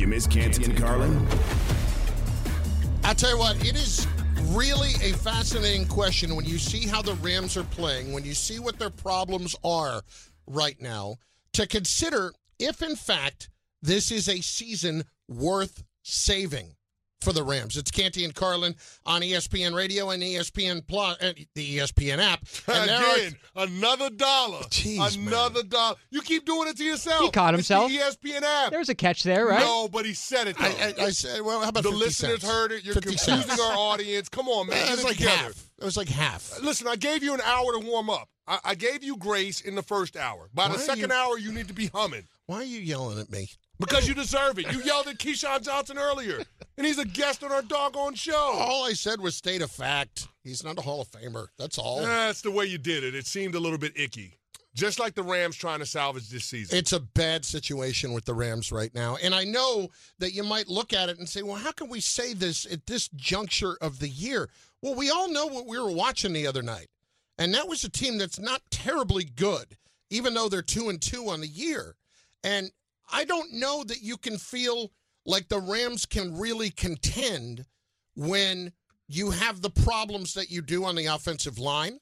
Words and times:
You 0.00 0.06
miss 0.06 0.26
Canty 0.26 0.64
and 0.64 0.74
Carlin? 0.78 1.26
I'll 3.04 3.14
tell 3.14 3.32
you 3.32 3.38
what, 3.38 3.62
it 3.62 3.74
is 3.76 4.06
really 4.44 4.92
a 5.02 5.12
fascinating 5.12 5.86
question 5.86 6.34
when 6.36 6.46
you 6.46 6.56
see 6.56 6.86
how 6.86 7.02
the 7.02 7.12
Rams 7.16 7.54
are 7.58 7.64
playing, 7.64 8.14
when 8.14 8.24
you 8.24 8.32
see 8.32 8.58
what 8.58 8.78
their 8.78 8.88
problems 8.88 9.54
are 9.62 10.00
right 10.46 10.80
now, 10.80 11.16
to 11.52 11.66
consider 11.66 12.32
if, 12.58 12.80
in 12.80 12.96
fact, 12.96 13.50
this 13.82 14.10
is 14.10 14.26
a 14.26 14.40
season 14.40 15.04
worth 15.28 15.84
saving 16.02 16.76
for 17.20 17.32
the 17.32 17.42
Rams. 17.42 17.76
It's 17.76 17.90
Canty 17.90 18.24
and 18.24 18.34
Carlin 18.34 18.74
on 19.04 19.20
ESPN 19.22 19.74
Radio 19.74 20.10
and 20.10 20.22
ESPN 20.22 20.86
Plus, 20.86 21.18
uh, 21.22 21.32
the 21.54 21.76
ESPN 21.78 22.18
app. 22.18 22.40
And 22.66 22.88
there 22.88 22.96
are- 22.98 23.14
Again, 23.16 23.36
another 23.56 24.10
dollar. 24.10 24.60
Jeez, 24.70 25.16
man. 25.18 25.28
another 25.28 25.62
dollar. 25.62 25.96
You 26.10 26.22
keep 26.22 26.46
doing 26.46 26.68
it 26.68 26.76
to 26.78 26.84
yourself. 26.84 27.22
He 27.24 27.30
caught 27.30 27.54
It's 27.54 27.68
himself. 27.68 27.90
the 27.90 27.96
E 27.96 28.00
ESPN 28.00 28.42
app. 28.42 28.70
There 28.70 28.78
was 28.78 28.88
a 28.88 28.94
catch 28.94 29.22
there, 29.22 29.46
right? 29.46 29.60
No, 29.60 29.88
but 29.88 30.04
he 30.06 30.14
said 30.14 30.48
it. 30.48 30.56
I, 30.60 30.94
I, 30.98 31.04
I 31.06 31.10
said, 31.10 31.42
well, 31.42 31.60
how 31.60 31.68
about 31.68 31.82
the 31.82 31.90
50 31.90 32.04
listeners 32.04 32.40
cents? 32.40 32.52
heard 32.52 32.72
it. 32.72 32.84
You're 32.84 32.94
50 32.94 33.08
confusing 33.10 33.42
cents. 33.48 33.60
our 33.60 33.76
audience. 33.76 34.28
Come 34.28 34.48
on, 34.48 34.68
man. 34.68 34.86
It 34.88 34.90
was 34.92 35.04
like 35.04 35.16
together. 35.18 35.36
half. 35.36 35.70
It 35.78 35.84
was 35.84 35.96
like 35.96 36.08
half. 36.08 36.60
Listen, 36.62 36.88
I 36.88 36.96
gave 36.96 37.22
you 37.22 37.34
an 37.34 37.40
hour 37.42 37.72
to 37.78 37.86
warm 37.86 38.08
up. 38.10 38.28
I, 38.46 38.58
I 38.64 38.74
gave 38.74 39.04
you 39.04 39.16
grace 39.16 39.60
in 39.60 39.74
the 39.74 39.82
first 39.82 40.16
hour. 40.16 40.48
By 40.54 40.68
Why 40.68 40.72
the 40.74 40.78
second 40.78 41.10
you- 41.10 41.14
hour, 41.16 41.38
you 41.38 41.52
need 41.52 41.68
to 41.68 41.74
be 41.74 41.88
humming 41.88 42.24
Why 42.46 42.56
are 42.56 42.64
you 42.64 42.80
yelling 42.80 43.18
at 43.18 43.30
me? 43.30 43.48
because 43.78 44.06
you 44.06 44.12
deserve 44.14 44.58
it. 44.58 44.70
You 44.72 44.82
yelled 44.82 45.06
at 45.08 45.16
Keyshawn 45.18 45.62
Johnson 45.64 45.96
earlier, 45.96 46.42
and 46.80 46.86
he's 46.86 46.98
a 46.98 47.04
guest 47.04 47.44
on 47.44 47.52
our 47.52 47.60
doggone 47.60 48.14
show. 48.14 48.34
All 48.34 48.86
I 48.86 48.94
said 48.94 49.20
was 49.20 49.36
state 49.36 49.60
of 49.60 49.70
fact. 49.70 50.28
He's 50.42 50.64
not 50.64 50.78
a 50.78 50.80
Hall 50.80 51.02
of 51.02 51.10
Famer. 51.10 51.48
That's 51.58 51.76
all. 51.76 52.00
That's 52.00 52.40
the 52.40 52.50
way 52.50 52.64
you 52.64 52.78
did 52.78 53.04
it. 53.04 53.14
It 53.14 53.26
seemed 53.26 53.54
a 53.54 53.60
little 53.60 53.76
bit 53.76 53.92
icky. 53.96 54.38
Just 54.74 54.98
like 54.98 55.14
the 55.14 55.22
Rams 55.22 55.56
trying 55.56 55.80
to 55.80 55.84
salvage 55.84 56.30
this 56.30 56.46
season. 56.46 56.78
It's 56.78 56.94
a 56.94 57.00
bad 57.00 57.44
situation 57.44 58.14
with 58.14 58.24
the 58.24 58.32
Rams 58.32 58.72
right 58.72 58.94
now. 58.94 59.18
And 59.22 59.34
I 59.34 59.44
know 59.44 59.88
that 60.20 60.32
you 60.32 60.42
might 60.42 60.68
look 60.68 60.94
at 60.94 61.10
it 61.10 61.18
and 61.18 61.28
say, 61.28 61.42
well, 61.42 61.56
how 61.56 61.72
can 61.72 61.90
we 61.90 62.00
say 62.00 62.32
this 62.32 62.64
at 62.72 62.86
this 62.86 63.08
juncture 63.08 63.76
of 63.82 63.98
the 63.98 64.08
year? 64.08 64.48
Well, 64.80 64.94
we 64.94 65.10
all 65.10 65.30
know 65.30 65.44
what 65.44 65.66
we 65.66 65.78
were 65.78 65.92
watching 65.92 66.32
the 66.32 66.46
other 66.46 66.62
night. 66.62 66.88
And 67.36 67.52
that 67.52 67.68
was 67.68 67.84
a 67.84 67.90
team 67.90 68.16
that's 68.16 68.38
not 68.38 68.62
terribly 68.70 69.24
good, 69.24 69.76
even 70.08 70.32
though 70.32 70.48
they're 70.48 70.62
two 70.62 70.88
and 70.88 70.98
two 70.98 71.28
on 71.28 71.42
the 71.42 71.46
year. 71.46 71.96
And 72.42 72.70
I 73.12 73.26
don't 73.26 73.52
know 73.52 73.84
that 73.84 74.00
you 74.00 74.16
can 74.16 74.38
feel 74.38 74.92
like 75.30 75.48
the 75.48 75.60
Rams 75.60 76.06
can 76.06 76.36
really 76.36 76.70
contend 76.70 77.64
when 78.16 78.72
you 79.08 79.30
have 79.30 79.60
the 79.62 79.70
problems 79.70 80.34
that 80.34 80.50
you 80.50 80.60
do 80.60 80.84
on 80.84 80.96
the 80.96 81.06
offensive 81.06 81.58
line, 81.58 81.98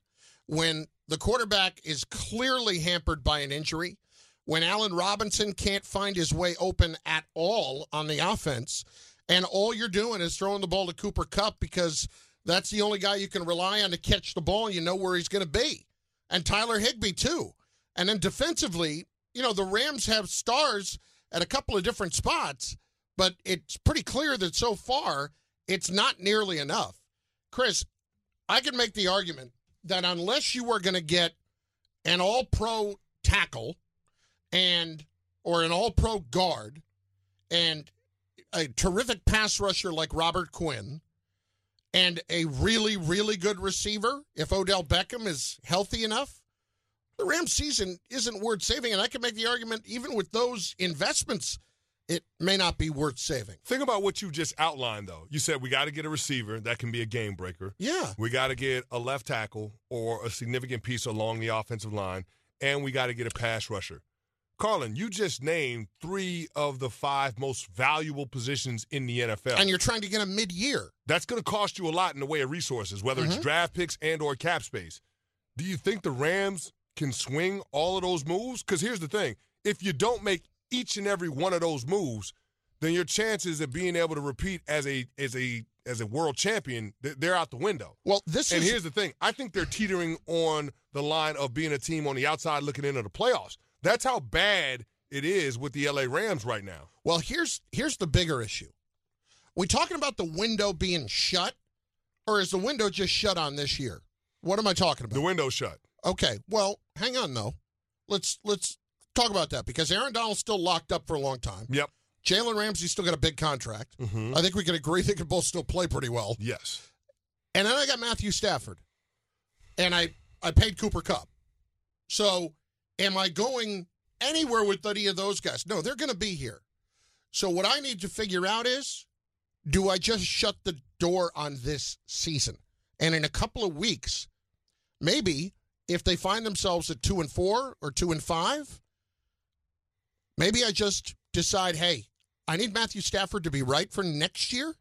when 0.47 0.87
the 1.09 1.19
quarterback 1.19 1.81
is 1.85 2.05
clearly 2.05 2.79
hampered 2.79 3.23
by 3.23 3.41
an 3.41 3.53
injury, 3.53 3.98
when 4.47 4.62
Allen 4.62 4.95
Robinson 4.95 5.53
can't 5.53 5.85
find 5.85 6.17
his 6.17 6.33
way 6.33 6.55
open 6.59 6.97
at 7.05 7.25
all 7.35 7.87
on 7.93 8.07
the 8.07 8.19
offense, 8.19 8.85
and 9.29 9.45
all 9.45 9.75
you're 9.75 9.89
doing 9.89 10.20
is 10.20 10.37
throwing 10.37 10.63
the 10.63 10.67
ball 10.67 10.87
to 10.87 10.95
Cooper 10.95 11.25
Kupp 11.25 11.61
because 11.61 12.09
that's 12.47 12.70
the 12.70 12.81
only 12.81 12.98
guy 12.98 13.17
you 13.17 13.29
can 13.29 13.45
rely 13.45 13.83
on 13.83 13.91
to 13.91 13.98
catch 13.98 14.33
the 14.33 14.41
ball 14.41 14.67
and 14.67 14.75
you 14.75 14.81
know 14.81 14.97
where 14.97 15.17
he's 15.17 15.29
going 15.29 15.45
to 15.45 15.51
be. 15.51 15.87
And 16.31 16.45
Tyler 16.45 16.79
Higbee, 16.79 17.13
too. 17.13 17.53
And 17.95 18.09
then 18.09 18.19
defensively, 18.19 19.07
you 19.35 19.42
know, 19.42 19.53
the 19.53 19.65
Rams 19.65 20.07
have 20.07 20.31
stars 20.31 20.98
at 21.31 21.42
a 21.42 21.47
couple 21.47 21.77
of 21.77 21.83
different 21.83 22.15
spots, 22.15 22.77
but 23.19 23.34
it's 23.44 23.77
pretty 23.77 24.05
clear 24.05 24.38
that 24.38 24.55
so 24.55 24.77
far 24.77 25.33
it's 25.66 25.91
not 25.91 26.20
nearly 26.20 26.58
enough. 26.58 27.02
Chris, 27.50 27.84
I 28.48 28.61
can 28.61 28.77
make 28.77 28.94
the 28.94 29.08
argument 29.08 29.52
that 29.84 30.05
unless 30.05 30.55
you 30.55 30.70
are 30.70 30.78
going 30.78 30.94
to 30.94 31.02
get 31.02 31.33
an 32.05 32.20
all 32.20 32.44
pro 32.44 32.94
tackle 33.24 33.77
and 34.52 35.05
or 35.42 35.64
an 35.64 35.72
all 35.72 35.91
pro 35.91 36.20
guard 36.20 36.80
and 37.50 37.91
a 38.52 38.69
terrific 38.69 39.24
pass 39.24 39.58
rusher 39.58 39.92
like 39.92 40.14
Robert 40.14 40.52
Quinn 40.52 41.00
and 41.92 42.20
a 42.30 42.44
really, 42.44 42.96
really 42.96 43.36
good 43.36 43.58
receiver, 43.58 44.22
if 44.36 44.52
Odell 44.52 44.84
Beckham 44.84 45.27
is 45.27 45.58
healthy 45.64 46.05
enough, 46.05 46.40
the 47.18 47.24
Rams 47.24 47.52
season 47.52 47.98
isn't 48.11 48.40
worth 48.40 48.62
saving. 48.62 48.92
And 48.92 49.02
I 49.02 49.08
can 49.08 49.23
make 49.23 49.34
the 49.34 49.48
argument, 49.48 49.83
even 49.86 50.14
with 50.14 50.30
those 50.30 50.77
investments, 50.78 51.58
it 52.08 52.24
may 52.41 52.57
not 52.57 52.79
be 52.79 52.89
worth 52.91 53.19
saving. 53.19 53.57
Think 53.64 53.83
about 53.83 54.02
what 54.02 54.23
you 54.23 54.30
just 54.30 54.55
outlined, 54.58 55.08
though. 55.08 55.27
You 55.30 55.39
said 55.39 55.61
we 55.61 55.69
got 55.69 55.85
to 55.85 55.91
get 55.91 56.05
a 56.07 56.08
receiver 56.08 56.58
that 56.61 56.79
can 56.79 56.91
be 56.91 57.02
a 57.02 57.07
game 57.07 57.35
breaker. 57.35 57.74
Yeah. 57.79 58.14
We 58.19 58.30
got 58.30 58.48
to 58.48 58.55
get 58.55 58.85
a 58.91 58.98
left 58.98 59.27
tackle 59.27 59.74
or 59.91 60.24
a 60.24 60.30
significant 60.30 60.83
piece 60.83 61.05
along 61.07 61.41
the 61.41 61.48
offensive 61.48 61.92
line, 61.92 62.24
and 62.61 62.83
we 62.83 62.91
got 62.92 63.07
to 63.07 63.14
get 63.14 63.27
a 63.27 63.30
pass 63.30 63.69
rusher. 63.70 64.01
Carlin, 64.58 64.96
you 64.96 65.08
just 65.08 65.41
named 65.41 65.86
three 66.02 66.48
of 66.57 66.80
the 66.80 66.91
five 66.91 67.39
most 67.39 67.69
valuable 67.69 68.27
positions 68.27 68.85
in 68.90 69.07
the 69.07 69.20
NFL. 69.20 69.57
And 69.61 69.69
you're 69.69 69.79
trying 69.79 70.01
to 70.01 70.08
get 70.08 70.20
a 70.20 70.27
mid 70.27 70.51
year. 70.51 70.90
That's 71.07 71.25
going 71.27 71.39
to 71.40 71.45
cost 71.45 71.79
you 71.79 71.86
a 71.89 71.90
lot 71.92 72.14
in 72.14 72.20
the 72.20 72.27
way 72.27 72.40
of 72.40 72.51
resources, 72.51 73.01
whether 73.02 73.25
it's 73.25 73.36
Mhm. 73.36 73.42
draft 73.42 73.75
picks 73.75 73.96
and 74.02 74.20
or 74.20 74.35
cap 74.35 74.64
space. 74.64 75.01
Do 75.57 75.64
you 75.64 75.77
think 75.77 76.02
the 76.02 76.11
Rams 76.11 76.73
can 76.96 77.13
swing 77.13 77.63
all 77.70 77.96
of 77.98 78.02
those 78.02 78.25
moves? 78.27 78.64
Because 78.64 78.80
here's 78.80 78.98
the 78.98 79.07
thing: 79.07 79.36
if 79.63 79.80
you 79.80 79.92
don't 79.92 80.25
make 80.25 80.42
each 80.70 80.96
and 80.96 81.06
every 81.06 81.29
one 81.29 81.52
of 81.52 81.61
those 81.61 81.86
moves, 81.86 82.33
then 82.80 82.92
your 82.92 83.05
chances 83.05 83.61
of 83.61 83.73
being 83.73 83.96
able 83.96 84.14
to 84.14 84.20
repeat 84.20 84.62
as 84.68 84.86
a 84.86 85.06
as 85.18 85.34
a 85.36 85.64
as 85.86 86.01
a 86.01 86.06
world 86.06 86.36
champion 86.36 86.92
they're 87.01 87.34
out 87.34 87.51
the 87.51 87.56
window. 87.56 87.96
Well, 88.05 88.23
this 88.27 88.52
And 88.52 88.62
is 88.62 88.70
here's 88.70 88.83
the 88.83 88.90
thing: 88.90 89.12
I 89.20 89.33
think 89.33 89.52
they're 89.52 89.64
teetering 89.64 90.18
on 90.27 90.70
the 90.92 91.02
line 91.02 91.36
of 91.36 91.55
being 91.55 91.73
a 91.73 91.78
team 91.78 92.07
on 92.07 92.17
the 92.17 92.27
outside 92.27 92.62
looking 92.62 92.84
into 92.84 93.02
the 93.02 93.11
playoffs. 93.11 93.57
That's 93.83 94.05
how 94.05 94.20
bad 94.20 94.84
it 95.11 95.24
is 95.24 95.58
with 95.58 95.73
the 95.73 95.89
LA 95.89 96.02
Rams 96.02 96.45
right 96.45 96.64
now. 96.64 96.90
Well, 97.05 97.18
here's 97.18 97.61
here's 97.73 97.96
the 97.96 98.07
bigger 98.07 98.42
issue. 98.42 98.68
We 99.57 99.67
talking 99.67 99.96
about 99.96 100.17
the 100.17 100.24
window 100.24 100.73
being 100.73 101.07
shut, 101.08 101.55
or 102.27 102.40
is 102.40 102.51
the 102.51 102.58
window 102.58 102.90
just 102.90 103.12
shut 103.12 103.36
on 103.39 103.57
this 103.57 103.80
year? 103.80 104.02
What 104.42 104.58
am 104.58 104.67
I 104.67 104.74
talking 104.74 105.05
about? 105.05 105.14
The 105.14 105.20
window 105.20 105.48
shut. 105.48 105.78
Okay, 106.05 106.39
well, 106.48 106.78
hang 106.96 107.17
on 107.17 107.34
though. 107.34 107.55
Let's 108.08 108.39
let's 108.45 108.78
talk 109.20 109.30
about 109.30 109.51
that 109.51 109.67
because 109.67 109.90
Aaron 109.90 110.12
Donald's 110.12 110.40
still 110.40 110.58
locked 110.61 110.92
up 110.92 111.06
for 111.06 111.14
a 111.14 111.20
long 111.20 111.39
time. 111.40 111.67
Yep. 111.70 111.90
Jalen 112.24 112.56
Ramsey's 112.56 112.90
still 112.92 113.05
got 113.05 113.14
a 113.14 113.18
big 113.18 113.36
contract. 113.36 113.96
Mhm. 113.98 114.36
I 114.36 114.42
think 114.42 114.55
we 114.55 114.64
can 114.64 114.74
agree 114.74 115.02
they 115.06 115.14
can 115.14 115.27
both 115.27 115.45
still 115.45 115.64
play 115.64 115.86
pretty 115.86 116.08
well. 116.08 116.36
Yes. 116.39 116.80
And 117.55 117.67
then 117.67 117.74
I 117.74 117.86
got 117.86 117.98
Matthew 117.98 118.30
Stafford, 118.30 118.78
and 119.77 119.95
I 119.95 120.14
I 120.42 120.51
paid 120.52 120.78
Cooper 120.78 121.01
Kupp. 121.01 121.28
So, 122.08 122.55
am 122.98 123.17
I 123.17 123.28
going 123.28 123.86
anywhere 124.20 124.64
with 124.64 124.84
any 124.86 125.07
of 125.07 125.17
those 125.17 125.40
guys? 125.40 125.67
No, 125.67 125.83
they're 125.83 125.96
going 125.96 126.11
to 126.11 126.17
be 126.17 126.34
here. 126.34 126.61
So, 127.33 127.51
what 127.51 127.67
I 127.67 127.80
need 127.80 128.00
to 128.02 128.08
figure 128.08 128.46
out 128.46 128.67
is, 128.67 129.06
do 129.69 129.88
I 129.88 129.99
just 129.99 130.25
shut 130.25 130.56
the 130.64 130.76
door 131.00 131.32
on 131.34 131.58
this 131.62 131.99
season? 132.06 132.56
And 133.00 133.14
in 133.14 133.25
a 133.25 133.28
couple 133.28 133.64
of 133.64 133.76
weeks, 133.76 134.28
maybe 135.00 135.55
if 135.88 136.05
they 136.05 136.17
find 136.17 136.46
themselves 136.46 136.88
at 136.90 137.02
two 137.02 137.20
and 137.20 137.31
four 137.31 137.76
or 137.82 137.90
two 137.90 138.12
and 138.12 138.23
five, 138.23 138.81
maybe 140.38 140.65
I 140.65 140.71
just 140.71 141.15
decide, 141.35 141.76
hey, 141.76 142.05
I 142.47 142.56
need 142.56 142.73
Matthew 142.73 143.03
Stafford 143.03 143.44
to 143.44 143.50
be 143.50 143.62
right 143.62 143.93
for 143.93 144.03
next 144.03 144.55
year 144.55 144.75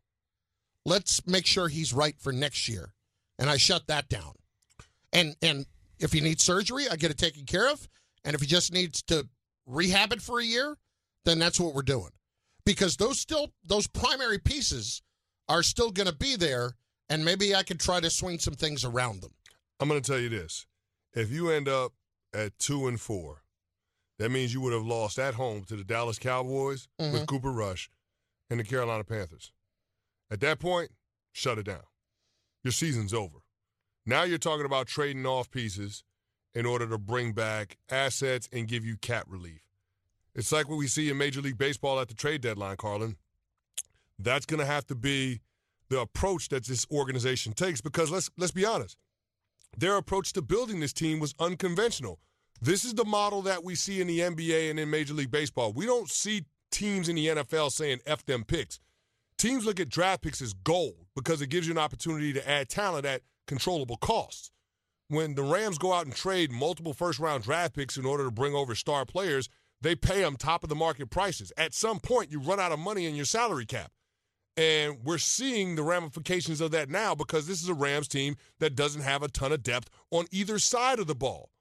let's 0.88 1.28
make 1.28 1.45
sure 1.45 1.68
he's 1.68 1.94
right 1.94 2.16
for 2.18 2.31
next 2.31 2.69
year. 2.69 2.94
And 3.38 3.50
I 3.50 3.57
shut 3.57 3.88
that 3.88 4.09
down. 4.09 4.34
And 5.13 5.35
and 5.41 5.66
if 6.00 6.13
he 6.13 6.22
needs 6.22 6.44
surgery, 6.44 6.85
I 6.90 6.95
get 6.95 7.12
it 7.12 7.18
taken 7.18 7.45
care 7.45 7.69
of. 7.69 7.88
And 8.23 8.34
if 8.34 8.41
he 8.41 8.47
just 8.47 8.73
needs 8.73 9.01
to 9.03 9.28
rehab 9.66 10.13
it 10.13 10.22
for 10.22 10.40
a 10.40 10.44
year, 10.44 10.78
then 11.25 11.40
that's 11.40 11.59
what 11.59 11.75
we're 11.75 11.81
doing. 11.81 12.12
Because 12.66 12.97
those 12.97 13.19
still 13.19 13.50
those 13.66 13.88
primary 13.88 14.39
pieces 14.39 15.01
are 15.50 15.62
still 15.62 15.91
going 15.91 16.07
to 16.07 16.16
be 16.16 16.35
there 16.35 16.75
and 17.09 17.24
maybe 17.24 17.56
I 17.56 17.63
could 17.63 17.79
try 17.79 18.00
to 18.00 18.09
swing 18.09 18.39
some 18.39 18.53
things 18.56 18.84
around 18.84 19.22
them. 19.22 19.31
I'm 19.79 19.88
going 19.88 20.01
to 20.01 20.12
tell 20.12 20.19
you 20.19 20.29
this. 20.29 20.66
If 21.13 21.31
you 21.31 21.50
end 21.51 21.69
up 21.69 21.94
at 22.34 22.57
two 22.59 22.88
and 22.88 23.00
four, 23.00 23.44
that 24.19 24.29
means 24.31 24.53
you 24.53 24.61
would 24.61 24.73
have 24.73 24.85
lost 24.85 25.19
at 25.19 25.35
home 25.35 25.63
to 25.66 25.75
the 25.75 25.83
Dallas 25.83 26.17
Cowboys 26.19 26.88
with 27.00 27.13
Mhm. 27.22 27.28
Cooper 27.28 27.51
Rush 27.51 27.89
and 28.50 28.59
the 28.59 28.63
Carolina 28.63 29.03
Panthers. 29.03 29.51
At 30.30 30.39
that 30.41 30.59
point, 30.59 30.91
shut 31.31 31.57
it 31.57 31.63
down. 31.63 31.83
Your 32.63 32.71
season's 32.71 33.13
over. 33.13 33.39
Now 34.06 34.24
you're 34.24 34.38
talking 34.38 34.65
about 34.65 34.88
trading 34.88 35.25
off 35.25 35.51
pieces 35.51 36.03
in 36.53 36.65
order 36.65 36.88
to 36.88 36.97
bring 36.97 37.33
back 37.33 37.77
assets 37.89 38.50
and 38.51 38.68
give 38.68 38.83
you 38.86 38.97
cap 38.97 39.25
relief. 39.30 39.62
It's 40.33 40.51
like 40.51 40.68
what 40.69 40.77
we 40.77 40.88
see 40.88 41.09
in 41.09 41.18
Major 41.18 41.41
League 41.41 41.57
Baseball 41.57 42.00
at 42.00 42.07
the 42.07 42.13
trade 42.13 42.41
deadline, 42.41 42.77
Carlin. 42.77 43.18
That's 44.19 44.45
going 44.45 44.59
to 44.59 44.65
have 44.65 44.86
to 44.88 44.95
be 44.95 45.41
the 45.89 46.00
approach 46.00 46.50
that 46.50 46.65
this 46.65 46.86
organization 46.91 47.53
takes 47.53 47.81
because 47.81 48.12
let's 48.12 48.30
let's 48.38 48.51
be 48.51 48.65
honest 48.65 48.97
their 49.77 49.95
approach 49.97 50.33
to 50.33 50.41
building 50.41 50.80
this 50.80 50.91
team 50.94 51.19
was 51.19 51.36
unconventional. 51.39 52.19
This 52.62 52.83
is 52.83 52.95
the 52.95 53.06
model 53.06 53.44
that 53.44 53.63
we 53.63 53.75
see 53.75 54.01
in 54.01 54.07
the 54.07 54.19
NBA 54.19 54.71
and 54.71 54.80
in 54.80 54.89
Major 54.89 55.13
League 55.13 55.30
Baseball. 55.30 55.74
We 55.74 55.86
don't 55.86 56.09
see 56.09 56.45
teams 56.71 57.07
in 57.07 57.15
the 57.15 57.27
NFL 57.27 57.71
saying 57.71 58.00
F 58.07 58.25
them 58.25 58.44
picks. 58.44 58.80
Teams 59.38 59.63
look 59.65 59.80
at 59.80 59.89
draft 59.89 60.24
picks 60.24 60.42
as 60.42 60.54
gold 60.54 61.06
because 61.15 61.42
it 61.42 61.50
gives 61.50 61.68
you 61.68 61.74
an 61.74 61.77
opportunity 61.77 62.33
to 62.33 62.50
add 62.50 62.69
talent 62.69 63.06
at 63.06 63.21
controllable 63.45 63.98
costs. 63.98 64.50
When 65.07 65.36
the 65.36 65.44
Rams 65.44 65.77
go 65.77 65.94
out 65.94 66.06
and 66.06 66.15
trade 66.15 66.51
multiple 66.51 66.94
first 66.94 67.19
round 67.19 67.44
draft 67.44 67.75
picks 67.75 67.95
in 67.95 68.06
order 68.06 68.25
to 68.25 68.31
bring 68.31 68.56
over 68.56 68.74
star 68.74 69.06
players, 69.06 69.50
they 69.80 69.95
pay 69.95 70.21
them 70.21 70.36
top 70.36 70.63
of 70.63 70.69
the 70.69 70.75
market 70.75 71.12
prices. 71.12 71.53
At 71.57 71.75
some 71.75 72.00
point, 72.00 72.31
you 72.31 72.39
run 72.39 72.60
out 72.60 72.71
of 72.71 72.80
money 72.80 73.06
in 73.06 73.15
your 73.15 73.25
salary 73.25 73.68
cap. 73.68 73.92
And 74.57 74.98
we're 75.03 75.19
seeing 75.19 75.75
the 75.75 75.83
ramifications 75.83 76.60
of 76.60 76.71
that 76.71 76.89
now 76.89 77.13
because 77.13 77.45
this 77.45 77.62
is 77.62 77.69
a 77.69 77.75
Rams 77.75 78.07
team 78.07 78.36
that 78.57 78.75
doesn't 78.75 79.03
have 79.03 79.21
a 79.21 79.27
ton 79.27 79.51
of 79.51 79.62
depth 79.62 79.92
on 80.10 80.25
either 80.31 80.57
side 80.57 80.98
of 80.98 81.06
the 81.06 81.13
ball. 81.13 81.51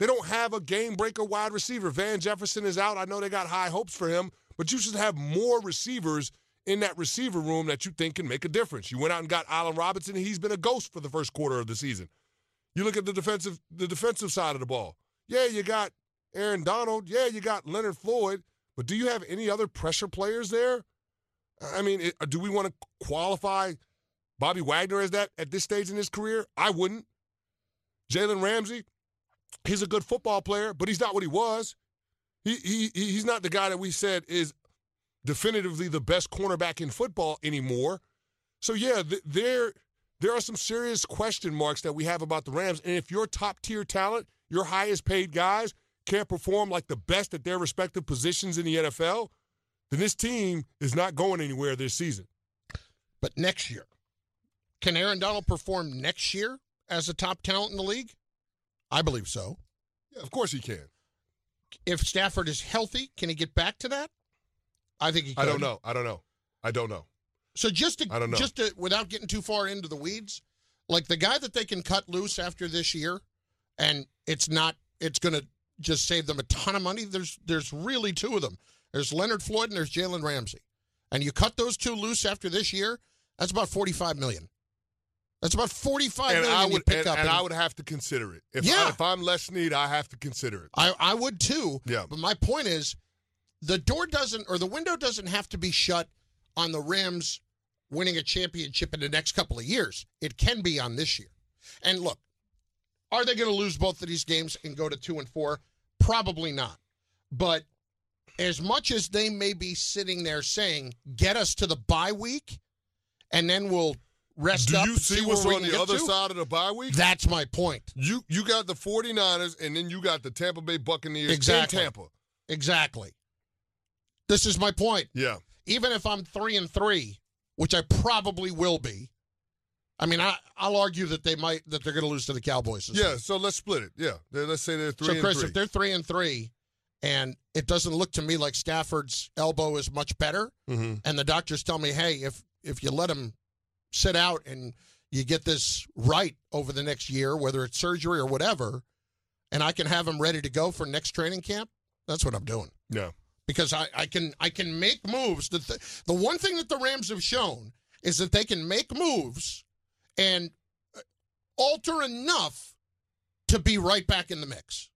They 0.00 0.06
don't 0.06 0.26
have 0.26 0.54
a 0.54 0.60
game 0.60 0.94
breaker 0.94 1.22
wide 1.22 1.52
receiver. 1.52 1.90
Van 1.90 2.20
Jefferson 2.20 2.64
is 2.64 2.78
out. 2.78 2.96
I 2.96 3.04
know 3.04 3.20
they 3.20 3.28
got 3.28 3.46
high 3.46 3.68
hopes 3.68 3.94
for 3.94 4.08
him, 4.08 4.30
but 4.56 4.72
you 4.72 4.78
should 4.78 4.96
have 4.96 5.14
more 5.14 5.60
receivers 5.60 6.32
in 6.66 6.80
that 6.80 6.96
receiver 6.96 7.38
room 7.38 7.66
that 7.66 7.84
you 7.84 7.92
think 7.92 8.14
can 8.14 8.26
make 8.26 8.44
a 8.46 8.48
difference. 8.48 8.90
You 8.90 8.98
went 8.98 9.12
out 9.12 9.20
and 9.20 9.28
got 9.28 9.44
Allen 9.48 9.74
Robinson, 9.74 10.16
he's 10.16 10.38
been 10.38 10.52
a 10.52 10.56
ghost 10.56 10.90
for 10.92 11.00
the 11.00 11.10
first 11.10 11.34
quarter 11.34 11.60
of 11.60 11.66
the 11.66 11.76
season. 11.76 12.08
You 12.74 12.84
look 12.84 12.96
at 12.96 13.04
the 13.04 13.12
defensive 13.12 13.60
the 13.70 13.86
defensive 13.86 14.32
side 14.32 14.56
of 14.56 14.60
the 14.60 14.66
ball. 14.66 14.96
Yeah, 15.28 15.46
you 15.46 15.62
got 15.62 15.90
Aaron 16.34 16.64
Donald. 16.64 17.08
Yeah, 17.08 17.26
you 17.26 17.40
got 17.40 17.66
Leonard 17.66 17.96
Floyd. 17.96 18.42
But 18.76 18.86
do 18.86 18.96
you 18.96 19.08
have 19.08 19.22
any 19.28 19.50
other 19.50 19.66
pressure 19.66 20.08
players 20.08 20.48
there? 20.48 20.84
I 21.74 21.82
mean, 21.82 22.00
it, 22.00 22.14
do 22.30 22.40
we 22.40 22.48
want 22.48 22.68
to 22.68 22.72
qualify 23.06 23.74
Bobby 24.38 24.62
Wagner 24.62 25.00
as 25.00 25.10
that 25.10 25.30
at 25.36 25.50
this 25.50 25.64
stage 25.64 25.90
in 25.90 25.96
his 25.96 26.08
career? 26.08 26.46
I 26.56 26.70
wouldn't. 26.70 27.06
Jalen 28.10 28.40
Ramsey, 28.40 28.84
he's 29.64 29.82
a 29.82 29.86
good 29.86 30.04
football 30.04 30.42
player, 30.42 30.74
but 30.74 30.88
he's 30.88 31.00
not 31.00 31.14
what 31.14 31.22
he 31.22 31.28
was. 31.28 31.76
He, 32.44 32.56
he 32.56 32.90
he's 32.94 33.24
not 33.24 33.42
the 33.42 33.50
guy 33.50 33.68
that 33.68 33.78
we 33.78 33.90
said 33.90 34.24
is 34.26 34.54
definitively 35.24 35.88
the 35.88 36.00
best 36.00 36.30
cornerback 36.30 36.80
in 36.80 36.90
football 36.90 37.38
anymore. 37.42 38.00
So 38.60 38.72
yeah, 38.72 39.02
th- 39.02 39.22
there 39.24 39.72
there 40.20 40.34
are 40.34 40.40
some 40.40 40.56
serious 40.56 41.04
question 41.04 41.54
marks 41.54 41.82
that 41.82 41.94
we 41.94 42.04
have 42.04 42.22
about 42.22 42.44
the 42.44 42.50
Rams. 42.50 42.80
And 42.84 42.94
if 42.94 43.10
your 43.10 43.26
top 43.26 43.60
tier 43.60 43.84
talent, 43.84 44.26
your 44.48 44.64
highest 44.64 45.04
paid 45.04 45.32
guys, 45.32 45.74
can't 46.06 46.28
perform 46.28 46.70
like 46.70 46.86
the 46.86 46.96
best 46.96 47.34
at 47.34 47.44
their 47.44 47.58
respective 47.58 48.06
positions 48.06 48.58
in 48.58 48.64
the 48.64 48.76
NFL, 48.76 49.28
then 49.90 50.00
this 50.00 50.14
team 50.14 50.64
is 50.80 50.94
not 50.94 51.14
going 51.14 51.40
anywhere 51.40 51.76
this 51.76 51.94
season. 51.94 52.26
But 53.20 53.36
next 53.36 53.70
year, 53.70 53.86
can 54.80 54.96
Aaron 54.96 55.18
Donald 55.18 55.46
perform 55.46 56.00
next 56.00 56.32
year 56.32 56.58
as 56.88 57.08
a 57.08 57.14
top 57.14 57.42
talent 57.42 57.72
in 57.72 57.76
the 57.76 57.82
league? 57.82 58.14
I 58.90 59.02
believe 59.02 59.28
so. 59.28 59.58
Yeah, 60.10 60.22
of 60.22 60.30
course 60.30 60.52
he 60.52 60.60
can. 60.60 60.88
If 61.86 62.00
Stafford 62.00 62.48
is 62.48 62.60
healthy, 62.60 63.10
can 63.16 63.28
he 63.28 63.34
get 63.34 63.54
back 63.54 63.78
to 63.78 63.88
that? 63.88 64.10
I 65.00 65.12
think 65.12 65.26
he 65.26 65.34
could. 65.34 65.42
I 65.42 65.46
don't 65.46 65.60
know. 65.60 65.78
I 65.84 65.92
don't 65.92 66.04
know. 66.04 66.22
I 66.62 66.70
don't 66.70 66.90
know. 66.90 67.06
So 67.56 67.70
just 67.70 68.00
to, 68.00 68.08
I 68.10 68.18
don't 68.18 68.30
know. 68.30 68.36
just 68.36 68.56
to, 68.56 68.72
without 68.76 69.08
getting 69.08 69.26
too 69.26 69.42
far 69.42 69.66
into 69.66 69.88
the 69.88 69.96
weeds, 69.96 70.42
like 70.88 71.06
the 71.06 71.16
guy 71.16 71.38
that 71.38 71.52
they 71.52 71.64
can 71.64 71.82
cut 71.82 72.08
loose 72.08 72.38
after 72.38 72.68
this 72.68 72.94
year, 72.94 73.20
and 73.78 74.06
it's 74.26 74.48
not, 74.48 74.76
it's 75.00 75.18
going 75.18 75.34
to 75.34 75.46
just 75.80 76.06
save 76.06 76.26
them 76.26 76.38
a 76.38 76.44
ton 76.44 76.76
of 76.76 76.82
money. 76.82 77.04
There's 77.04 77.38
there's 77.44 77.72
really 77.72 78.12
two 78.12 78.36
of 78.36 78.42
them. 78.42 78.58
There's 78.92 79.12
Leonard 79.12 79.42
Floyd 79.42 79.68
and 79.68 79.76
there's 79.76 79.90
Jalen 79.90 80.22
Ramsey, 80.22 80.60
and 81.10 81.22
you 81.22 81.32
cut 81.32 81.56
those 81.56 81.76
two 81.76 81.94
loose 81.94 82.24
after 82.24 82.48
this 82.48 82.72
year. 82.72 82.98
That's 83.38 83.52
about 83.52 83.68
forty 83.68 83.92
five 83.92 84.16
million. 84.16 84.48
That's 85.42 85.54
about 85.54 85.70
forty-five 85.70 86.32
and 86.36 86.40
million 86.42 86.58
I 86.60 86.66
you 86.66 86.72
would, 86.74 86.86
pick 86.86 86.98
and, 86.98 87.06
up. 87.08 87.18
and 87.18 87.28
I 87.28 87.40
would 87.40 87.52
have 87.52 87.74
to 87.76 87.82
consider 87.82 88.34
it. 88.34 88.42
If, 88.52 88.64
Yeah. 88.64 88.84
I, 88.86 88.88
if 88.90 89.00
I'm 89.00 89.22
less 89.22 89.50
need, 89.50 89.72
I 89.72 89.88
have 89.88 90.08
to 90.10 90.16
consider 90.18 90.64
it. 90.66 90.70
I, 90.76 90.92
I 90.98 91.14
would 91.14 91.40
too. 91.40 91.80
Yeah. 91.86 92.04
But 92.08 92.18
my 92.18 92.34
point 92.34 92.66
is, 92.66 92.94
the 93.62 93.78
door 93.78 94.06
doesn't, 94.06 94.46
or 94.48 94.58
the 94.58 94.66
window 94.66 94.96
doesn't 94.96 95.26
have 95.28 95.48
to 95.50 95.58
be 95.58 95.70
shut 95.70 96.08
on 96.56 96.72
the 96.72 96.80
Rams 96.80 97.40
winning 97.90 98.18
a 98.18 98.22
championship 98.22 98.92
in 98.94 99.00
the 99.00 99.08
next 99.08 99.32
couple 99.32 99.58
of 99.58 99.64
years. 99.64 100.06
It 100.20 100.36
can 100.36 100.60
be 100.60 100.78
on 100.78 100.96
this 100.96 101.18
year. 101.18 101.28
And 101.82 102.00
look, 102.00 102.18
are 103.10 103.24
they 103.24 103.34
going 103.34 103.50
to 103.50 103.56
lose 103.56 103.76
both 103.78 104.00
of 104.02 104.08
these 104.08 104.24
games 104.24 104.56
and 104.62 104.76
go 104.76 104.88
to 104.88 104.96
two 104.96 105.18
and 105.18 105.28
four? 105.28 105.60
Probably 105.98 106.52
not. 106.52 106.76
But 107.32 107.64
as 108.38 108.60
much 108.60 108.90
as 108.90 109.08
they 109.08 109.28
may 109.28 109.52
be 109.52 109.74
sitting 109.74 110.22
there 110.22 110.42
saying, 110.42 110.94
"Get 111.16 111.36
us 111.36 111.54
to 111.56 111.66
the 111.66 111.76
bye 111.76 112.12
week," 112.12 112.58
and 113.30 113.48
then 113.50 113.68
we'll 113.68 113.96
rest 114.36 114.68
Do 114.68 114.76
up. 114.76 114.86
you 114.86 114.92
and 114.92 115.00
see 115.00 115.24
what's 115.24 115.44
on 115.46 115.62
the 115.62 115.80
other 115.80 115.94
to? 115.98 116.00
side 116.00 116.30
of 116.30 116.36
the 116.36 116.46
bye 116.46 116.72
week? 116.72 116.94
That's 116.94 117.28
my 117.28 117.44
point. 117.46 117.82
You 117.94 118.22
you 118.28 118.44
got 118.44 118.66
the 118.66 118.74
49ers 118.74 119.60
and 119.64 119.76
then 119.76 119.90
you 119.90 120.00
got 120.00 120.22
the 120.22 120.30
Tampa 120.30 120.60
Bay 120.60 120.76
Buccaneers 120.78 121.30
Exactly. 121.32 121.78
in 121.78 121.84
Tampa. 121.84 122.06
Exactly. 122.48 123.10
This 124.28 124.46
is 124.46 124.58
my 124.58 124.70
point. 124.70 125.08
Yeah. 125.14 125.36
even 125.66 125.92
if 125.92 126.06
I'm 126.06 126.24
three 126.24 126.56
and 126.56 126.70
three, 126.70 127.18
which 127.56 127.74
I 127.74 127.82
probably 127.82 128.50
will 128.50 128.78
be. 128.78 129.10
I 129.98 130.06
mean, 130.06 130.20
I, 130.20 130.34
I'll 130.56 130.76
argue 130.76 131.04
that 131.06 131.24
they 131.24 131.36
might 131.36 131.60
that 131.68 131.84
they're 131.84 131.92
going 131.92 132.04
to 132.04 132.08
lose 132.10 132.24
to 132.26 132.32
the 132.32 132.40
Cowboys. 132.40 132.88
Yeah, 132.92 133.12
week. 133.12 133.20
so 133.20 133.36
let's 133.36 133.56
split 133.56 133.82
it. 133.82 133.90
Yeah. 133.96 134.12
Let's 134.32 134.62
say 134.62 134.76
they're 134.76 134.92
3 134.92 135.06
So, 135.06 135.12
and 135.12 135.20
Chris, 135.20 135.38
3. 135.40 135.48
if 135.48 135.54
they're 135.54 135.66
three 135.66 135.92
and 135.92 136.06
three, 136.06 136.52
and 137.02 137.36
it 137.54 137.66
doesn't 137.66 137.92
look 137.94 138.10
to 138.12 138.22
me 138.22 138.36
like 138.38 138.54
Stafford's 138.54 139.30
elbow 139.36 139.76
is 139.76 139.92
much 139.92 140.16
better, 140.18 140.50
hmm 140.68 140.94
and 141.04 141.18
the 141.18 141.24
doctors 141.24 141.62
tell 141.62 141.78
me, 141.78 141.90
hey, 141.90 142.14
if 142.14 142.42
if 142.62 142.82
you 142.82 142.90
let 142.90 143.10
him 143.10 143.34
sit 143.90 144.16
out 144.16 144.42
and 144.46 144.74
you 145.10 145.24
get 145.24 145.44
this 145.44 145.86
right 145.96 146.36
over 146.52 146.72
the 146.72 146.82
next 146.82 147.10
year, 147.10 147.36
whether 147.36 147.64
it's 147.64 147.78
surgery 147.78 148.18
or 148.18 148.26
whatever, 148.26 148.82
and 149.50 149.62
I 149.62 149.72
can 149.72 149.86
have 149.86 150.06
him 150.06 150.20
ready 150.20 150.40
to 150.40 150.50
go 150.50 150.70
for 150.70 150.86
next 150.86 151.10
training 151.12 151.40
camp, 151.42 151.68
that's 152.06 152.24
what 152.24 152.34
I'm 152.34 152.44
doing. 152.44 152.70
Yeah. 152.90 153.10
because 153.46 153.72
I, 153.72 153.86
I 153.94 154.06
can 154.06 154.32
I 154.38 154.50
can 154.50 154.78
make 154.78 155.06
moves. 155.06 155.48
The 155.48 155.58
th- 155.58 156.02
the 156.06 156.14
one 156.14 156.38
thing 156.38 156.56
that 156.56 156.68
the 156.68 156.76
Rams 156.78 157.08
have 157.08 157.22
shown 157.22 157.72
is 158.02 158.18
that 158.18 158.30
they 158.32 158.44
can 158.44 158.66
make 158.66 158.96
moves 158.96 159.64
and 160.16 160.50
uh, 160.96 161.00
alter 161.56 162.02
enough 162.02 162.74
to 163.48 163.58
be 163.58 163.78
right 163.78 164.06
back 164.06 164.30
in 164.30 164.40
the 164.40 164.46
mix, 164.46 164.90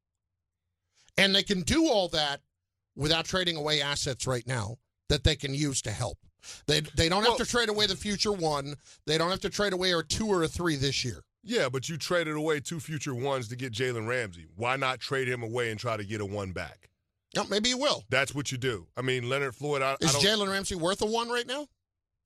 and 1.19 1.35
they 1.35 1.43
can 1.43 1.62
do 1.62 1.87
all 1.88 2.08
that 2.08 2.40
without 2.97 3.25
trading 3.25 3.56
away 3.56 3.81
assets 3.82 4.26
right 4.26 4.47
now 4.47 4.76
that 5.08 5.25
they 5.25 5.35
can 5.35 5.52
use 5.55 5.82
to 5.82 5.90
help. 5.90 6.19
They 6.67 6.81
they 6.81 7.08
don't 7.08 7.23
Well- 7.23 7.37
have 7.37 7.46
to 7.46 7.50
trade 7.50 7.69
away 7.69 7.87
the 7.87 7.96
future 7.96 8.32
one. 8.32 8.76
They 9.06 9.19
don't 9.19 9.31
have 9.31 9.41
to 9.41 9.50
trade 9.50 9.73
away 9.73 9.93
a 9.93 10.02
two 10.02 10.26
or 10.26 10.43
a 10.43 10.49
three 10.49 10.76
this 10.76 11.05
year. 11.05 11.23
Yeah, 11.43 11.69
but 11.69 11.88
you 11.88 11.99
traded 11.99 12.37
away 12.37 12.61
two 12.61 12.81
future 12.81 13.14
ones 13.14 13.49
to 13.49 13.56
get 13.56 13.73
Jalen 13.73 14.08
Ramsey. 14.08 14.46
Why 14.56 14.76
not 14.76 15.00
trade 15.00 15.29
him 15.29 15.43
away 15.43 15.70
and 15.70 15.79
try 15.79 15.96
to 15.96 16.05
get 16.05 16.20
a 16.23 16.25
one 16.26 16.52
back? 16.52 16.88
Oh, 17.37 17.44
maybe 17.50 17.69
you 17.69 17.76
will. 17.76 18.05
That's 18.08 18.35
what 18.35 18.50
you 18.52 18.56
do. 18.58 18.87
I 18.96 19.02
mean, 19.02 19.29
Leonard 19.29 19.55
Floyd, 19.55 19.82
I, 19.82 19.96
Is 20.00 20.12
Jalen 20.12 20.49
Ramsey 20.50 20.75
worth 20.76 21.02
a 21.02 21.06
one 21.06 21.29
right 21.29 21.46
now? 21.46 21.67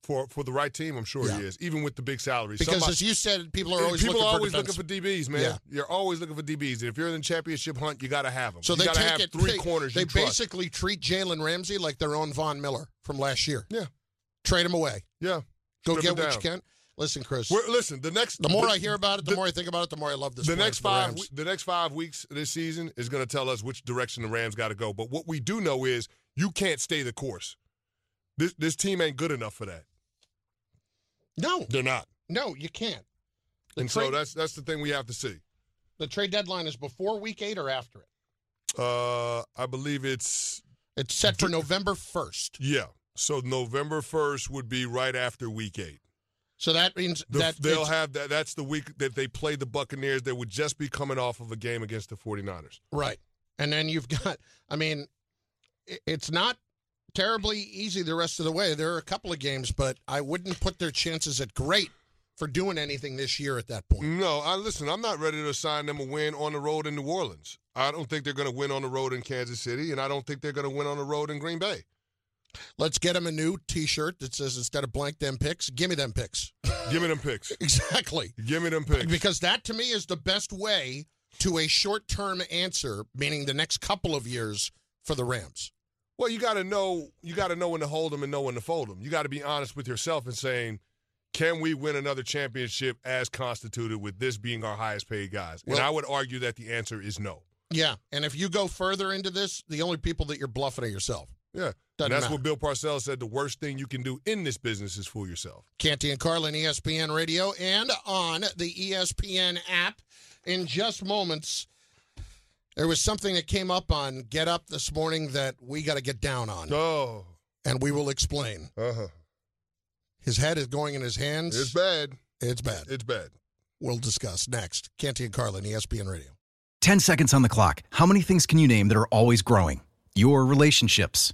for 0.03 0.25
for 0.27 0.45
the 0.45 0.51
right 0.51 0.73
team, 0.73 0.95
I'm 0.95 1.03
sure 1.03 1.27
Yeah. 1.27 1.37
he 1.39 1.45
is, 1.45 1.57
even 1.59 1.83
with 1.83 1.97
the 1.97 2.01
big 2.01 2.21
salary. 2.21 2.55
Because 2.55 2.75
Somebody- 2.75 2.91
as 2.93 3.01
you 3.01 3.13
said, 3.13 3.51
people 3.51 3.73
are 3.75 3.81
eh, 3.81 3.85
always 3.85 3.99
people 4.01 4.13
looking 4.15 4.27
are 4.27 4.31
for 4.31 4.35
always 4.37 4.51
defense- 4.53 4.77
looking 4.77 4.87
for 4.87 5.01
DBs, 5.01 5.27
man. 5.29 5.41
Yeah. 5.41 5.57
You're 5.69 5.91
always 5.91 6.21
looking 6.21 6.35
for 6.37 6.41
DBs. 6.41 6.79
And 6.79 6.83
if 6.89 6.97
you're 6.97 7.09
in 7.09 7.15
the 7.15 7.19
championship 7.19 7.77
hunt, 7.77 8.01
you 8.01 8.07
got 8.07 8.21
to 8.21 8.31
have 8.31 8.53
them. 8.53 8.63
So 8.63 8.73
you 8.73 8.77
they 8.79 8.85
got 8.85 8.93
to 8.95 8.99
take 9.01 9.09
have 9.11 9.19
it. 9.19 9.31
three 9.33 9.51
they, 9.51 9.57
corners 9.57 9.93
They 9.93 10.05
basically 10.05 10.69
treat 10.69 11.01
Jalen 11.01 11.43
Ramsey 11.43 11.77
like 11.77 11.97
their 11.97 12.15
own 12.15 12.31
Von 12.31 12.61
Miller 12.61 12.87
from 13.03 13.19
last 13.19 13.45
year. 13.45 13.65
Yeah. 13.69 13.87
Trade 14.43 14.65
him 14.65 14.73
away. 14.73 15.03
Yeah. 15.19 15.41
Go 15.85 15.97
Strip 15.97 16.15
get 16.15 16.23
what 16.25 16.35
you 16.35 16.41
can. 16.41 16.61
Listen, 16.97 17.23
Chris. 17.23 17.49
We're, 17.49 17.65
listen, 17.69 18.01
the 18.01 18.11
next 18.11 18.41
the 18.41 18.49
more 18.49 18.65
the, 18.67 18.73
I 18.73 18.77
hear 18.77 18.93
about 18.93 19.19
it, 19.19 19.25
the, 19.25 19.31
the- 19.31 19.37
more 19.37 19.45
I 19.47 19.51
think 19.51 19.67
about 19.69 19.83
it, 19.85 19.89
the 19.89 19.95
more 19.97 20.09
I 20.11 20.15
love 20.15 20.35
this. 20.35 20.45
the 20.47 20.55
next 20.57 20.79
for 20.79 20.83
the 20.89 20.89
five 20.89 21.15
the 21.31 21.45
next 21.45 21.63
five 21.63 21.93
weeks 21.93 22.25
of 22.29 22.35
this 22.35 22.49
season 22.49 22.91
is 22.97 23.07
going 23.07 23.23
to 23.23 23.27
tell 23.37 23.49
us 23.49 23.63
which 23.63 23.83
direction 23.83 24.23
the 24.23 24.29
Rams 24.29 24.53
got 24.55 24.67
to 24.67 24.75
go. 24.75 24.91
But 24.93 25.09
what 25.09 25.25
we 25.27 25.39
do 25.39 25.61
know 25.61 25.85
is 25.85 26.09
you 26.35 26.51
can't 26.51 26.81
stay 26.81 27.01
the 27.03 27.13
course. 27.13 27.55
This 28.37 28.53
this 28.57 28.75
team 28.75 28.99
ain't 28.99 29.15
good 29.15 29.31
enough 29.31 29.53
for 29.53 29.65
that. 29.65 29.83
No, 31.37 31.65
They're 31.69 31.83
not. 31.83 32.05
no, 32.27 32.53
you 32.55 32.67
can't. 32.69 33.05
And 33.77 33.89
trade, 33.89 34.05
so 34.05 34.11
that's 34.11 34.33
that's 34.33 34.53
the 34.55 34.61
thing 34.61 34.81
we 34.81 34.89
have 34.89 35.05
to 35.05 35.13
see. 35.13 35.37
the 35.99 36.07
trade 36.07 36.31
deadline 36.31 36.67
is 36.67 36.75
before 36.75 37.19
week 37.19 37.41
eight 37.41 37.57
or 37.57 37.69
after 37.69 37.99
it. 37.99 38.79
Uh, 38.79 39.39
I 39.57 39.65
believe 39.69 40.03
it's 40.03 40.61
It's 40.97 41.15
set 41.15 41.39
for 41.39 41.47
November 41.47 41.95
first. 41.95 42.57
yeah. 42.59 42.87
So 43.15 43.41
November 43.43 44.01
first 44.01 44.49
would 44.49 44.69
be 44.69 44.85
right 44.85 45.15
after 45.15 45.49
Week 45.49 45.77
Eight. 45.79 45.99
So 46.57 46.73
that 46.73 46.95
means 46.97 47.23
The, 47.29 47.39
that 47.39 47.55
they'll 47.57 47.85
have 47.85 48.13
that. 48.13 48.29
That's 48.29 48.53
the 48.53 48.63
week 48.63 48.97
that 48.97 49.15
they 49.15 49.27
play 49.27 49.55
the 49.55 49.65
Buccaneers. 49.65 50.23
They 50.23 50.33
would 50.33 50.49
just 50.49 50.77
be 50.77 50.89
coming 50.89 51.17
off 51.17 51.39
of 51.39 51.51
a 51.51 51.55
game 51.55 51.83
against 51.83 52.09
the 52.09 52.17
49ers. 52.17 52.81
Right. 52.91 53.17
And 53.57 53.71
then 53.71 53.87
you've 53.87 54.09
got, 54.09 54.37
I 54.69 54.75
mean, 54.75 55.07
it's 56.05 56.29
not 56.29 56.57
terribly 57.13 57.59
easy 57.59 58.01
the 58.03 58.15
rest 58.15 58.39
of 58.39 58.45
the 58.45 58.51
way. 58.51 58.73
There 58.75 58.93
are 58.93 58.97
a 58.97 59.03
couple 59.03 59.31
of 59.31 59.39
games, 59.39 59.71
but 59.71 59.97
I 60.07 60.19
wouldn't 60.21 60.59
put 60.59 60.79
their 60.79 60.91
chances 60.91 61.39
at 61.39 61.53
great 61.53 61.91
for 62.35 62.47
doing 62.47 62.77
anything 62.77 63.17
this 63.17 63.39
year 63.39 63.57
at 63.57 63.67
that 63.67 63.87
point. 63.89 64.03
No, 64.03 64.39
I 64.43 64.55
listen. 64.55 64.87
I'm 64.89 65.01
not 65.01 65.19
ready 65.19 65.37
to 65.37 65.49
assign 65.49 65.85
them 65.85 65.99
a 65.99 66.05
win 66.05 66.33
on 66.35 66.53
the 66.53 66.59
road 66.59 66.87
in 66.87 66.95
New 66.95 67.03
Orleans. 67.03 67.57
I 67.75 67.91
don't 67.91 68.09
think 68.09 68.23
they're 68.23 68.33
going 68.33 68.49
to 68.49 68.55
win 68.55 68.71
on 68.71 68.81
the 68.81 68.87
road 68.87 69.13
in 69.13 69.21
Kansas 69.21 69.59
City, 69.59 69.91
and 69.91 69.99
I 69.99 70.07
don't 70.07 70.25
think 70.25 70.41
they're 70.41 70.53
going 70.53 70.69
to 70.69 70.75
win 70.75 70.87
on 70.87 70.97
the 70.97 71.03
road 71.03 71.29
in 71.29 71.39
Green 71.39 71.59
Bay. 71.59 71.83
Let's 72.77 72.97
get 72.97 73.13
them 73.13 73.27
a 73.27 73.31
new 73.31 73.57
t 73.67 73.85
shirt 73.85 74.19
that 74.19 74.33
says 74.33 74.57
instead 74.57 74.83
of 74.83 74.91
blank 74.91 75.19
them 75.19 75.37
picks, 75.37 75.69
give 75.69 75.89
me 75.89 75.95
them 75.95 76.11
picks. 76.11 76.51
Give 76.91 77.01
me 77.01 77.07
them 77.07 77.19
picks. 77.19 77.51
exactly. 77.59 78.33
Give 78.45 78.63
me 78.63 78.69
them 78.69 78.85
picks. 78.85 79.05
Because 79.05 79.39
that 79.41 79.63
to 79.65 79.73
me 79.73 79.85
is 79.85 80.05
the 80.05 80.17
best 80.17 80.51
way 80.51 81.05
to 81.39 81.57
a 81.57 81.67
short 81.67 82.07
term 82.07 82.41
answer, 82.51 83.05
meaning 83.15 83.45
the 83.45 83.53
next 83.53 83.77
couple 83.77 84.15
of 84.15 84.27
years 84.27 84.71
for 85.03 85.15
the 85.15 85.23
Rams. 85.23 85.71
Well, 86.17 86.29
you 86.29 86.39
got 86.39 86.55
to 86.55 86.63
know. 86.63 87.09
You 87.21 87.33
got 87.33 87.47
to 87.47 87.55
know 87.55 87.69
when 87.69 87.81
to 87.81 87.87
hold 87.87 88.11
them 88.11 88.23
and 88.23 88.31
know 88.31 88.41
when 88.41 88.55
to 88.55 88.61
fold 88.61 88.89
them. 88.89 88.99
You 89.01 89.09
got 89.09 89.23
to 89.23 89.29
be 89.29 89.41
honest 89.41 89.75
with 89.75 89.87
yourself 89.87 90.25
and 90.25 90.35
saying, 90.35 90.79
"Can 91.33 91.61
we 91.61 91.73
win 91.73 91.95
another 91.95 92.23
championship 92.23 92.97
as 93.05 93.29
constituted 93.29 93.99
with 93.99 94.19
this 94.19 94.37
being 94.37 94.63
our 94.63 94.75
highest 94.75 95.07
paid 95.07 95.31
guys?" 95.31 95.63
And 95.65 95.79
I 95.79 95.89
would 95.89 96.05
argue 96.09 96.39
that 96.39 96.57
the 96.57 96.73
answer 96.73 97.01
is 97.01 97.19
no. 97.19 97.43
Yeah, 97.71 97.95
and 98.11 98.25
if 98.25 98.35
you 98.35 98.49
go 98.49 98.67
further 98.67 99.13
into 99.13 99.29
this, 99.29 99.63
the 99.69 99.81
only 99.83 99.97
people 99.97 100.25
that 100.27 100.39
you're 100.39 100.47
bluffing 100.47 100.83
are 100.83 100.87
yourself. 100.87 101.29
Yeah. 101.53 101.71
Doesn't 101.97 102.13
and 102.13 102.13
that's 102.13 102.21
matter. 102.25 102.33
what 102.35 102.43
Bill 102.43 102.55
Parcells 102.57 103.01
said 103.01 103.19
the 103.19 103.25
worst 103.25 103.59
thing 103.59 103.77
you 103.77 103.87
can 103.87 104.03
do 104.03 104.21
in 104.25 104.43
this 104.45 104.57
business 104.57 104.97
is 104.97 105.05
fool 105.07 105.27
yourself. 105.27 105.65
Canty 105.79 106.11
and 106.11 106.19
Carlin, 106.19 106.53
ESPN 106.55 107.13
Radio, 107.13 107.51
and 107.59 107.91
on 108.05 108.41
the 108.55 108.73
ESPN 108.73 109.59
app. 109.69 109.99
In 110.45 110.65
just 110.65 111.03
moments, 111.03 111.67
there 112.77 112.87
was 112.87 113.01
something 113.01 113.35
that 113.35 113.47
came 113.47 113.69
up 113.69 113.91
on 113.91 114.21
Get 114.29 114.47
Up 114.47 114.67
this 114.67 114.93
morning 114.93 115.29
that 115.31 115.55
we 115.61 115.81
got 115.81 115.97
to 115.97 116.01
get 116.03 116.21
down 116.21 116.49
on, 116.49 116.71
Oh. 116.71 117.25
and 117.65 117.81
we 117.81 117.91
will 117.91 118.07
explain. 118.09 118.69
Uh-huh. 118.77 119.07
His 120.21 120.37
head 120.37 120.57
is 120.57 120.67
going 120.67 120.95
in 120.95 121.01
his 121.01 121.17
hands. 121.17 121.59
It's 121.59 121.73
bad. 121.73 122.13
It's 122.39 122.61
bad. 122.61 122.85
It's 122.87 123.03
bad. 123.03 123.29
We'll 123.81 123.97
discuss 123.97 124.47
next. 124.47 124.89
Canty 124.97 125.25
and 125.25 125.33
Carlin, 125.33 125.65
ESPN 125.65 126.07
Radio. 126.09 126.31
10 126.81 127.01
seconds 127.01 127.33
on 127.33 127.41
the 127.41 127.49
clock. 127.49 127.83
How 127.91 128.05
many 128.05 128.21
things 128.21 128.45
can 128.45 128.57
you 128.59 128.67
name 128.67 128.87
that 128.87 128.97
are 128.97 129.07
always 129.07 129.41
growing? 129.41 129.81
Your 130.15 130.45
relationships, 130.45 131.33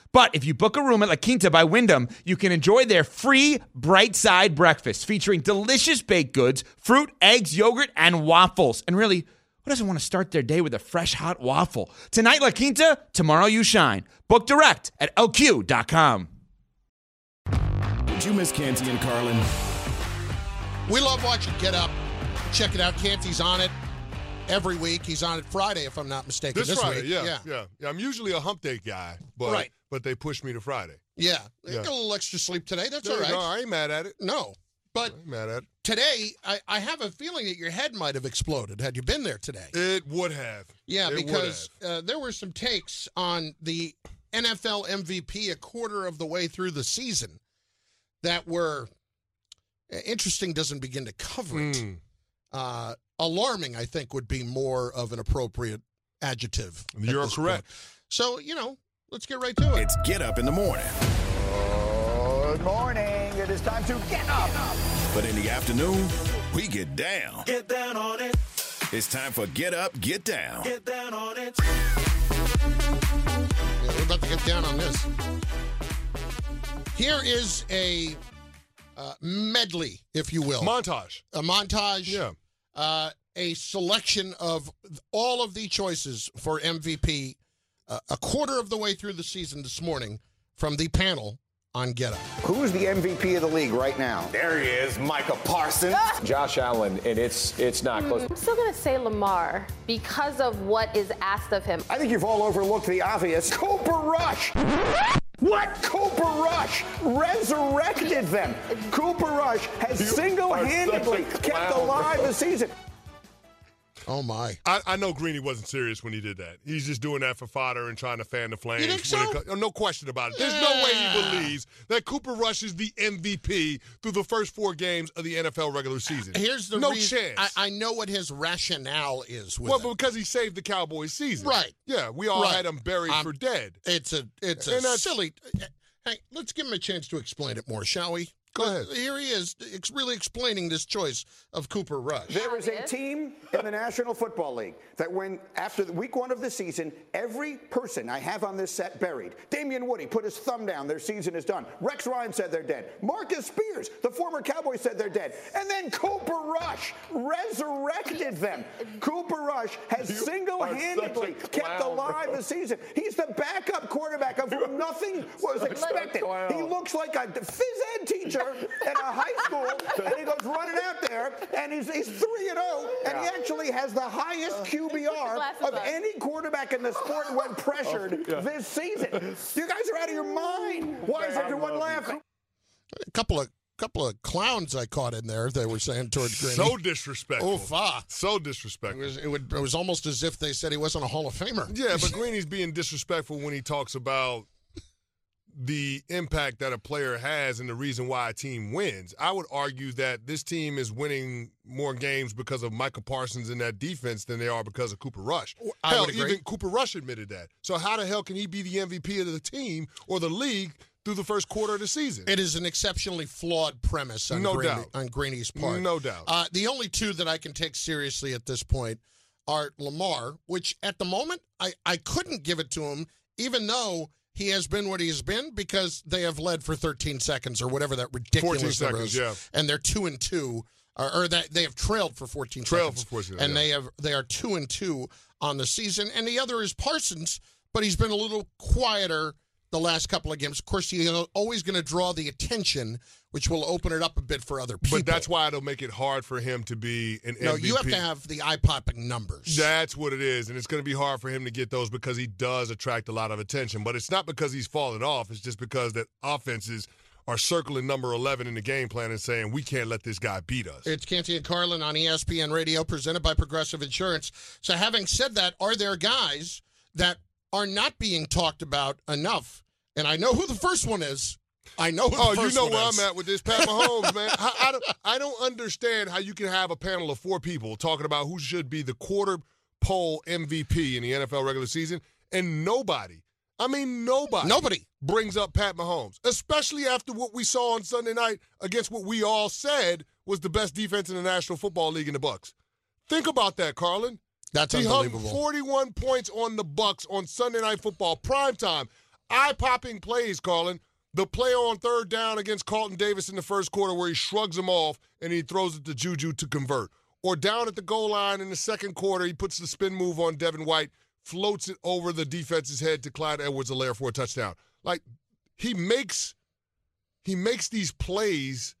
But 0.13 0.35
if 0.35 0.43
you 0.43 0.53
book 0.53 0.75
a 0.75 0.81
room 0.81 1.03
at 1.03 1.09
La 1.09 1.15
Quinta 1.15 1.49
by 1.49 1.63
Wyndham, 1.63 2.09
you 2.25 2.35
can 2.35 2.51
enjoy 2.51 2.85
their 2.85 3.03
free 3.03 3.59
bright 3.73 4.15
side 4.15 4.55
breakfast 4.55 5.05
featuring 5.05 5.39
delicious 5.41 6.01
baked 6.01 6.33
goods, 6.33 6.63
fruit, 6.77 7.11
eggs, 7.21 7.57
yogurt, 7.57 7.89
and 7.95 8.25
waffles. 8.25 8.83
And 8.87 8.97
really, 8.97 9.19
who 9.63 9.69
doesn't 9.69 9.87
want 9.87 9.97
to 9.99 10.03
start 10.05 10.31
their 10.31 10.41
day 10.41 10.59
with 10.59 10.73
a 10.73 10.79
fresh 10.79 11.13
hot 11.13 11.39
waffle? 11.39 11.89
Tonight, 12.11 12.41
La 12.41 12.51
Quinta, 12.51 12.97
tomorrow, 13.13 13.45
you 13.45 13.63
shine. 13.63 14.05
Book 14.27 14.47
direct 14.47 14.91
at 14.99 15.15
lq.com. 15.15 16.27
Did 18.05 18.25
you 18.25 18.33
miss 18.33 18.51
Canty 18.51 18.89
and 18.89 18.99
Carlin? 19.01 19.39
We 20.89 20.99
love 20.99 21.23
watching 21.23 21.53
Get 21.59 21.73
Up. 21.73 21.89
Check 22.51 22.75
it 22.75 22.81
out. 22.81 22.97
Canty's 22.97 23.39
on 23.39 23.61
it 23.61 23.71
every 24.49 24.75
week. 24.75 25.05
He's 25.05 25.23
on 25.23 25.39
it 25.39 25.45
Friday, 25.45 25.85
if 25.85 25.97
I'm 25.97 26.09
not 26.09 26.27
mistaken. 26.27 26.61
This, 26.61 26.77
Friday, 26.77 27.03
week. 27.03 27.11
yeah, 27.11 27.23
yeah. 27.23 27.37
yeah. 27.45 27.65
Yeah, 27.79 27.89
I'm 27.89 27.97
usually 27.99 28.33
a 28.33 28.39
hump 28.39 28.61
day 28.61 28.79
guy, 28.83 29.17
but 29.37 29.53
Right. 29.53 29.71
But 29.91 30.03
they 30.03 30.15
pushed 30.15 30.43
me 30.43 30.53
to 30.53 30.61
Friday. 30.61 30.95
Yeah. 31.17 31.37
Yeah. 31.63 31.75
Got 31.75 31.87
a 31.87 31.93
little 31.93 32.13
extra 32.15 32.39
sleep 32.39 32.65
today. 32.65 32.87
That's 32.89 33.07
all 33.07 33.17
you 33.19 33.35
I 33.35 33.59
ain't 33.59 33.69
mad 33.69 33.91
at 33.91 34.05
it. 34.07 34.13
No. 34.19 34.53
But 34.93 35.13
I 35.13 35.29
mad 35.29 35.49
at 35.49 35.63
it. 35.63 35.69
today, 35.83 36.31
I, 36.43 36.59
I 36.67 36.79
have 36.79 37.01
a 37.01 37.11
feeling 37.11 37.45
that 37.45 37.57
your 37.57 37.69
head 37.69 37.93
might 37.93 38.15
have 38.15 38.25
exploded 38.25 38.81
had 38.81 38.95
you 38.95 39.03
been 39.03 39.23
there 39.23 39.37
today. 39.37 39.67
It 39.73 40.07
would 40.07 40.31
have. 40.31 40.65
Yeah, 40.87 41.09
It 41.09 41.17
because 41.17 41.69
have. 41.81 41.91
uh, 41.91 42.01
there 42.01 42.19
were 42.19 42.31
some 42.31 42.51
takes 42.51 43.07
on 43.15 43.53
the 43.61 43.93
NFL 44.33 44.87
MVP 44.87 45.51
a 45.51 45.55
quarter 45.55 46.07
of 46.07 46.17
the 46.17 46.25
way 46.25 46.47
through 46.47 46.71
the 46.71 46.83
season 46.83 47.39
that 48.23 48.47
were 48.47 48.87
uh, 49.93 49.97
interesting, 50.05 50.53
doesn't 50.53 50.79
begin 50.79 51.05
to 51.05 51.13
cover 51.13 51.59
it. 51.59 51.75
Mm. 51.75 51.97
Uh, 52.53 52.95
alarming, 53.19 53.75
I 53.75 53.85
think, 53.85 54.13
would 54.13 54.27
be 54.27 54.43
more 54.43 54.91
of 54.93 55.13
an 55.13 55.19
appropriate 55.19 55.81
adjective. 56.21 56.85
You're 56.97 57.27
correct. 57.27 57.63
point. 57.63 57.65
So, 58.09 58.39
you 58.39 58.55
know, 58.55 58.77
let's 59.11 59.25
get 59.25 59.41
right 59.41 59.55
to 59.57 59.75
it. 59.75 59.81
It's 59.81 59.95
Get 60.03 60.21
Up 60.21 60.39
in 60.39 60.45
the 60.45 60.51
Morning. 60.51 60.85
Good 62.45 62.61
morning. 62.61 63.33
It 63.37 63.49
is 63.49 63.61
time 63.61 63.83
to 63.85 63.99
get 64.09 64.27
up. 64.29 64.49
But 65.13 65.25
in 65.25 65.35
the 65.35 65.49
afternoon, 65.49 66.07
we 66.55 66.67
get 66.67 66.95
down. 66.95 67.43
Get 67.45 67.67
down 67.67 67.97
on 67.97 68.21
it. 68.21 68.35
It's 68.91 69.09
time 69.11 69.31
for 69.31 69.47
Get 69.47 69.73
Up, 69.73 69.99
Get 70.01 70.23
Down. 70.23 70.63
Get 70.63 70.85
down 70.85 71.13
on 71.13 71.37
it. 71.37 71.55
Yeah, 71.59 72.75
we're 73.97 74.03
about 74.03 74.21
to 74.21 74.29
get 74.29 74.45
down 74.45 74.65
on 74.65 74.77
this. 74.77 75.05
Here 76.95 77.19
is 77.23 77.65
a 77.71 78.15
uh, 78.97 79.13
medley, 79.21 79.99
if 80.13 80.31
you 80.33 80.41
will, 80.41 80.61
Montage. 80.61 81.21
a 81.33 81.41
montage. 81.41 82.11
Yeah. 82.11 82.31
uh, 82.75 83.11
a 83.37 83.53
selection 83.53 84.33
of 84.41 84.69
all 85.13 85.41
of 85.41 85.53
the 85.53 85.69
choices 85.69 86.29
for 86.37 86.59
MVP 86.59 87.35
a 88.09 88.17
quarter 88.17 88.59
of 88.59 88.69
the 88.69 88.77
way 88.77 88.93
through 88.93 89.13
the 89.13 89.23
season 89.23 89.63
this 89.63 89.81
morning 89.81 90.19
from 90.55 90.75
the 90.75 90.87
panel 90.87 91.39
on 91.73 91.93
Get 91.93 92.13
Up. 92.13 92.19
Who's 92.43 92.71
the 92.71 92.85
MVP 92.85 93.35
of 93.35 93.41
the 93.41 93.47
league 93.47 93.71
right 93.71 93.97
now? 93.97 94.27
There 94.31 94.59
he 94.59 94.67
is, 94.67 94.99
Micah 94.99 95.37
Parsons. 95.45 95.95
Ah! 95.97 96.19
Josh 96.23 96.57
Allen, 96.57 96.99
and 97.05 97.17
it's 97.17 97.57
it's 97.59 97.83
not 97.83 98.03
hmm, 98.03 98.09
close. 98.09 98.23
I'm 98.29 98.35
still 98.35 98.55
going 98.55 98.73
to 98.73 98.77
say 98.77 98.97
Lamar 98.97 99.65
because 99.87 100.39
of 100.41 100.61
what 100.61 100.95
is 100.95 101.11
asked 101.21 101.53
of 101.53 101.65
him. 101.65 101.81
I 101.89 101.97
think 101.97 102.11
you've 102.11 102.25
all 102.25 102.43
overlooked 102.43 102.87
the 102.87 103.01
obvious. 103.01 103.55
Cooper 103.55 103.91
Rush. 103.91 104.51
What? 105.39 105.73
Cooper 105.81 106.23
Rush 106.23 106.83
resurrected 107.01 108.27
them. 108.27 108.53
Cooper 108.91 109.25
Rush 109.25 109.65
has 109.79 110.15
single-handedly 110.15 111.25
kept 111.41 111.73
alive 111.73 112.21
the 112.21 112.33
season. 112.33 112.69
Oh 114.07 114.23
my! 114.23 114.57
I, 114.65 114.79
I 114.85 114.95
know 114.95 115.13
Greeny 115.13 115.39
wasn't 115.39 115.67
serious 115.67 116.03
when 116.03 116.13
he 116.13 116.21
did 116.21 116.37
that. 116.37 116.57
He's 116.65 116.85
just 116.87 117.01
doing 117.01 117.21
that 117.21 117.37
for 117.37 117.47
fodder 117.47 117.89
and 117.89 117.97
trying 117.97 118.17
to 118.17 118.23
fan 118.25 118.49
the 118.51 118.57
flames. 118.57 118.85
think 118.85 119.05
so? 119.05 119.17
co- 119.31 119.43
oh, 119.49 119.55
no 119.55 119.71
question 119.71 120.09
about 120.09 120.31
it. 120.31 120.37
There's 120.39 120.53
no 120.53 120.83
way 120.83 120.91
he 120.93 121.21
believes 121.39 121.67
that 121.87 122.05
Cooper 122.05 122.33
Rush 122.33 122.63
is 122.63 122.75
the 122.75 122.91
MVP 122.97 123.79
through 124.01 124.11
the 124.13 124.23
first 124.23 124.53
four 124.55 124.73
games 124.73 125.09
of 125.11 125.23
the 125.23 125.35
NFL 125.35 125.73
regular 125.73 125.99
season. 125.99 126.33
Here's 126.35 126.69
the 126.69 126.79
no 126.79 126.91
reason. 126.91 127.17
chance. 127.19 127.53
I, 127.57 127.67
I 127.67 127.69
know 127.69 127.93
what 127.93 128.09
his 128.09 128.31
rationale 128.31 129.23
is 129.27 129.59
with 129.59 129.69
well, 129.69 129.79
it. 129.91 129.97
because 129.97 130.15
he 130.15 130.23
saved 130.23 130.55
the 130.55 130.61
Cowboys 130.61 131.13
season. 131.13 131.47
Right. 131.47 131.73
Yeah, 131.85 132.09
we 132.09 132.27
all 132.27 132.43
Right. 132.43 132.55
had 132.55 132.65
him 132.65 132.77
buried 132.77 133.11
Um, 133.11 133.23
for 133.23 133.33
dead. 133.33 133.73
It's 133.85 134.13
a 134.13 134.27
it's 134.41 134.67
a 134.67 134.75
And 134.75 134.83
that's- 134.83 135.01
silly. 135.01 135.33
Hey, 136.05 136.17
let's 136.31 136.51
give 136.51 136.65
him 136.65 136.73
a 136.73 136.79
chance 136.79 137.07
to 137.09 137.17
explain 137.17 137.57
it 137.57 137.67
more, 137.67 137.85
shall 137.85 138.13
we? 138.13 138.29
Go 138.53 138.65
ahead. 138.65 138.87
Here 138.93 139.17
he 139.17 139.27
is, 139.27 139.55
ex- 139.73 139.91
really 139.91 140.13
explaining 140.13 140.67
this 140.67 140.83
choice 140.83 141.25
of 141.53 141.69
Cooper 141.69 142.01
Rush. 142.01 142.27
There 142.27 142.57
is 142.57 142.67
a 142.67 142.83
team 142.83 143.33
in 143.53 143.63
the 143.63 143.71
National 143.71 144.13
Football 144.13 144.55
League 144.55 144.75
that 144.97 145.09
when 145.09 145.39
after 145.55 145.85
the 145.85 145.93
week 145.93 146.17
one 146.17 146.31
of 146.31 146.41
the 146.41 146.51
season, 146.51 146.91
every 147.13 147.55
person 147.55 148.09
I 148.09 148.19
have 148.19 148.43
on 148.43 148.57
this 148.57 148.69
set 148.69 148.99
buried. 148.99 149.35
Damien 149.49 149.87
Woody 149.87 150.05
put 150.05 150.25
his 150.25 150.37
thumb 150.37 150.65
down, 150.65 150.85
their 150.85 150.99
season 150.99 151.33
is 151.33 151.45
done. 151.45 151.65
Rex 151.79 152.05
Ryan 152.05 152.33
said 152.33 152.51
they're 152.51 152.61
dead. 152.61 152.91
Marcus 153.01 153.45
Spears, 153.45 153.89
the 154.03 154.09
former 154.09 154.41
Cowboy, 154.41 154.75
said 154.75 154.97
they're 154.97 155.07
dead. 155.07 155.33
And 155.55 155.69
then 155.69 155.89
Cooper 155.89 156.33
Rush 156.33 156.93
resurrected 157.09 158.35
them. 158.35 158.65
Cooper 158.99 159.43
Rush 159.43 159.77
has 159.89 160.09
single-handedly 160.25 161.35
kept 161.51 161.53
clown, 161.53 161.81
alive 161.81 162.25
bro. 162.25 162.35
the 162.35 162.43
season. 162.43 162.79
He's 162.95 163.15
the 163.15 163.33
backup 163.37 163.89
quarterback 163.89 164.39
of 164.39 164.51
whom 164.51 164.77
nothing 164.77 165.23
was 165.41 165.63
expected. 165.63 166.23
He 166.53 166.61
looks 166.61 166.93
like 166.93 167.15
a 167.15 167.27
phys 167.27 167.61
ed 168.01 168.07
teacher 168.07 168.40
at 168.87 168.99
a 168.99 169.03
high 169.03 169.33
school, 169.43 169.67
and 170.05 170.15
he 170.17 170.23
goes 170.25 170.39
running 170.43 170.75
out 170.83 171.01
there, 171.07 171.33
and 171.57 171.71
he's, 171.73 171.91
he's 171.93 172.07
3 172.07 172.49
and 172.49 172.57
0, 172.57 172.89
and 173.07 173.17
he 173.19 173.25
actually 173.27 173.71
has 173.71 173.93
the 173.93 174.01
highest 174.01 174.63
QBR 174.65 174.91
Glasses 175.35 175.67
of 175.67 175.73
on. 175.75 175.81
any 175.85 176.13
quarterback 176.19 176.73
in 176.73 176.81
the 176.83 176.93
sport 176.93 177.27
when 177.35 177.55
pressured 177.55 178.25
this 178.25 178.67
season. 178.67 179.35
You 179.55 179.67
guys 179.67 179.89
are 179.93 179.97
out 179.97 180.09
of 180.09 180.13
your 180.15 180.23
mind. 180.33 180.97
Why 181.05 181.25
is 181.25 181.35
everyone 181.37 181.79
laughing? 181.79 182.19
A 183.07 183.11
couple 183.11 183.39
of 183.39 183.49
couple 183.77 184.07
of 184.07 184.21
clowns 184.21 184.75
I 184.75 184.85
caught 184.85 185.15
in 185.15 185.25
there. 185.25 185.49
They 185.49 185.65
were 185.65 185.79
saying 185.79 186.11
towards 186.11 186.39
Greeny. 186.39 186.53
So 186.53 186.77
disrespectful. 186.77 187.53
Oof, 187.55 187.73
ah. 187.73 188.03
So 188.09 188.35
It 188.35 188.43
disrespectful. 188.43 189.01
was, 189.01 189.17
it, 189.17 189.27
would, 189.27 189.51
it 189.51 189.59
was 189.59 189.73
almost 189.73 190.05
as 190.05 190.21
if 190.21 190.37
they 190.37 190.53
said 190.53 190.71
he 190.71 190.77
wasn't 190.77 191.03
a 191.03 191.07
Hall 191.07 191.25
of 191.25 191.33
Famer. 191.33 191.67
Yeah, 191.75 191.97
but 191.99 192.11
Greeny's 192.11 192.45
being 192.45 192.73
disrespectful 192.73 193.39
when 193.39 193.55
he 193.55 193.61
talks 193.63 193.95
about 193.95 194.45
the 195.57 196.01
impact 196.09 196.59
that 196.59 196.73
a 196.73 196.77
player 196.77 197.17
has 197.17 197.59
and 197.59 197.69
the 197.69 197.75
reason 197.75 198.07
why 198.07 198.29
a 198.29 198.33
team 198.33 198.71
wins. 198.73 199.13
I 199.19 199.31
would 199.31 199.45
argue 199.51 199.91
that 199.93 200.25
this 200.27 200.43
team 200.43 200.77
is 200.77 200.91
winning 200.91 201.51
more 201.65 201.93
games 201.93 202.33
because 202.33 202.63
of 202.63 202.71
Micah 202.73 203.01
Parsons 203.01 203.49
in 203.49 203.57
that 203.59 203.79
defense 203.79 204.25
than 204.25 204.39
they 204.39 204.47
are 204.47 204.63
because 204.63 204.91
of 204.91 204.99
Cooper 204.99 205.21
Rush. 205.21 205.55
I 205.83 205.89
hell, 205.93 206.09
even 206.11 206.39
Cooper 206.43 206.67
Rush 206.67 206.95
admitted 206.95 207.29
that. 207.29 207.47
So 207.61 207.77
how 207.77 207.97
the 207.97 208.05
hell 208.05 208.23
can 208.23 208.35
he 208.35 208.47
be 208.47 208.61
the 208.61 208.75
MVP 208.75 209.21
of 209.21 209.31
the 209.31 209.39
team 209.39 209.87
or 210.07 210.19
the 210.19 210.29
league 210.29 210.73
through 211.03 211.15
the 211.15 211.23
first 211.23 211.49
quarter 211.49 211.73
of 211.73 211.79
the 211.79 211.87
season. 211.87 212.25
It 212.27 212.39
is 212.39 212.55
an 212.55 212.65
exceptionally 212.65 213.25
flawed 213.25 213.81
premise 213.81 214.29
on, 214.29 214.43
No 214.43 214.53
Greeny, 214.53 214.75
doubt. 214.75 214.85
on 214.93 215.07
Greeny's 215.07 215.51
part. 215.51 215.81
No 215.81 215.99
doubt. 215.99 216.25
Uh, 216.27 216.45
the 216.51 216.67
only 216.67 216.87
two 216.89 217.13
that 217.13 217.27
I 217.27 217.37
can 217.37 217.53
take 217.53 217.75
seriously 217.75 218.33
at 218.33 218.45
this 218.45 218.61
point 218.63 218.99
are 219.47 219.71
Lamar, 219.79 220.37
which 220.45 220.75
at 220.83 220.99
the 220.99 221.05
moment 221.05 221.41
I, 221.59 221.73
I 221.85 221.97
couldn't 221.97 222.43
give 222.43 222.59
it 222.59 222.69
to 222.71 222.83
him, 222.83 223.07
even 223.37 223.65
though 223.67 224.11
he 224.33 224.49
has 224.49 224.67
been 224.67 224.89
what 224.89 224.99
he 224.99 225.07
has 225.07 225.21
been, 225.21 225.51
because 225.53 226.01
they 226.05 226.21
have 226.21 226.39
led 226.39 226.63
for 226.63 226.75
13 226.75 227.19
seconds 227.19 227.61
or 227.61 227.67
whatever 227.67 227.95
that 227.97 228.07
ridiculous 228.13 228.61
14 228.79 228.87
number 228.87 229.07
seconds, 229.07 229.15
is. 229.15 229.19
yeah. 229.53 229.59
And 229.59 229.67
they're 229.69 229.77
two 229.77 230.05
and 230.05 230.19
two, 230.19 230.63
or, 230.95 231.23
or 231.23 231.27
that 231.27 231.51
they 231.51 231.63
have 231.63 231.75
trailed 231.75 232.15
for 232.15 232.27
14 232.27 232.63
Trailed 232.63 232.97
seconds. 232.97 233.03
for 233.03 233.23
14, 233.23 233.39
and 233.39 233.53
yeah. 233.53 233.59
they 233.59 233.69
have 233.69 233.89
they 234.01 234.13
are 234.13 234.23
two 234.23 234.55
and 234.55 234.69
two 234.69 235.07
on 235.41 235.57
the 235.57 235.65
season. 235.65 236.09
And 236.15 236.27
the 236.27 236.39
other 236.39 236.61
is 236.61 236.73
Parsons, 236.73 237.39
but 237.73 237.83
he's 237.83 237.95
been 237.95 238.11
a 238.11 238.15
little 238.15 238.47
quieter 238.57 239.33
the 239.71 239.79
last 239.79 240.09
couple 240.09 240.31
of 240.31 240.37
games. 240.37 240.59
Of 240.59 240.65
course, 240.65 240.89
he's 240.89 241.09
always 241.33 241.63
going 241.63 241.75
to 241.75 241.81
draw 241.81 242.11
the 242.13 242.27
attention, 242.27 242.99
which 243.31 243.49
will 243.49 243.65
open 243.65 243.91
it 243.91 244.01
up 244.01 244.17
a 244.17 244.21
bit 244.21 244.43
for 244.43 244.59
other 244.59 244.77
people. 244.77 244.99
But 244.99 245.05
that's 245.05 245.27
why 245.27 245.47
it'll 245.47 245.61
make 245.61 245.81
it 245.81 245.89
hard 245.89 246.25
for 246.25 246.39
him 246.39 246.63
to 246.63 246.75
be 246.75 247.19
an 247.23 247.37
no, 247.41 247.55
MVP. 247.55 247.63
you 247.63 247.75
have 247.75 247.87
to 247.87 247.95
have 247.95 248.27
the 248.27 248.41
eye 248.41 248.57
popping 248.57 249.07
numbers. 249.07 249.55
That's 249.55 249.95
what 249.95 250.13
it 250.13 250.21
is, 250.21 250.49
and 250.49 250.57
it's 250.57 250.67
going 250.67 250.81
to 250.81 250.85
be 250.85 250.93
hard 250.93 251.21
for 251.21 251.29
him 251.29 251.45
to 251.45 251.51
get 251.51 251.69
those 251.69 251.89
because 251.89 252.17
he 252.17 252.27
does 252.27 252.69
attract 252.69 253.07
a 253.07 253.13
lot 253.13 253.31
of 253.31 253.39
attention. 253.39 253.83
But 253.83 253.95
it's 253.95 254.11
not 254.11 254.25
because 254.25 254.51
he's 254.51 254.67
fallen 254.67 255.01
off; 255.01 255.31
it's 255.31 255.39
just 255.39 255.59
because 255.59 255.93
that 255.93 256.07
offenses 256.21 256.87
are 257.27 257.37
circling 257.37 257.87
number 257.87 258.11
eleven 258.13 258.47
in 258.47 258.55
the 258.55 258.61
game 258.61 258.89
plan 258.89 259.11
and 259.11 259.21
saying 259.21 259.51
we 259.51 259.63
can't 259.63 259.87
let 259.87 260.03
this 260.03 260.19
guy 260.19 260.41
beat 260.41 260.67
us. 260.67 260.85
It's 260.85 261.05
Canty 261.05 261.37
and 261.37 261.45
Carlin 261.45 261.81
on 261.81 261.95
ESPN 261.95 262.51
Radio, 262.51 262.83
presented 262.83 263.23
by 263.23 263.35
Progressive 263.35 263.81
Insurance. 263.81 264.31
So, 264.61 264.73
having 264.73 265.05
said 265.05 265.35
that, 265.35 265.53
are 265.61 265.75
there 265.75 265.95
guys 265.95 266.61
that 266.95 267.17
are 267.53 267.67
not 267.67 267.97
being 267.99 268.25
talked 268.25 268.61
about 268.61 268.99
enough? 269.07 269.63
And 269.95 270.07
I 270.07 270.15
know 270.17 270.33
who 270.33 270.47
the 270.47 270.53
first 270.55 270.87
one 270.87 271.01
is. 271.01 271.37
I 271.77 271.91
know 271.91 272.09
who 272.09 272.15
the 272.15 272.21
Oh, 272.21 272.31
you 272.47 272.53
know 272.53 272.67
where 272.67 272.89
is. 272.89 272.99
I'm 272.99 273.05
at 273.05 273.15
with 273.15 273.25
this, 273.25 273.41
Pat 273.41 273.67
Mahomes, 273.67 274.13
man. 274.15 274.29
I, 274.39 274.53
I, 274.63 274.71
don't, 274.71 274.83
I 275.05 275.17
don't 275.19 275.41
understand 275.43 276.09
how 276.09 276.19
you 276.19 276.33
can 276.33 276.47
have 276.47 276.71
a 276.71 276.75
panel 276.75 277.11
of 277.11 277.19
four 277.19 277.39
people 277.39 277.75
talking 277.75 278.05
about 278.05 278.25
who 278.27 278.39
should 278.39 278.69
be 278.69 278.81
the 278.81 278.93
quarter 278.95 279.37
pole 279.79 280.23
MVP 280.27 280.95
in 280.95 281.03
the 281.03 281.11
NFL 281.11 281.45
regular 281.45 281.67
season, 281.67 282.01
and 282.31 282.63
nobody, 282.65 283.21
I 283.59 283.67
mean 283.67 284.05
nobody, 284.05 284.47
Nobody. 284.47 284.85
brings 285.01 285.35
up 285.37 285.53
Pat 285.53 285.75
Mahomes, 285.75 286.19
especially 286.23 286.85
after 286.87 287.13
what 287.13 287.33
we 287.33 287.43
saw 287.43 287.75
on 287.75 287.83
Sunday 287.83 288.13
night 288.13 288.39
against 288.61 288.91
what 288.91 289.03
we 289.05 289.23
all 289.23 289.49
said 289.49 290.03
was 290.25 290.39
the 290.39 290.49
best 290.49 290.73
defense 290.75 291.09
in 291.09 291.15
the 291.15 291.21
National 291.21 291.57
Football 291.57 291.91
League 291.91 292.07
in 292.07 292.13
the 292.13 292.19
Bucks. 292.19 292.53
Think 293.07 293.27
about 293.27 293.57
that, 293.57 293.75
Carlin. 293.75 294.19
That's 294.53 294.73
He 294.73 294.83
hung 294.83 295.09
41 295.09 295.93
points 295.93 296.29
on 296.29 296.55
the 296.55 296.63
Bucks 296.63 297.05
on 297.09 297.25
Sunday 297.25 297.61
Night 297.61 297.81
Football 297.81 298.17
prime 298.17 298.55
time. 298.55 298.89
Eye-popping 299.29 299.99
plays, 300.01 300.39
Carlin. 300.39 300.79
The 301.13 301.25
play 301.27 301.51
on 301.51 301.77
third 301.77 302.09
down 302.09 302.37
against 302.37 302.65
Carlton 302.65 302.97
Davis 302.97 303.29
in 303.29 303.35
the 303.35 303.41
first 303.41 303.71
quarter 303.71 303.93
where 303.93 304.07
he 304.09 304.13
shrugs 304.13 304.57
him 304.57 304.69
off 304.69 304.97
and 305.21 305.31
he 305.31 305.41
throws 305.41 305.75
it 305.77 305.85
to 305.85 305.93
Juju 305.95 306.33
to 306.33 306.47
convert. 306.47 306.89
Or 307.23 307.35
down 307.35 307.67
at 307.67 307.75
the 307.75 307.81
goal 307.81 308.09
line 308.11 308.41
in 308.41 308.49
the 308.49 308.55
second 308.55 308.95
quarter, 308.95 309.25
he 309.25 309.33
puts 309.33 309.57
the 309.57 309.67
spin 309.67 309.93
move 309.93 310.19
on 310.19 310.35
Devin 310.35 310.65
White, 310.65 310.89
floats 311.23 311.67
it 311.69 311.77
over 311.83 312.11
the 312.11 312.25
defense's 312.25 312.79
head 312.79 313.03
to 313.03 313.11
Clyde 313.11 313.41
Edwards-Helaire 313.41 313.95
for 313.95 314.09
a 314.09 314.11
touchdown. 314.11 314.55
Like 314.83 315.01
he 315.57 315.73
makes 315.73 316.33
he 317.23 317.35
makes 317.35 317.69
these 317.69 317.91
plays 317.91 318.75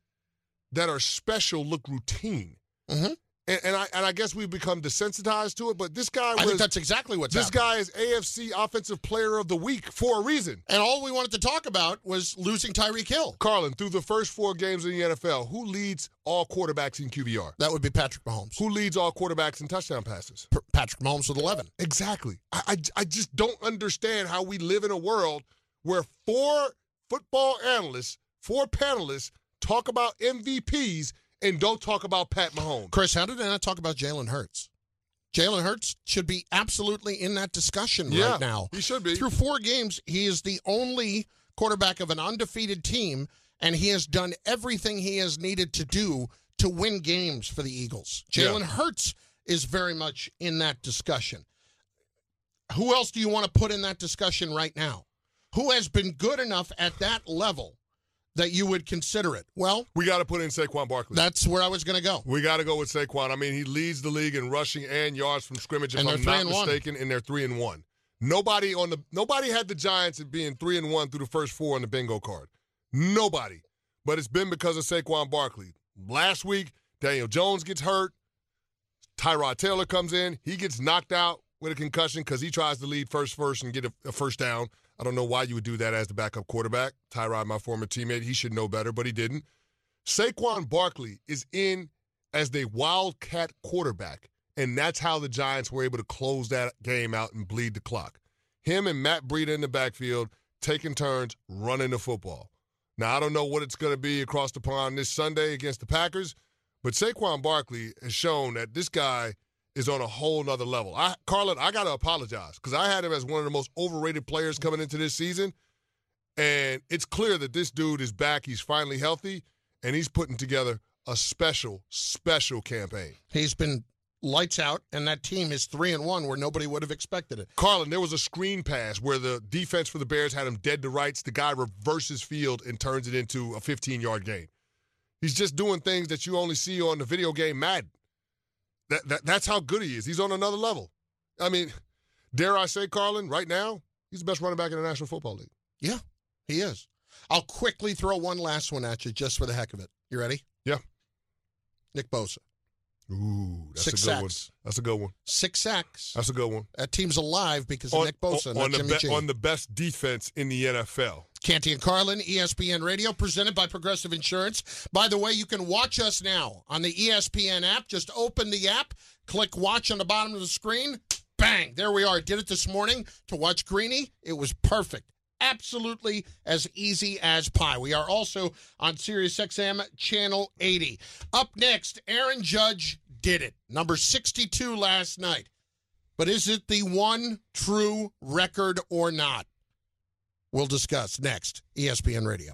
that 0.71 0.89
are 0.89 0.99
special 0.99 1.63
look 1.65 1.87
routine. 1.87 2.55
Mhm. 2.89 3.15
And, 3.47 3.59
and 3.63 3.75
I 3.75 3.87
and 3.93 4.05
I 4.05 4.11
guess 4.11 4.35
we've 4.35 4.49
become 4.49 4.81
desensitized 4.81 5.55
to 5.55 5.71
it. 5.71 5.77
But 5.77 5.95
this 5.95 6.09
guy 6.09 6.31
I 6.31 6.35
was 6.35 6.45
think 6.45 6.59
that's 6.59 6.77
exactly 6.77 7.17
what's 7.17 7.33
this 7.33 7.45
happening. 7.45 7.63
guy 7.63 7.77
is 7.77 7.89
AFC 7.91 8.51
Offensive 8.55 9.01
Player 9.01 9.37
of 9.37 9.47
the 9.47 9.55
Week 9.55 9.91
for 9.91 10.21
a 10.21 10.23
reason. 10.23 10.61
And 10.67 10.81
all 10.81 11.03
we 11.03 11.11
wanted 11.11 11.31
to 11.31 11.39
talk 11.39 11.65
about 11.65 11.99
was 12.03 12.37
losing 12.37 12.71
Tyreek 12.71 13.07
Hill. 13.07 13.35
Carlin, 13.39 13.73
through 13.73 13.89
the 13.89 14.01
first 14.01 14.31
four 14.31 14.53
games 14.53 14.85
in 14.85 14.91
the 14.91 15.01
NFL, 15.01 15.49
who 15.49 15.65
leads 15.65 16.09
all 16.23 16.45
quarterbacks 16.45 16.99
in 16.99 17.09
QBR? 17.09 17.53
That 17.57 17.71
would 17.71 17.81
be 17.81 17.89
Patrick 17.89 18.23
Mahomes. 18.25 18.57
Who 18.59 18.69
leads 18.69 18.95
all 18.95 19.11
quarterbacks 19.11 19.59
in 19.59 19.67
touchdown 19.67 20.03
passes? 20.03 20.47
P- 20.51 20.59
Patrick 20.71 21.01
Mahomes 21.01 21.27
with 21.27 21.39
11. 21.39 21.67
Exactly. 21.79 22.37
I, 22.51 22.61
I, 22.67 22.77
I 22.97 23.03
just 23.05 23.35
don't 23.35 23.61
understand 23.63 24.27
how 24.27 24.43
we 24.43 24.59
live 24.59 24.83
in 24.83 24.91
a 24.91 24.97
world 24.97 25.43
where 25.83 26.03
four 26.27 26.69
football 27.09 27.57
analysts, 27.65 28.19
four 28.41 28.67
panelists 28.67 29.31
talk 29.61 29.87
about 29.87 30.17
MVPs 30.19 31.11
and 31.41 31.59
don't 31.59 31.81
talk 31.81 32.03
about 32.03 32.29
Pat 32.29 32.51
Mahomes. 32.53 32.91
Chris, 32.91 33.13
how 33.13 33.25
did 33.25 33.39
I 33.41 33.45
not 33.45 33.61
talk 33.61 33.79
about 33.79 33.95
Jalen 33.95 34.27
Hurts? 34.29 34.69
Jalen 35.33 35.63
Hurts 35.63 35.95
should 36.05 36.27
be 36.27 36.45
absolutely 36.51 37.15
in 37.21 37.35
that 37.35 37.51
discussion 37.53 38.11
Yeah, 38.11 38.31
right 38.31 38.39
now. 38.39 38.67
he 38.71 38.81
should 38.81 39.03
be. 39.03 39.15
Through 39.15 39.29
four 39.29 39.59
games, 39.59 39.99
he 40.05 40.25
is 40.25 40.41
the 40.41 40.59
only 40.65 41.27
quarterback 41.55 41.99
of 42.01 42.09
an 42.09 42.19
undefeated 42.19 42.83
team, 42.83 43.27
and 43.61 43.75
he 43.75 43.87
has 43.89 44.05
done 44.05 44.33
everything 44.45 44.97
he 44.97 45.17
has 45.17 45.39
needed 45.39 45.71
to 45.73 45.85
do 45.85 46.27
to 46.57 46.67
win 46.69 46.99
games 46.99 47.47
for 47.47 47.63
the 47.63 47.71
Eagles. 47.73 48.25
Jalen 48.31 48.59
Yeah. 48.59 48.65
Hurts 48.65 49.13
is 49.45 49.63
very 49.63 49.93
much 49.93 50.29
in 50.39 50.59
that 50.59 50.81
discussion. 50.81 51.45
Who 52.75 52.93
else 52.93 53.11
do 53.11 53.19
you 53.19 53.29
want 53.29 53.45
to 53.45 53.51
put 53.59 53.71
in 53.71 53.81
that 53.83 53.99
discussion 53.99 54.53
right 54.53 54.75
now? 54.75 55.05
Who 55.55 55.71
has 55.71 55.87
been 55.89 56.11
good 56.13 56.39
enough 56.39 56.71
at 56.77 56.97
that 56.99 57.27
level 57.27 57.77
that 58.35 58.51
you 58.51 58.65
would 58.65 58.85
consider 58.85 59.35
it? 59.35 59.45
Well, 59.55 59.87
We 59.95 60.05
got 60.05 60.19
to 60.19 60.25
put 60.25 60.41
in 60.41 60.49
Saquon 60.49 60.87
Barkley. 60.87 61.15
that's 61.15 61.45
where 61.47 61.61
I 61.61 61.67
was 61.67 61.83
going 61.83 61.97
to 61.97 62.03
go. 62.03 62.21
We 62.25 62.41
got 62.41 62.57
to 62.57 62.63
go 62.63 62.77
with 62.77 62.89
Saquon. 62.89 63.29
I 63.31 63.35
mean, 63.35 63.53
he 63.53 63.63
leads 63.63 64.01
the 64.01 64.09
league 64.09 64.35
in 64.35 64.49
rushing 64.49 64.85
and 64.85 65.15
yards 65.17 65.45
from 65.45 65.57
scrimmage. 65.57 65.93
If 65.95 66.01
And 66.01 66.09
I'm 66.09 66.23
not 66.23 66.39
and 66.41 66.49
one. 66.49 66.65
mistaken, 66.65 66.95
and 66.95 67.11
they're 67.11 67.19
three 67.19 67.43
and 67.43 67.59
one. 67.59 67.83
Nobody 68.23 68.75
on 68.75 68.89
the 68.91 69.01
nobody 69.11 69.49
had 69.49 69.67
the 69.67 69.73
Giants 69.75 70.19
at 70.19 70.29
being 70.29 70.55
three 70.55 70.77
and 70.77 70.91
one 70.91 71.09
through 71.09 71.25
the 71.25 71.31
first 71.31 71.53
four 71.53 71.75
on 71.75 71.81
the 71.81 71.87
bingo 71.87 72.19
card. 72.19 72.49
Nobody, 72.93 73.61
but 74.05 74.19
it's 74.19 74.27
been 74.27 74.49
because 74.49 74.77
of 74.77 74.83
Saquon 74.83 75.29
Barkley. 75.29 75.73
Last 76.07 76.45
week, 76.45 76.71
Daniel 76.99 77.27
Jones 77.27 77.63
gets 77.63 77.81
hurt. 77.81 78.13
Tyrod 79.17 79.57
Taylor 79.57 79.85
comes 79.85 80.13
in. 80.13 80.37
He 80.43 80.55
gets 80.55 80.79
knocked 80.79 81.11
out 81.11 81.41
with 81.59 81.71
a 81.71 81.75
concussion 81.75 82.21
because 82.21 82.41
he 82.41 82.49
tries 82.51 82.79
to 82.79 82.85
lead 82.85 83.09
first 83.09 83.35
first 83.35 83.63
and 83.63 83.73
get 83.73 83.85
a, 83.85 83.93
a 84.05 84.11
first 84.11 84.39
down. 84.39 84.67
I 84.99 85.03
don't 85.03 85.15
know 85.15 85.23
why 85.23 85.43
you 85.43 85.55
would 85.55 85.63
do 85.63 85.77
that 85.77 85.93
as 85.93 86.07
the 86.07 86.13
backup 86.13 86.47
quarterback. 86.47 86.93
Tyrod, 87.11 87.45
my 87.45 87.57
former 87.57 87.85
teammate, 87.85 88.21
he 88.21 88.33
should 88.33 88.53
know 88.53 88.67
better, 88.67 88.91
but 88.91 89.05
he 89.05 89.11
didn't. 89.11 89.45
Saquon 90.05 90.69
Barkley 90.69 91.19
is 91.27 91.45
in 91.51 91.89
as 92.33 92.51
the 92.51 92.65
wildcat 92.65 93.51
quarterback, 93.63 94.29
and 94.57 94.77
that's 94.77 94.99
how 94.99 95.19
the 95.19 95.29
Giants 95.29 95.71
were 95.71 95.83
able 95.83 95.97
to 95.97 96.03
close 96.03 96.49
that 96.49 96.73
game 96.83 97.13
out 97.13 97.33
and 97.33 97.47
bleed 97.47 97.73
the 97.73 97.81
clock. 97.81 98.19
Him 98.61 98.87
and 98.87 99.01
Matt 99.01 99.27
Breida 99.27 99.49
in 99.49 99.61
the 99.61 99.67
backfield 99.67 100.29
taking 100.61 100.93
turns 100.93 101.35
running 101.49 101.91
the 101.91 101.99
football. 101.99 102.49
Now 102.97 103.17
I 103.17 103.19
don't 103.19 103.33
know 103.33 103.45
what 103.45 103.63
it's 103.63 103.75
going 103.75 103.93
to 103.93 103.99
be 103.99 104.21
across 104.21 104.51
the 104.51 104.59
pond 104.59 104.97
this 104.97 105.09
Sunday 105.09 105.53
against 105.53 105.79
the 105.79 105.87
Packers, 105.87 106.35
but 106.83 106.93
Saquon 106.93 107.41
Barkley 107.41 107.93
has 108.01 108.13
shown 108.13 108.53
that 108.53 108.73
this 108.73 108.89
guy 108.89 109.33
is 109.75 109.87
on 109.87 110.01
a 110.01 110.07
whole 110.07 110.43
nother 110.43 110.65
level. 110.65 110.95
I, 110.95 111.15
Carlin, 111.25 111.57
I 111.59 111.71
got 111.71 111.85
to 111.85 111.91
apologize 111.91 112.55
because 112.55 112.73
I 112.73 112.89
had 112.89 113.05
him 113.05 113.13
as 113.13 113.25
one 113.25 113.39
of 113.39 113.45
the 113.45 113.51
most 113.51 113.71
overrated 113.77 114.27
players 114.27 114.59
coming 114.59 114.81
into 114.81 114.97
this 114.97 115.13
season. 115.13 115.53
And 116.37 116.81
it's 116.89 117.05
clear 117.05 117.37
that 117.37 117.53
this 117.53 117.71
dude 117.71 118.01
is 118.01 118.11
back. 118.11 118.45
He's 118.45 118.61
finally 118.61 118.97
healthy, 118.97 119.43
and 119.83 119.95
he's 119.95 120.07
putting 120.07 120.37
together 120.37 120.79
a 121.07 121.15
special, 121.15 121.83
special 121.89 122.61
campaign. 122.61 123.15
He's 123.31 123.53
been 123.53 123.83
lights 124.23 124.59
out, 124.59 124.81
and 124.93 125.07
that 125.07 125.23
team 125.23 125.51
is 125.51 125.65
three 125.65 125.93
and 125.93 126.05
one 126.05 126.27
where 126.27 126.37
nobody 126.37 126.67
would 126.67 126.83
have 126.83 126.91
expected 126.91 127.39
it. 127.39 127.49
Carlin, 127.55 127.89
there 127.89 127.99
was 127.99 128.13
a 128.13 128.17
screen 128.17 128.63
pass 128.63 129.01
where 129.01 129.17
the 129.17 129.41
defense 129.49 129.89
for 129.89 129.97
the 129.97 130.05
Bears 130.05 130.33
had 130.33 130.47
him 130.47 130.57
dead 130.57 130.81
to 130.83 130.89
rights. 130.89 131.21
The 131.21 131.31
guy 131.31 131.51
reverses 131.51 132.21
field 132.21 132.61
and 132.65 132.79
turns 132.79 133.07
it 133.07 133.15
into 133.15 133.55
a 133.55 133.59
15 133.59 133.99
yard 133.99 134.25
gain. 134.25 134.47
He's 135.21 135.33
just 135.35 135.55
doing 135.55 135.81
things 135.81 136.07
that 136.07 136.25
you 136.25 136.37
only 136.37 136.55
see 136.55 136.81
on 136.81 136.97
the 136.97 137.05
video 137.05 137.31
game 137.31 137.59
Madden. 137.59 137.91
That, 138.91 139.07
that, 139.07 139.25
that's 139.25 139.47
how 139.47 139.61
good 139.61 139.81
he 139.81 139.95
is. 139.95 140.05
He's 140.05 140.19
on 140.19 140.33
another 140.33 140.57
level. 140.57 140.91
I 141.39 141.47
mean, 141.47 141.71
dare 142.35 142.57
I 142.57 142.65
say, 142.65 142.87
Carlin, 142.87 143.29
right 143.29 143.47
now, 143.47 143.81
he's 144.11 144.19
the 144.19 144.25
best 144.25 144.41
running 144.41 144.57
back 144.57 144.71
in 144.71 144.77
the 144.77 144.83
National 144.83 145.07
Football 145.07 145.35
League. 145.35 145.49
Yeah, 145.79 145.99
he 146.49 146.59
is. 146.59 146.89
I'll 147.29 147.41
quickly 147.41 147.93
throw 147.93 148.17
one 148.17 148.37
last 148.37 148.73
one 148.73 148.83
at 148.83 149.05
you 149.05 149.13
just 149.13 149.37
for 149.37 149.45
the 149.45 149.53
heck 149.53 149.71
of 149.73 149.79
it. 149.79 149.87
You 150.09 150.19
ready? 150.19 150.41
Yeah. 150.65 150.79
Nick 151.95 152.11
Bosa, 152.11 152.39
Ooh, 153.11 153.67
that's 153.73 153.83
Six 153.85 154.03
a 154.03 154.05
good 154.05 154.11
sacks. 154.11 154.21
one. 154.21 154.31
That's 154.63 154.77
a 154.77 154.81
good 154.81 154.99
one. 154.99 155.09
six 155.25 155.59
sacks. 155.59 156.13
That's 156.15 156.29
a 156.29 156.33
good 156.33 156.51
one. 156.51 156.67
That 156.77 156.91
team's 156.91 157.17
alive 157.17 157.67
because 157.67 157.93
of 157.93 158.05
Nick 158.05 158.19
Bosa, 158.21 158.53
not 158.55 158.65
on, 158.65 158.71
the 158.71 158.99
be- 159.01 159.09
on 159.09 159.27
the 159.27 159.33
best 159.33 159.73
defense 159.75 160.31
in 160.35 160.47
the 160.49 160.65
NFL. 160.65 161.25
Canty 161.43 161.73
and 161.73 161.81
Carlin, 161.81 162.19
ESPN 162.19 162.83
Radio, 162.83 163.11
presented 163.11 163.55
by 163.55 163.67
Progressive 163.67 164.13
Insurance. 164.13 164.87
By 164.93 165.07
the 165.07 165.17
way, 165.17 165.31
you 165.31 165.45
can 165.45 165.65
watch 165.67 165.99
us 165.99 166.21
now 166.21 166.63
on 166.69 166.81
the 166.83 166.93
ESPN 166.93 167.63
app. 167.63 167.87
Just 167.87 168.11
open 168.15 168.49
the 168.51 168.67
app, 168.69 168.93
click 169.25 169.57
watch 169.57 169.89
on 169.91 169.97
the 169.97 170.05
bottom 170.05 170.33
of 170.33 170.39
the 170.39 170.47
screen. 170.47 170.99
Bang! 171.37 171.73
There 171.75 171.91
we 171.91 172.03
are. 172.03 172.21
Did 172.21 172.37
it 172.39 172.47
this 172.47 172.67
morning 172.67 173.07
to 173.27 173.35
watch 173.35 173.65
Greeny. 173.65 174.11
It 174.21 174.33
was 174.33 174.53
perfect. 174.53 175.05
Absolutely 175.41 176.25
as 176.45 176.69
easy 176.73 177.19
as 177.19 177.49
pie. 177.49 177.77
We 177.77 177.93
are 177.93 178.09
also 178.09 178.53
on 178.79 178.95
Sirius 178.95 179.37
XM 179.37 179.81
Channel 179.97 180.53
80. 180.59 180.99
Up 181.33 181.49
next, 181.57 181.99
Aaron 182.07 182.41
Judge 182.41 182.99
did 183.21 183.41
it. 183.41 183.55
Number 183.69 183.97
62 183.97 184.75
last 184.75 185.19
night. 185.19 185.49
But 186.17 186.29
is 186.29 186.47
it 186.47 186.67
the 186.67 186.83
one 186.83 187.39
true 187.53 188.13
record 188.21 188.79
or 188.89 189.11
not? 189.11 189.47
We'll 190.51 190.67
discuss 190.67 191.19
next. 191.19 191.63
ESPN 191.75 192.27
Radio. 192.27 192.53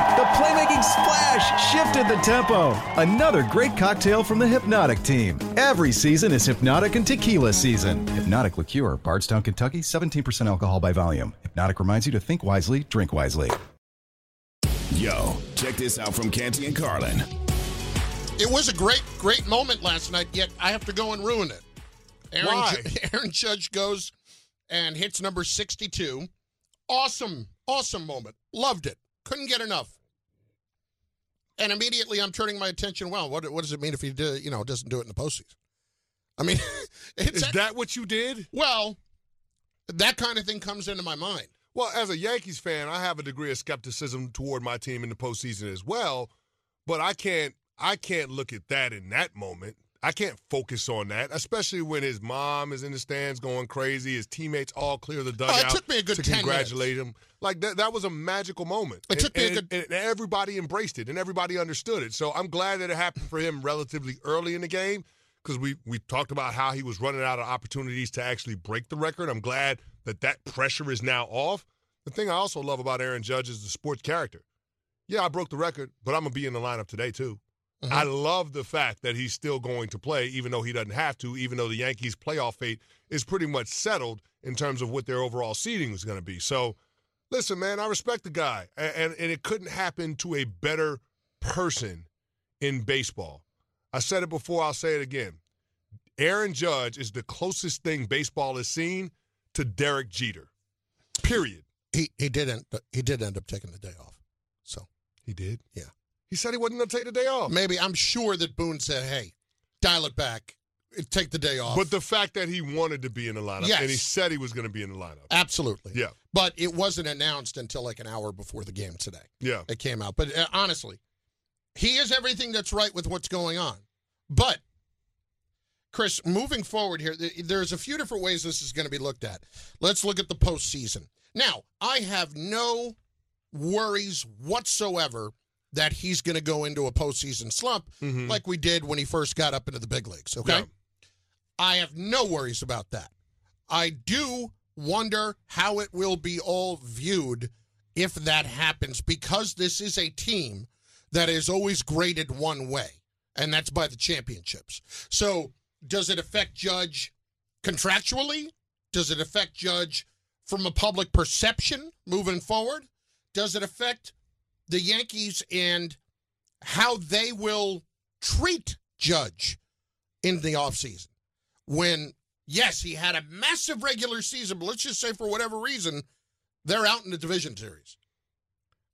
The 0.41 0.47
playmaking 0.47 0.83
splash 0.83 1.71
shifted 1.71 2.07
the 2.07 2.19
tempo. 2.23 2.71
Another 2.99 3.47
great 3.51 3.77
cocktail 3.77 4.23
from 4.23 4.39
the 4.39 4.47
Hypnotic 4.47 5.03
team. 5.03 5.37
Every 5.55 5.91
season 5.91 6.31
is 6.31 6.47
Hypnotic 6.47 6.95
and 6.95 7.05
Tequila 7.05 7.53
season. 7.53 8.07
Hypnotic 8.07 8.57
Liqueur, 8.57 8.97
Bardstown, 8.97 9.43
Kentucky, 9.43 9.81
17% 9.81 10.47
alcohol 10.47 10.79
by 10.79 10.93
volume. 10.93 11.35
Hypnotic 11.43 11.79
reminds 11.79 12.07
you 12.07 12.11
to 12.13 12.19
think 12.19 12.43
wisely, 12.43 12.85
drink 12.89 13.13
wisely. 13.13 13.51
Yo, 14.95 15.37
check 15.53 15.75
this 15.75 15.99
out 15.99 16.15
from 16.15 16.31
Canty 16.31 16.65
and 16.65 16.75
Carlin. 16.75 17.23
It 18.39 18.49
was 18.49 18.67
a 18.67 18.73
great, 18.73 19.03
great 19.19 19.45
moment 19.47 19.83
last 19.83 20.11
night, 20.11 20.27
yet 20.33 20.49
I 20.59 20.71
have 20.71 20.83
to 20.85 20.93
go 20.93 21.13
and 21.13 21.23
ruin 21.23 21.51
it. 21.51 21.61
Aaron, 22.33 22.47
Why? 22.47 22.77
Ju- 22.83 22.97
Aaron 23.13 23.29
Judge 23.29 23.69
goes 23.69 24.11
and 24.71 24.97
hits 24.97 25.21
number 25.21 25.43
62. 25.43 26.27
Awesome, 26.89 27.47
awesome 27.67 28.07
moment. 28.07 28.33
Loved 28.51 28.87
it. 28.87 28.97
Couldn't 29.23 29.47
get 29.47 29.61
enough. 29.61 29.99
And 31.57 31.71
immediately 31.71 32.21
I'm 32.21 32.31
turning 32.31 32.57
my 32.57 32.69
attention, 32.69 33.09
well, 33.09 33.29
what, 33.29 33.49
what 33.51 33.61
does 33.61 33.71
it 33.71 33.81
mean 33.81 33.93
if 33.93 34.01
he 34.01 34.11
do, 34.11 34.35
you 34.35 34.49
know, 34.49 34.63
doesn't 34.63 34.89
do 34.89 34.99
it 34.99 35.01
in 35.01 35.07
the 35.07 35.13
postseason? 35.13 35.55
I 36.37 36.43
mean, 36.43 36.57
it's 37.17 37.43
Is 37.43 37.51
that 37.51 37.75
what 37.75 37.95
you 37.95 38.05
did? 38.05 38.47
well, 38.51 38.97
that 39.93 40.17
kind 40.17 40.37
of 40.37 40.45
thing 40.45 40.59
comes 40.59 40.87
into 40.87 41.03
my 41.03 41.15
mind. 41.15 41.47
Well, 41.73 41.91
as 41.95 42.09
a 42.09 42.17
Yankees 42.17 42.59
fan, 42.59 42.87
I 42.87 43.01
have 43.01 43.19
a 43.19 43.23
degree 43.23 43.51
of 43.51 43.57
skepticism 43.57 44.31
toward 44.31 44.61
my 44.63 44.77
team 44.77 45.03
in 45.03 45.09
the 45.09 45.15
postseason 45.15 45.71
as 45.71 45.85
well. 45.85 46.29
But 46.87 46.99
I 46.99 47.13
can't 47.13 47.53
I 47.77 47.95
can't 47.95 48.29
look 48.29 48.51
at 48.53 48.67
that 48.67 48.93
in 48.93 49.09
that 49.09 49.35
moment. 49.35 49.77
I 50.03 50.11
can't 50.11 50.35
focus 50.49 50.89
on 50.89 51.09
that, 51.09 51.29
especially 51.31 51.83
when 51.83 52.01
his 52.01 52.21
mom 52.21 52.73
is 52.73 52.81
in 52.81 52.91
the 52.91 52.97
stands 52.97 53.39
going 53.39 53.67
crazy, 53.67 54.15
his 54.15 54.25
teammates 54.25 54.73
all 54.75 54.97
clear 54.97 55.21
the 55.21 55.29
oh, 55.29 55.33
dugout 55.33 55.65
Oh, 55.65 55.69
took 55.69 55.87
me 55.87 55.99
a 55.99 56.03
good 56.03 56.15
to 56.15 56.23
10 56.23 56.39
congratulate 56.39 56.97
him. 56.97 57.13
Like 57.39 57.61
that, 57.61 57.77
that 57.77 57.93
was 57.93 58.03
a 58.03 58.09
magical 58.09 58.65
moment. 58.65 59.05
It 59.11 59.19
took 59.19 59.35
me 59.37 59.45
a 59.45 59.61
good- 59.61 59.67
and 59.71 59.91
everybody 59.91 60.57
embraced 60.57 60.97
it 60.97 61.07
and 61.07 61.19
everybody 61.19 61.59
understood 61.59 62.01
it. 62.01 62.13
So 62.13 62.31
I'm 62.33 62.47
glad 62.47 62.79
that 62.79 62.89
it 62.89 62.97
happened 62.97 63.25
for 63.25 63.37
him 63.37 63.61
relatively 63.61 64.15
early 64.23 64.55
in 64.55 64.61
the 64.61 64.67
game 64.67 65.03
because 65.43 65.59
we 65.59 65.75
we 65.85 65.99
talked 65.99 66.31
about 66.31 66.55
how 66.55 66.71
he 66.71 66.81
was 66.81 66.99
running 66.99 67.21
out 67.21 67.39
of 67.39 67.47
opportunities 67.47 68.09
to 68.11 68.23
actually 68.23 68.55
break 68.55 68.89
the 68.89 68.95
record. 68.95 69.29
I'm 69.29 69.39
glad 69.39 69.81
that 70.05 70.21
that 70.21 70.43
pressure 70.45 70.89
is 70.91 71.03
now 71.03 71.25
off. 71.25 71.65
The 72.05 72.11
thing 72.11 72.29
I 72.29 72.33
also 72.33 72.59
love 72.61 72.79
about 72.79 73.01
Aaron 73.01 73.21
Judge 73.21 73.49
is 73.49 73.63
the 73.63 73.69
sports 73.69 74.01
character. 74.01 74.41
Yeah, 75.07 75.23
I 75.23 75.29
broke 75.29 75.49
the 75.49 75.57
record, 75.57 75.91
but 76.03 76.15
I'm 76.15 76.21
gonna 76.21 76.31
be 76.31 76.47
in 76.47 76.53
the 76.53 76.59
lineup 76.59 76.87
today 76.87 77.11
too. 77.11 77.39
Mm-hmm. 77.83 77.93
I 77.93 78.03
love 78.03 78.53
the 78.53 78.63
fact 78.63 79.01
that 79.01 79.15
he's 79.15 79.33
still 79.33 79.59
going 79.59 79.89
to 79.89 79.97
play, 79.97 80.27
even 80.27 80.51
though 80.51 80.61
he 80.61 80.71
doesn't 80.71 80.91
have 80.91 81.17
to, 81.19 81.35
even 81.35 81.57
though 81.57 81.67
the 81.67 81.77
Yankees' 81.77 82.15
playoff 82.15 82.55
fate 82.55 82.79
is 83.09 83.23
pretty 83.23 83.47
much 83.47 83.67
settled 83.67 84.21
in 84.43 84.55
terms 84.55 84.81
of 84.81 84.91
what 84.91 85.05
their 85.05 85.19
overall 85.19 85.53
seeding 85.55 85.91
is 85.91 86.03
going 86.03 86.17
to 86.17 86.23
be. 86.23 86.37
So, 86.37 86.75
listen, 87.31 87.57
man, 87.57 87.79
I 87.79 87.87
respect 87.87 88.23
the 88.23 88.29
guy, 88.29 88.67
and, 88.77 88.93
and, 88.95 89.15
and 89.17 89.31
it 89.31 89.41
couldn't 89.41 89.69
happen 89.69 90.15
to 90.17 90.35
a 90.35 90.43
better 90.43 90.99
person 91.39 92.05
in 92.59 92.81
baseball. 92.81 93.41
I 93.91 93.99
said 93.99 94.23
it 94.23 94.29
before, 94.29 94.63
I'll 94.63 94.73
say 94.73 94.95
it 94.95 95.01
again. 95.01 95.39
Aaron 96.17 96.53
Judge 96.53 96.97
is 96.97 97.11
the 97.11 97.23
closest 97.23 97.83
thing 97.83 98.05
baseball 98.05 98.57
has 98.57 98.67
seen 98.67 99.11
to 99.55 99.65
Derek 99.65 100.09
Jeter. 100.09 100.49
Period. 101.23 101.63
He 101.93 102.09
he 102.17 102.29
didn't 102.29 102.67
he 102.91 103.01
did 103.01 103.21
end 103.21 103.37
up 103.37 103.47
taking 103.47 103.71
the 103.71 103.79
day 103.79 103.93
off. 103.99 104.13
So 104.63 104.87
He 105.23 105.33
did? 105.33 105.61
Yeah. 105.73 105.89
He 106.31 106.35
said 106.37 106.51
he 106.51 106.57
wasn't 106.57 106.79
going 106.79 106.89
to 106.89 106.95
take 106.97 107.05
the 107.05 107.11
day 107.11 107.27
off. 107.27 107.51
maybe 107.51 107.79
I'm 107.79 107.93
sure 107.93 108.35
that 108.37 108.55
Boone 108.55 108.79
said, 108.79 109.03
"Hey, 109.03 109.33
dial 109.81 110.05
it 110.07 110.15
back, 110.15 110.55
take 111.11 111.29
the 111.29 111.37
day 111.37 111.59
off." 111.59 111.75
But 111.77 111.91
the 111.91 112.01
fact 112.01 112.33
that 112.33 112.49
he 112.49 112.61
wanted 112.61 113.03
to 113.03 113.09
be 113.11 113.27
in 113.27 113.35
the 113.35 113.41
lineup 113.41 113.67
Yes. 113.67 113.81
and 113.81 113.89
he 113.89 113.95
said 113.97 114.31
he 114.31 114.37
was 114.39 114.53
going 114.53 114.65
to 114.65 114.71
be 114.73 114.81
in 114.81 114.89
the 114.91 114.97
lineup. 114.97 115.27
absolutely, 115.29 115.91
Yeah. 115.93 116.07
But 116.33 116.53
it 116.57 116.73
wasn't 116.73 117.07
announced 117.09 117.57
until 117.57 117.83
like 117.83 117.99
an 117.99 118.07
hour 118.07 118.31
before 118.31 118.63
the 118.63 118.71
game 118.71 118.93
today. 118.97 119.27
Yeah. 119.41 119.63
It 119.67 119.77
came 119.79 120.01
out. 120.01 120.15
But 120.15 120.35
uh, 120.35 120.47
honestly, 120.53 120.99
he 121.75 121.97
is 121.97 122.11
everything 122.11 122.51
that's 122.53 122.71
right 122.73 122.95
with 122.95 123.05
what's 123.07 123.27
going 123.27 123.57
on. 123.57 123.75
But 124.29 124.59
Chris, 125.91 126.25
moving 126.25 126.63
forward 126.63 127.01
here, 127.01 127.13
th- 127.15 127.33
there's 127.43 127.73
a 127.73 127.77
few 127.77 127.97
different 127.97 128.23
ways 128.23 128.43
this 128.43 128.61
is 128.61 128.71
going 128.71 128.85
to 128.85 128.91
be 128.91 128.97
looked 128.97 129.25
at. 129.25 129.43
Let's 129.81 130.05
look 130.05 130.19
at 130.19 130.29
the 130.29 130.35
postseason. 130.35 131.07
Now, 131.35 131.63
I 131.81 131.99
have 131.99 132.35
no 132.37 132.95
worries 133.53 134.25
whatsoever 134.41 135.31
that 135.73 135.93
he's 135.93 136.21
going 136.21 136.35
to 136.35 136.41
go 136.41 136.65
into 136.65 136.85
a 136.87 136.91
postseason 136.91 137.51
slump 137.51 137.89
Mhm. 138.01 138.27
like 138.27 138.45
we 138.47 138.57
did 138.57 138.83
when 138.83 138.99
he 138.99 139.05
first 139.05 139.35
got 139.35 139.53
up 139.53 139.67
into 139.67 139.79
the 139.79 139.87
big 139.87 140.07
leagues. 140.07 140.35
Okay. 140.37 140.59
Yeah. 140.59 140.65
I 141.57 141.75
have 141.77 141.95
no 141.95 142.25
worries 142.25 142.61
about 142.61 142.89
that. 142.91 143.11
I 143.69 143.89
do 143.91 144.51
wonder 144.75 145.37
how 145.47 145.79
it 145.79 145.93
will 145.93 146.15
be 146.17 146.39
all 146.39 146.77
viewed 146.77 147.49
if 147.95 148.13
that 148.15 148.45
happens 148.45 148.99
because 149.01 149.53
this 149.53 149.79
is 149.79 149.97
a 149.97 150.09
team 150.09 150.67
that 151.11 151.29
is 151.29 151.49
always 151.49 151.81
graded 151.81 152.31
one 152.31 152.67
way, 152.69 153.01
and 153.35 153.53
that's 153.53 153.69
by 153.69 153.87
the 153.87 153.95
championships. 153.97 154.81
So, 155.09 155.53
does 155.85 156.09
it 156.09 156.17
affect 156.19 156.55
Judge 156.55 157.13
contractually? 157.63 158.49
Does 158.91 159.11
it 159.11 159.19
affect 159.19 159.53
Judge 159.53 160.07
from 160.45 160.65
a 160.65 160.71
public 160.71 161.11
perception 161.11 161.91
moving 162.05 162.39
forward? 162.41 162.87
Does 163.33 163.55
it 163.55 163.63
affect 163.63 164.13
the 164.71 164.81
Yankees 164.81 165.43
and 165.51 165.95
how 166.63 166.97
they 166.97 167.31
will 167.31 167.83
treat 168.21 168.77
Judge 168.97 169.59
in 170.23 170.41
the 170.41 170.53
offseason? 170.53 171.07
When, 171.67 172.13
yes, 172.47 172.81
he 172.81 172.95
had 172.95 173.15
a 173.15 173.23
massive 173.29 173.83
regular 173.83 174.21
season, 174.21 174.57
but 174.57 174.65
let's 174.65 174.83
just 174.83 174.99
say 174.99 175.13
for 175.13 175.29
whatever 175.29 175.59
reason, 175.59 176.01
they're 176.65 176.87
out 176.87 177.05
in 177.05 177.11
the 177.11 177.17
division 177.17 177.55
series. 177.55 177.97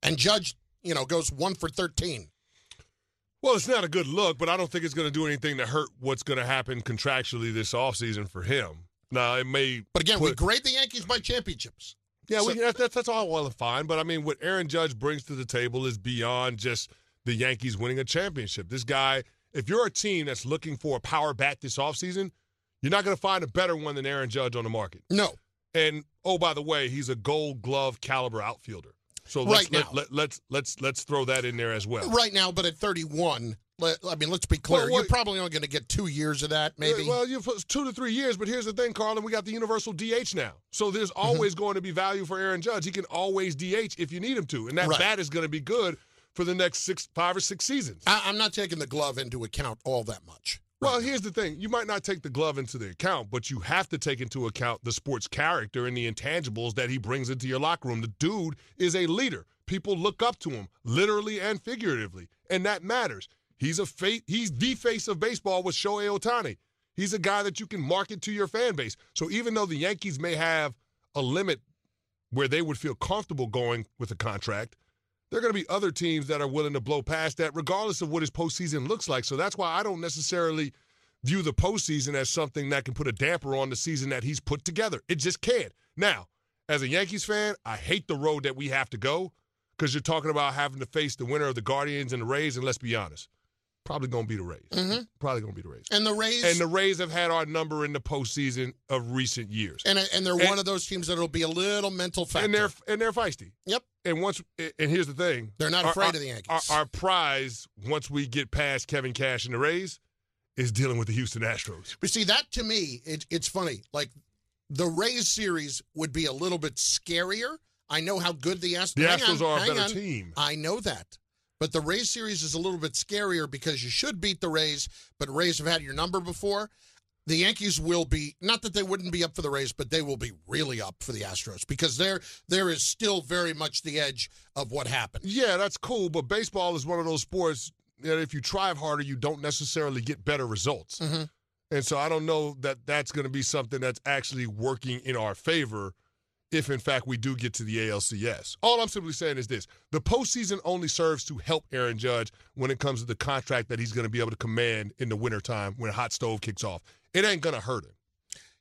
And 0.03 0.17
Judge, 0.17 0.55
you 0.83 0.93
know, 0.93 1.05
goes 1.05 1.31
one 1.31 1.55
for 1.55 1.69
13. 1.69 2.27
Well, 3.41 3.55
it's 3.55 3.67
not 3.67 3.83
a 3.83 3.89
good 3.89 4.07
look, 4.07 4.37
but 4.37 4.49
I 4.49 4.57
don't 4.57 4.69
think 4.69 4.83
it's 4.83 4.93
going 4.93 5.07
to 5.07 5.11
do 5.11 5.27
anything 5.27 5.57
to 5.57 5.65
hurt 5.65 5.89
what's 5.99 6.23
going 6.23 6.39
to 6.39 6.45
happen 6.45 6.81
contractually 6.81 7.53
this 7.53 7.73
offseason 7.73 8.29
for 8.29 8.41
him. 8.41 8.87
Now, 9.11 9.35
it 9.35 9.45
may. 9.45 9.83
But 9.93 10.01
again, 10.03 10.19
we 10.19 10.33
grade 10.33 10.63
the 10.63 10.71
Yankees 10.71 11.05
by 11.05 11.19
championships. 11.19 11.95
Yeah, 12.27 12.45
we, 12.45 12.53
that's, 12.55 12.77
that's, 12.77 12.95
that's 12.95 13.07
all 13.07 13.29
well 13.29 13.45
and 13.45 13.55
fine. 13.55 13.85
But 13.85 13.99
I 13.99 14.03
mean, 14.03 14.23
what 14.23 14.37
Aaron 14.41 14.67
Judge 14.67 14.97
brings 14.97 15.23
to 15.25 15.33
the 15.33 15.45
table 15.45 15.85
is 15.85 15.97
beyond 15.97 16.57
just 16.57 16.91
the 17.25 17.33
Yankees 17.33 17.77
winning 17.77 17.99
a 17.99 18.03
championship. 18.03 18.69
This 18.69 18.83
guy, 18.83 19.23
if 19.53 19.69
you're 19.69 19.85
a 19.85 19.91
team 19.91 20.25
that's 20.25 20.45
looking 20.45 20.77
for 20.77 20.97
a 20.97 20.99
power 20.99 21.33
bat 21.33 21.61
this 21.61 21.77
offseason, 21.77 22.31
you're 22.81 22.91
not 22.91 23.03
going 23.03 23.15
to 23.15 23.21
find 23.21 23.43
a 23.43 23.47
better 23.47 23.75
one 23.75 23.95
than 23.95 24.05
Aaron 24.05 24.29
Judge 24.29 24.55
on 24.55 24.63
the 24.63 24.69
market. 24.69 25.03
No. 25.09 25.33
And 25.73 26.03
oh, 26.25 26.37
by 26.37 26.53
the 26.53 26.61
way, 26.61 26.89
he's 26.89 27.09
a 27.09 27.15
Gold 27.15 27.61
Glove 27.61 28.01
caliber 28.01 28.41
outfielder. 28.41 28.91
So 29.25 29.43
let's, 29.43 29.63
Right 29.63 29.71
now. 29.71 29.89
let, 29.91 29.93
let, 29.93 30.11
let's 30.11 30.41
let's 30.49 30.81
let's 30.81 31.03
throw 31.03 31.25
that 31.25 31.43
in 31.43 31.57
there 31.57 31.73
as 31.73 31.85
well. 31.85 32.09
Right 32.09 32.33
now, 32.33 32.51
but 32.51 32.65
at 32.65 32.75
31, 32.77 33.49
let, 33.49 33.57
I 33.79 34.15
mean, 34.15 34.31
let's 34.31 34.45
be 34.47 34.57
clear. 34.57 34.81
Well, 34.85 34.89
you're 34.89 35.03
probably 35.05 35.37
only 35.37 35.51
going 35.51 35.61
to 35.61 35.69
get 35.69 35.87
two 35.87 36.07
years 36.07 36.41
of 36.41 36.49
that, 36.49 36.73
maybe. 36.79 37.07
Well, 37.07 37.27
you 37.27 37.41
two 37.67 37.85
to 37.85 37.91
three 37.91 38.11
years, 38.11 38.35
but 38.35 38.47
here's 38.47 38.65
the 38.65 38.73
thing, 38.73 38.91
Carlin. 38.93 39.23
We 39.23 39.31
got 39.31 39.45
the 39.45 39.51
universal 39.51 39.93
DH 39.93 40.33
now, 40.35 40.53
so 40.71 40.89
there's 40.89 41.11
Mm-hmm. 41.11 41.27
always 41.27 41.53
going 41.55 41.75
to 41.75 41.81
be 41.81 41.91
value 41.91 42.25
for 42.25 42.39
Aaron 42.39 42.61
Judge. 42.61 42.85
He 42.85 42.91
can 42.91 43.05
always 43.05 43.55
DH 43.55 43.95
if 43.99 44.11
you 44.11 44.19
need 44.19 44.35
him 44.37 44.45
to, 44.47 44.67
and 44.67 44.77
that 44.77 44.87
Right. 44.87 44.99
bat 44.99 45.19
is 45.19 45.29
going 45.29 45.43
to 45.43 45.49
be 45.49 45.59
good 45.59 45.97
for 46.33 46.43
the 46.43 46.55
next 46.55 46.79
six, 46.79 47.07
five 47.15 47.35
or 47.35 47.39
six 47.39 47.65
seasons. 47.65 48.03
I, 48.07 48.21
I'm 48.25 48.37
not 48.37 48.51
taking 48.53 48.79
the 48.79 48.87
glove 48.87 49.17
into 49.19 49.43
account 49.43 49.79
all 49.85 50.03
that 50.05 50.25
much. 50.25 50.59
Well, 50.81 50.99
here's 50.99 51.21
the 51.21 51.31
thing: 51.31 51.59
you 51.59 51.69
might 51.69 51.87
not 51.87 52.03
take 52.03 52.21
the 52.23 52.29
glove 52.29 52.57
into 52.57 52.77
the 52.79 52.89
account, 52.89 53.29
but 53.31 53.49
you 53.51 53.59
have 53.59 53.89
to 53.89 53.97
take 53.99 54.21
into 54.21 54.47
account 54.47 54.83
the 54.83 54.91
sports 54.91 55.27
character 55.27 55.85
and 55.85 55.95
the 55.95 56.11
intangibles 56.11 56.73
that 56.75 56.89
he 56.89 56.97
brings 56.97 57.29
into 57.29 57.47
your 57.47 57.59
locker 57.59 57.87
room. 57.89 58.01
The 58.01 58.07
dude 58.19 58.55
is 58.77 58.95
a 58.95 59.05
leader. 59.07 59.45
People 59.67 59.97
look 59.97 60.21
up 60.23 60.39
to 60.39 60.49
him, 60.49 60.67
literally 60.83 61.39
and 61.39 61.61
figuratively, 61.61 62.27
and 62.49 62.65
that 62.65 62.83
matters. 62.83 63.27
He's 63.57 63.79
a 63.79 63.85
fa- 63.85 64.21
he's 64.27 64.51
the 64.51 64.75
face 64.75 65.07
of 65.07 65.19
baseball 65.19 65.63
with 65.63 65.75
Shohei 65.75 66.15
Ohtani. 66.17 66.57
He's 66.95 67.13
a 67.13 67.19
guy 67.19 67.43
that 67.43 67.59
you 67.59 67.67
can 67.67 67.81
market 67.81 68.21
to 68.23 68.31
your 68.31 68.47
fan 68.47 68.75
base. 68.75 68.95
So 69.13 69.29
even 69.29 69.53
though 69.53 69.65
the 69.65 69.75
Yankees 69.75 70.19
may 70.19 70.35
have 70.35 70.73
a 71.15 71.21
limit 71.21 71.59
where 72.31 72.47
they 72.47 72.61
would 72.61 72.77
feel 72.77 72.95
comfortable 72.95 73.47
going 73.47 73.85
with 73.99 74.11
a 74.11 74.15
contract, 74.15 74.75
there 75.29 75.39
are 75.39 75.41
going 75.41 75.53
to 75.53 75.59
be 75.59 75.67
other 75.69 75.91
teams 75.91 76.27
that 76.27 76.41
are 76.41 76.47
willing 76.47 76.73
to 76.73 76.79
blow 76.79 77.01
past 77.01 77.37
that, 77.37 77.53
regardless 77.53 78.01
of 78.01 78.09
what 78.09 78.21
his 78.21 78.31
postseason 78.31 78.87
looks 78.87 79.09
like. 79.09 79.25
So 79.25 79.35
that's 79.35 79.57
why 79.57 79.69
I 79.71 79.83
don't 79.83 80.01
necessarily 80.01 80.73
view 81.23 81.41
the 81.41 81.53
postseason 81.53 82.13
as 82.13 82.29
something 82.29 82.69
that 82.69 82.85
can 82.85 82.93
put 82.93 83.07
a 83.07 83.11
damper 83.11 83.55
on 83.55 83.69
the 83.69 83.75
season 83.75 84.09
that 84.09 84.23
he's 84.23 84.39
put 84.39 84.63
together. 84.63 85.01
It 85.09 85.15
just 85.15 85.41
can't. 85.41 85.73
Now, 85.97 86.27
as 86.69 86.81
a 86.81 86.87
Yankees 86.87 87.25
fan, 87.25 87.55
I 87.65 87.75
hate 87.75 88.07
the 88.07 88.15
road 88.15 88.43
that 88.43 88.55
we 88.55 88.69
have 88.69 88.89
to 88.91 88.97
go 88.97 89.33
because 89.77 89.93
you're 89.93 90.01
talking 90.01 90.31
about 90.31 90.53
having 90.53 90.79
to 90.79 90.85
face 90.85 91.15
the 91.15 91.25
winner 91.25 91.45
of 91.45 91.55
the 91.55 91.61
Guardians 91.61 92.13
and 92.13 92.21
the 92.21 92.25
Rays, 92.25 92.55
and 92.55 92.65
let's 92.65 92.77
be 92.77 92.95
honest, 92.95 93.29
probably 93.87 94.09
going 94.09 94.25
to 94.25 94.27
be 94.27 94.35
the 94.35 94.43
Rays. 94.43 94.67
Mm-hmm. 94.71 95.01
Probably 95.19 95.41
going 95.41 95.53
to 95.53 95.55
be 95.55 95.61
the 95.63 95.69
Rays. 95.69 95.85
And 95.91 96.05
the 96.05 96.13
Rays 96.13 96.43
and 96.43 96.59
the 96.59 96.67
Rays 96.67 96.99
have 96.99 97.11
had 97.11 97.31
our 97.31 97.45
number 97.45 97.85
in 97.85 97.93
the 97.93 98.01
postseason 98.01 98.73
of 98.89 99.11
recent 99.13 99.49
years. 99.49 99.81
and 99.85 99.97
and 100.13 100.25
they're 100.25 100.33
And- 100.33 100.49
one 100.49 100.59
of 100.59 100.65
those 100.65 100.85
teams 100.85 101.07
that'll 101.07 101.27
be 101.29 101.41
a 101.43 101.47
little 101.47 101.89
mental 101.89 102.25
factor. 102.25 102.45
and 102.45 102.53
they're 102.53 102.69
and 102.87 103.01
they're 103.01 103.13
feisty. 103.13 103.51
Yep. 103.65 103.83
And 104.05 104.21
once 104.21 104.41
and 104.59 104.91
here's 104.91 105.07
the 105.07 105.13
thing, 105.13 105.53
They're 105.57 105.69
not 105.69 105.85
Our- 105.85 105.91
afraid 105.91 106.07
our- 106.07 106.13
of 106.15 106.19
the 106.19 106.27
Yankees. 106.27 106.69
Our, 106.69 106.79
our 106.79 106.85
prize 106.85 107.65
once 107.87 108.09
we 108.09 108.27
get 108.27 108.51
past 108.51 108.87
Kevin 108.87 109.13
Cash 109.13 109.45
and 109.45 109.53
the 109.53 109.57
Rays 109.59 109.99
is 110.57 110.71
dealing 110.71 110.97
with 110.97 111.07
the 111.07 111.13
Houston 111.13 111.41
Astros. 111.43 111.95
But 112.01 112.09
see, 112.09 112.23
that 112.25 112.51
to 112.51 112.63
me, 112.63 113.01
it, 113.05 113.25
it's 113.29 113.47
funny. 113.47 113.83
Like 113.93 114.09
the 114.69 114.87
Rays 114.87 115.27
series 115.29 115.81
would 115.95 116.11
be 116.11 116.25
a 116.25 116.33
little 116.33 116.57
bit 116.57 116.75
scarier. 116.75 117.57
I 117.89 118.01
know 118.01 118.19
how 118.19 118.33
good 118.33 118.59
the 118.59 118.73
Astros. 118.73 118.93
The 118.95 119.03
Astros 119.05 119.41
on, 119.41 119.59
are 119.61 119.63
a 119.63 119.67
better 119.67 119.79
on. 119.81 119.89
team. 119.91 120.33
I 120.35 120.55
know 120.55 120.79
that. 120.81 121.17
But 121.59 121.71
the 121.71 121.81
Rays 121.81 122.09
series 122.09 122.43
is 122.43 122.53
a 122.53 122.59
little 122.59 122.79
bit 122.79 122.93
scarier 122.93 123.49
because 123.49 123.83
you 123.83 123.89
should 123.89 124.21
beat 124.21 124.41
the 124.41 124.49
Rays, 124.49 124.87
but 125.19 125.29
Rays 125.29 125.57
have 125.57 125.67
had 125.67 125.81
your 125.81 125.93
number 125.93 126.19
before. 126.19 126.69
The 127.25 127.35
Yankees 127.35 127.79
will 127.79 128.05
be 128.05 128.35
not 128.39 128.61
that 128.61 128.73
they 128.73 128.83
wouldn't 128.83 129.11
be 129.11 129.23
up 129.23 129.35
for 129.35 129.41
the 129.41 129.49
Rays, 129.49 129.73
but 129.73 129.89
they 129.89 130.01
will 130.01 130.15
be 130.15 130.31
really 130.47 130.81
up 130.81 130.95
for 131.01 131.11
the 131.11 131.21
Astros 131.21 131.67
because 131.67 131.97
there 131.97 132.21
there 132.47 132.69
is 132.69 132.83
still 132.83 133.21
very 133.21 133.53
much 133.53 133.81
the 133.81 133.99
edge 133.99 134.29
of 134.55 134.71
what 134.71 134.87
happened. 134.87 135.25
Yeah, 135.25 135.57
that's 135.57 135.75
cool, 135.75 136.09
but 136.09 136.23
baseball 136.23 136.75
is 136.75 136.85
one 136.85 136.99
of 136.99 137.05
those 137.05 137.21
sports 137.21 137.71
that 137.99 138.19
if 138.19 138.33
you 138.33 138.39
try 138.39 138.73
harder, 138.73 139.03
you 139.03 139.17
don't 139.17 139.41
necessarily 139.41 140.01
get 140.01 140.23
better 140.23 140.47
results. 140.47 140.99
Mm-hmm. 140.99 141.23
And 141.71 141.85
so 141.85 141.97
I 141.97 142.07
don't 142.07 142.25
know 142.25 142.55
that 142.61 142.77
that's 142.85 143.11
going 143.11 143.25
to 143.25 143.29
be 143.29 143.41
something 143.41 143.81
that's 143.81 143.99
actually 144.05 144.47
working 144.47 145.01
in 145.03 145.17
our 145.17 145.35
favor 145.35 145.93
if, 146.51 146.69
in 146.69 146.79
fact, 146.79 147.07
we 147.07 147.17
do 147.17 147.35
get 147.35 147.53
to 147.55 147.63
the 147.63 147.77
ALCS. 147.89 148.55
All 148.61 148.79
I'm 148.81 148.87
simply 148.87 149.13
saying 149.13 149.37
is 149.37 149.47
this 149.47 149.67
the 149.91 149.99
postseason 150.01 150.59
only 150.65 150.87
serves 150.87 151.23
to 151.25 151.37
help 151.37 151.65
Aaron 151.71 151.97
Judge 151.97 152.31
when 152.55 152.71
it 152.71 152.79
comes 152.79 153.01
to 153.01 153.07
the 153.07 153.15
contract 153.15 153.69
that 153.69 153.79
he's 153.79 153.91
going 153.91 154.05
to 154.05 154.09
be 154.09 154.19
able 154.19 154.31
to 154.31 154.37
command 154.37 154.93
in 154.99 155.09
the 155.09 155.15
wintertime 155.15 155.75
when 155.77 155.91
hot 155.91 156.13
stove 156.13 156.41
kicks 156.41 156.63
off. 156.63 156.81
It 157.13 157.25
ain't 157.25 157.41
going 157.41 157.55
to 157.55 157.61
hurt 157.61 157.85
him. 157.85 157.91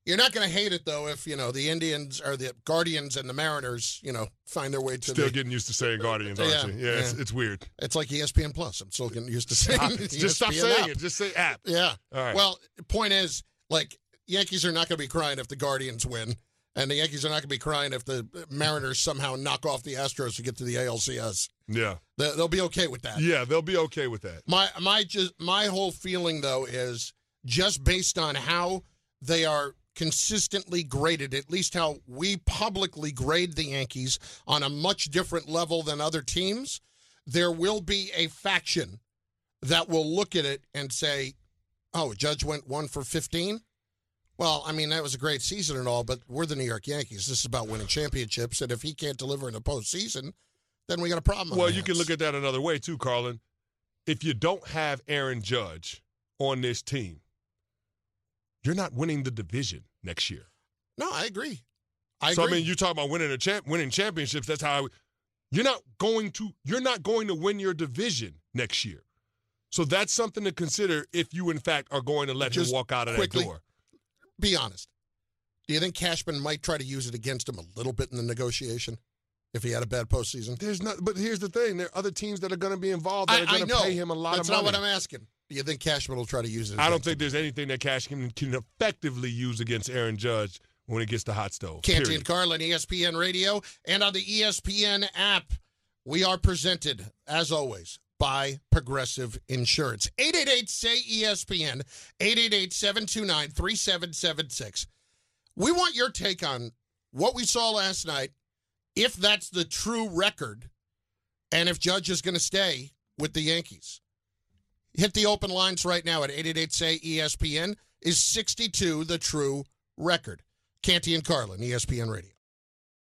You're 0.05 0.17
not 0.17 0.31
going 0.33 0.47
to 0.47 0.53
hate 0.53 0.73
it 0.73 0.85
though 0.85 1.09
if 1.09 1.27
you 1.27 1.37
know 1.37 1.51
the 1.51 1.69
Indians 1.69 2.21
or 2.21 2.37
the 2.37 2.53
Guardians 2.65 3.17
and 3.17 3.29
the 3.29 3.33
Mariners, 3.33 3.99
you 4.05 4.13
know, 4.13 4.29
find 4.47 4.73
their 4.73 4.81
way 4.81 4.97
to 4.99 5.11
Still 5.11 5.25
the. 5.27 5.33
getting 5.33 5.51
used 5.51 5.67
to 5.67 5.73
saying 5.73 5.99
Guardians, 6.01 6.39
aren't 6.39 6.53
Yeah, 6.53 6.67
you? 6.67 6.87
Yeah, 6.87 6.99
It's, 7.01 7.15
yeah. 7.15 7.21
it's 7.23 7.33
weird. 7.33 7.67
It's 7.81 7.97
like 7.97 8.07
ESPN 8.09 8.55
Plus. 8.55 8.81
I'm 8.81 8.93
still 8.93 9.09
getting 9.09 9.29
used 9.29 9.49
to 9.49 9.57
saying. 9.57 9.97
Just 10.09 10.37
stop 10.37 10.53
saying 10.53 10.85
app. 10.85 10.89
it. 10.91 10.99
Just 10.99 11.17
say 11.17 11.33
app. 11.35 11.61
Yeah. 11.65 11.95
All 12.15 12.21
right. 12.23 12.37
Well, 12.37 12.57
point 12.87 13.15
is, 13.15 13.43
like, 13.69 13.99
Yankees 14.29 14.65
are 14.65 14.71
not 14.71 14.89
going 14.89 14.97
to 14.97 15.03
be 15.03 15.09
crying 15.09 15.41
if 15.41 15.49
the 15.49 15.57
Guardians 15.57 16.07
win, 16.07 16.37
and 16.77 16.89
the 16.91 16.95
Yankees 16.97 17.25
are 17.25 17.29
not 17.29 17.37
going 17.37 17.43
to 17.43 17.49
be 17.49 17.59
crying 17.59 17.93
if 17.93 18.05
the 18.05 18.29
Mariners 18.51 19.01
somehow 19.01 19.35
knock 19.35 19.67
off 19.67 19.83
the 19.83 19.95
Astros 19.95 20.37
to 20.37 20.43
get 20.43 20.57
to 20.59 20.65
the 20.65 20.75
ALCS. 20.77 21.49
Yeah. 21.67 21.97
They- 22.19 22.31
They'll 22.37 22.47
be 22.49 22.61
okay 22.61 22.87
with 22.87 23.03
that. 23.03 23.21
Yeah, 23.21 23.45
they'll 23.45 23.63
be 23.63 23.77
okay 23.79 24.07
with 24.07 24.23
that. 24.23 24.43
My 24.47 24.69
my 24.81 25.03
just 25.03 25.33
my 25.41 25.67
whole 25.67 25.91
feeling 25.91 26.43
though 26.43 26.65
is 26.67 27.13
just 27.45 27.83
based 27.83 28.19
on 28.19 28.35
how 28.37 28.85
they 29.23 29.45
are 29.45 29.75
consistently 29.95 30.83
graded, 30.83 31.33
at 31.33 31.51
least 31.51 31.73
how 31.75 31.97
we 32.07 32.37
publicly 32.37 33.11
grade 33.11 33.55
the 33.57 33.65
Yankees 33.65 34.19
on 34.47 34.63
a 34.63 34.69
much 34.69 35.07
different 35.07 35.49
level 35.49 35.83
than 35.83 36.01
other 36.03 36.21
teams, 36.21 36.81
there 37.27 37.51
will 37.51 37.81
be 37.81 38.11
a 38.15 38.29
faction 38.29 39.01
that 39.63 39.89
will 39.89 40.07
look 40.07 40.37
at 40.37 40.45
it 40.45 40.63
and 40.75 40.93
say, 40.93 41.33
"Oh, 41.95 42.13
Judge 42.13 42.45
went 42.45 42.69
1 42.69 42.89
for 42.89 43.03
15?" 43.03 43.63
Well, 44.39 44.63
I 44.67 44.73
mean, 44.73 44.91
that 44.91 45.03
was 45.03 45.15
a 45.15 45.19
great 45.19 45.41
season 45.41 45.79
and 45.79 45.89
all, 45.89 46.05
but 46.05 46.21
we're 46.29 46.47
the 46.47 46.57
New 46.57 46.65
York 46.65 46.87
Yankees. 46.87 47.27
This 47.27 47.41
is 47.41 47.45
about 47.47 47.69
winning 47.69 47.87
championships, 47.87 48.61
and 48.61 48.71
if 48.71 48.83
he 48.83 48.93
can't 48.93 49.17
deliver 49.17 49.49
in 49.49 49.55
the 49.55 49.61
postseason, 49.61 50.33
then 50.89 51.01
we 51.01 51.09
got 51.09 51.19
a 51.19 51.23
problem. 51.23 51.59
Well, 51.59 51.71
you 51.71 51.83
can 51.83 51.95
look 51.97 52.11
at 52.11 52.19
that 52.19 52.35
another 52.35 52.61
way 52.61 52.79
too, 52.79 52.99
Carlin. 52.99 53.41
If 54.07 54.23
you 54.23 54.35
don't 54.35 54.67
have 54.69 55.03
Aaron 55.09 55.43
Judge 55.43 56.03
on 56.39 56.61
this 56.61 56.83
team, 56.83 57.21
you're 58.63 58.75
not 58.75 58.93
winning 58.93 59.23
the 59.23 59.31
division 59.31 59.85
next 60.03 60.31
year. 60.31 60.47
No, 60.99 61.09
I 61.13 61.25
agree. 61.25 61.61
I 62.21 62.35
so 62.35 62.45
agree. 62.45 62.55
I 62.55 62.59
mean, 62.59 62.67
you 62.67 62.75
talk 62.75 62.93
about 62.93 63.11
winning 63.11 63.31
a 63.31 63.39
champ, 63.39 63.67
winning 63.67 63.91
championships. 63.91 64.47
That's 64.47 64.63
how 64.63 64.85
I, 64.85 64.87
you're 65.51 65.65
not 65.65 65.83
going 65.99 66.31
to 66.33 66.51
you're 66.65 66.81
not 66.81 67.03
going 67.03 67.29
to 67.29 67.35
win 67.35 67.59
your 67.59 67.75
division 67.75 68.35
next 68.55 68.85
year. 68.85 69.03
So 69.71 69.85
that's 69.85 70.13
something 70.13 70.45
to 70.45 70.53
consider 70.53 71.07
if 71.13 71.35
you 71.35 71.51
in 71.51 71.59
fact 71.59 71.89
are 71.91 72.01
going 72.01 72.29
to 72.29 72.35
let 72.35 72.53
Just 72.53 72.71
him 72.71 72.75
walk 72.75 72.93
out 72.93 73.09
of 73.09 73.17
quickly, 73.17 73.41
that 73.41 73.47
door. 73.47 73.61
Be 74.41 74.57
honest. 74.57 74.89
Do 75.67 75.75
you 75.75 75.81
think 75.81 75.95
Cashman 75.95 76.41
might 76.41 76.63
try 76.63 76.79
to 76.79 76.85
use 76.85 77.07
it 77.07 77.15
against 77.15 77.49
him 77.49 77.59
a 77.59 77.65
little 77.77 77.93
bit 77.93 78.11
in 78.13 78.17
the 78.17 78.23
negotiation 78.23 78.99
if 79.53 79.63
he 79.63 79.71
had 79.71 79.83
a 79.83 79.87
bad 79.87 80.09
postseason? 80.09 80.59
There's 80.59 80.83
not, 80.83 80.97
but 81.01 81.17
here's 81.17 81.41
the 81.41 81.49
thing: 81.49 81.77
there 81.77 81.87
are 81.89 81.99
other 81.99 82.11
teams 82.11 82.41
that 82.41 82.53
are 82.53 82.57
going 82.57 82.73
to 82.75 82.79
be 82.79 82.91
involved 82.91 83.31
that 83.31 83.49
I, 83.49 83.55
are 83.55 83.59
going 83.59 83.69
to 83.69 83.77
pay 83.83 83.95
him 83.95 84.11
a 84.11 84.15
lot 84.15 84.37
That's 84.37 84.49
of 84.49 84.53
money. 84.53 84.65
not 84.65 84.73
what 84.73 84.81
I'm 84.81 84.87
asking. 84.95 85.27
Do 85.49 85.57
you 85.57 85.63
think 85.63 85.81
Cashman 85.81 86.19
will 86.19 86.27
try 86.27 86.43
to 86.43 86.49
use 86.49 86.71
it? 86.71 86.79
I 86.79 86.91
don't 86.91 87.03
think 87.03 87.19
there's 87.19 87.35
anything 87.35 87.69
that 87.69 87.81
Cash 87.81 88.09
can, 88.09 88.33
effectively 88.37 89.31
use 89.31 89.61
against 89.61 89.89
Aaron 89.91 90.17
Judge 90.17 90.61
when 90.87 91.03
it 91.03 91.09
gets 91.09 91.25
to 91.25 91.33
hot 91.33 91.53
stove. 91.53 91.83
Canty 91.83 92.03
period. 92.03 92.19
and 92.19 92.25
Carlin, 92.25 92.61
ESPN 92.61 93.19
Radio, 93.19 93.61
and 93.87 94.03
on 94.03 94.13
the 94.13 94.23
ESPN 94.25 95.07
app. 95.15 95.53
We 96.09 96.23
are 96.23 96.39
presented, 96.39 97.05
as 97.27 97.51
always, 97.51 97.99
by 98.19 98.61
Progressive 98.71 99.39
Insurance. 99.49 100.11
888 100.19 100.69
say 100.69 100.97
ESPN, 100.99 101.83
888 102.21 102.73
729 102.73 103.49
3776. 103.49 104.87
We 105.57 105.73
want 105.73 105.95
your 105.95 106.11
take 106.11 106.47
on 106.47 106.73
what 107.13 107.35
we 107.35 107.45
saw 107.45 107.71
last 107.71 108.07
night, 108.07 108.31
if 108.95 109.15
that's 109.15 109.51
the 109.51 109.65
true 109.65 110.09
record, 110.09 110.69
and 111.53 111.69
if 111.69 111.79
Judge 111.79 112.11
is 112.11 112.23
going 112.23 112.35
to 112.35 112.41
stay 112.41 112.91
with 113.19 113.33
the 113.33 113.41
Yankees. 113.41 114.01
Hit 114.95 115.15
the 115.15 115.27
open 115.27 115.51
lines 115.51 115.85
right 115.85 116.05
now 116.05 116.23
at 116.23 116.31
888 116.31 116.73
say 116.73 116.99
ESPN. 116.99 117.77
Is 118.03 118.23
62 118.23 119.05
the 119.05 119.19
true 119.19 119.65
record? 119.97 120.43
Canty 120.83 121.15
and 121.15 121.25
Carlin, 121.25 121.61
ESPN 121.61 122.11
Radio. 122.13 122.36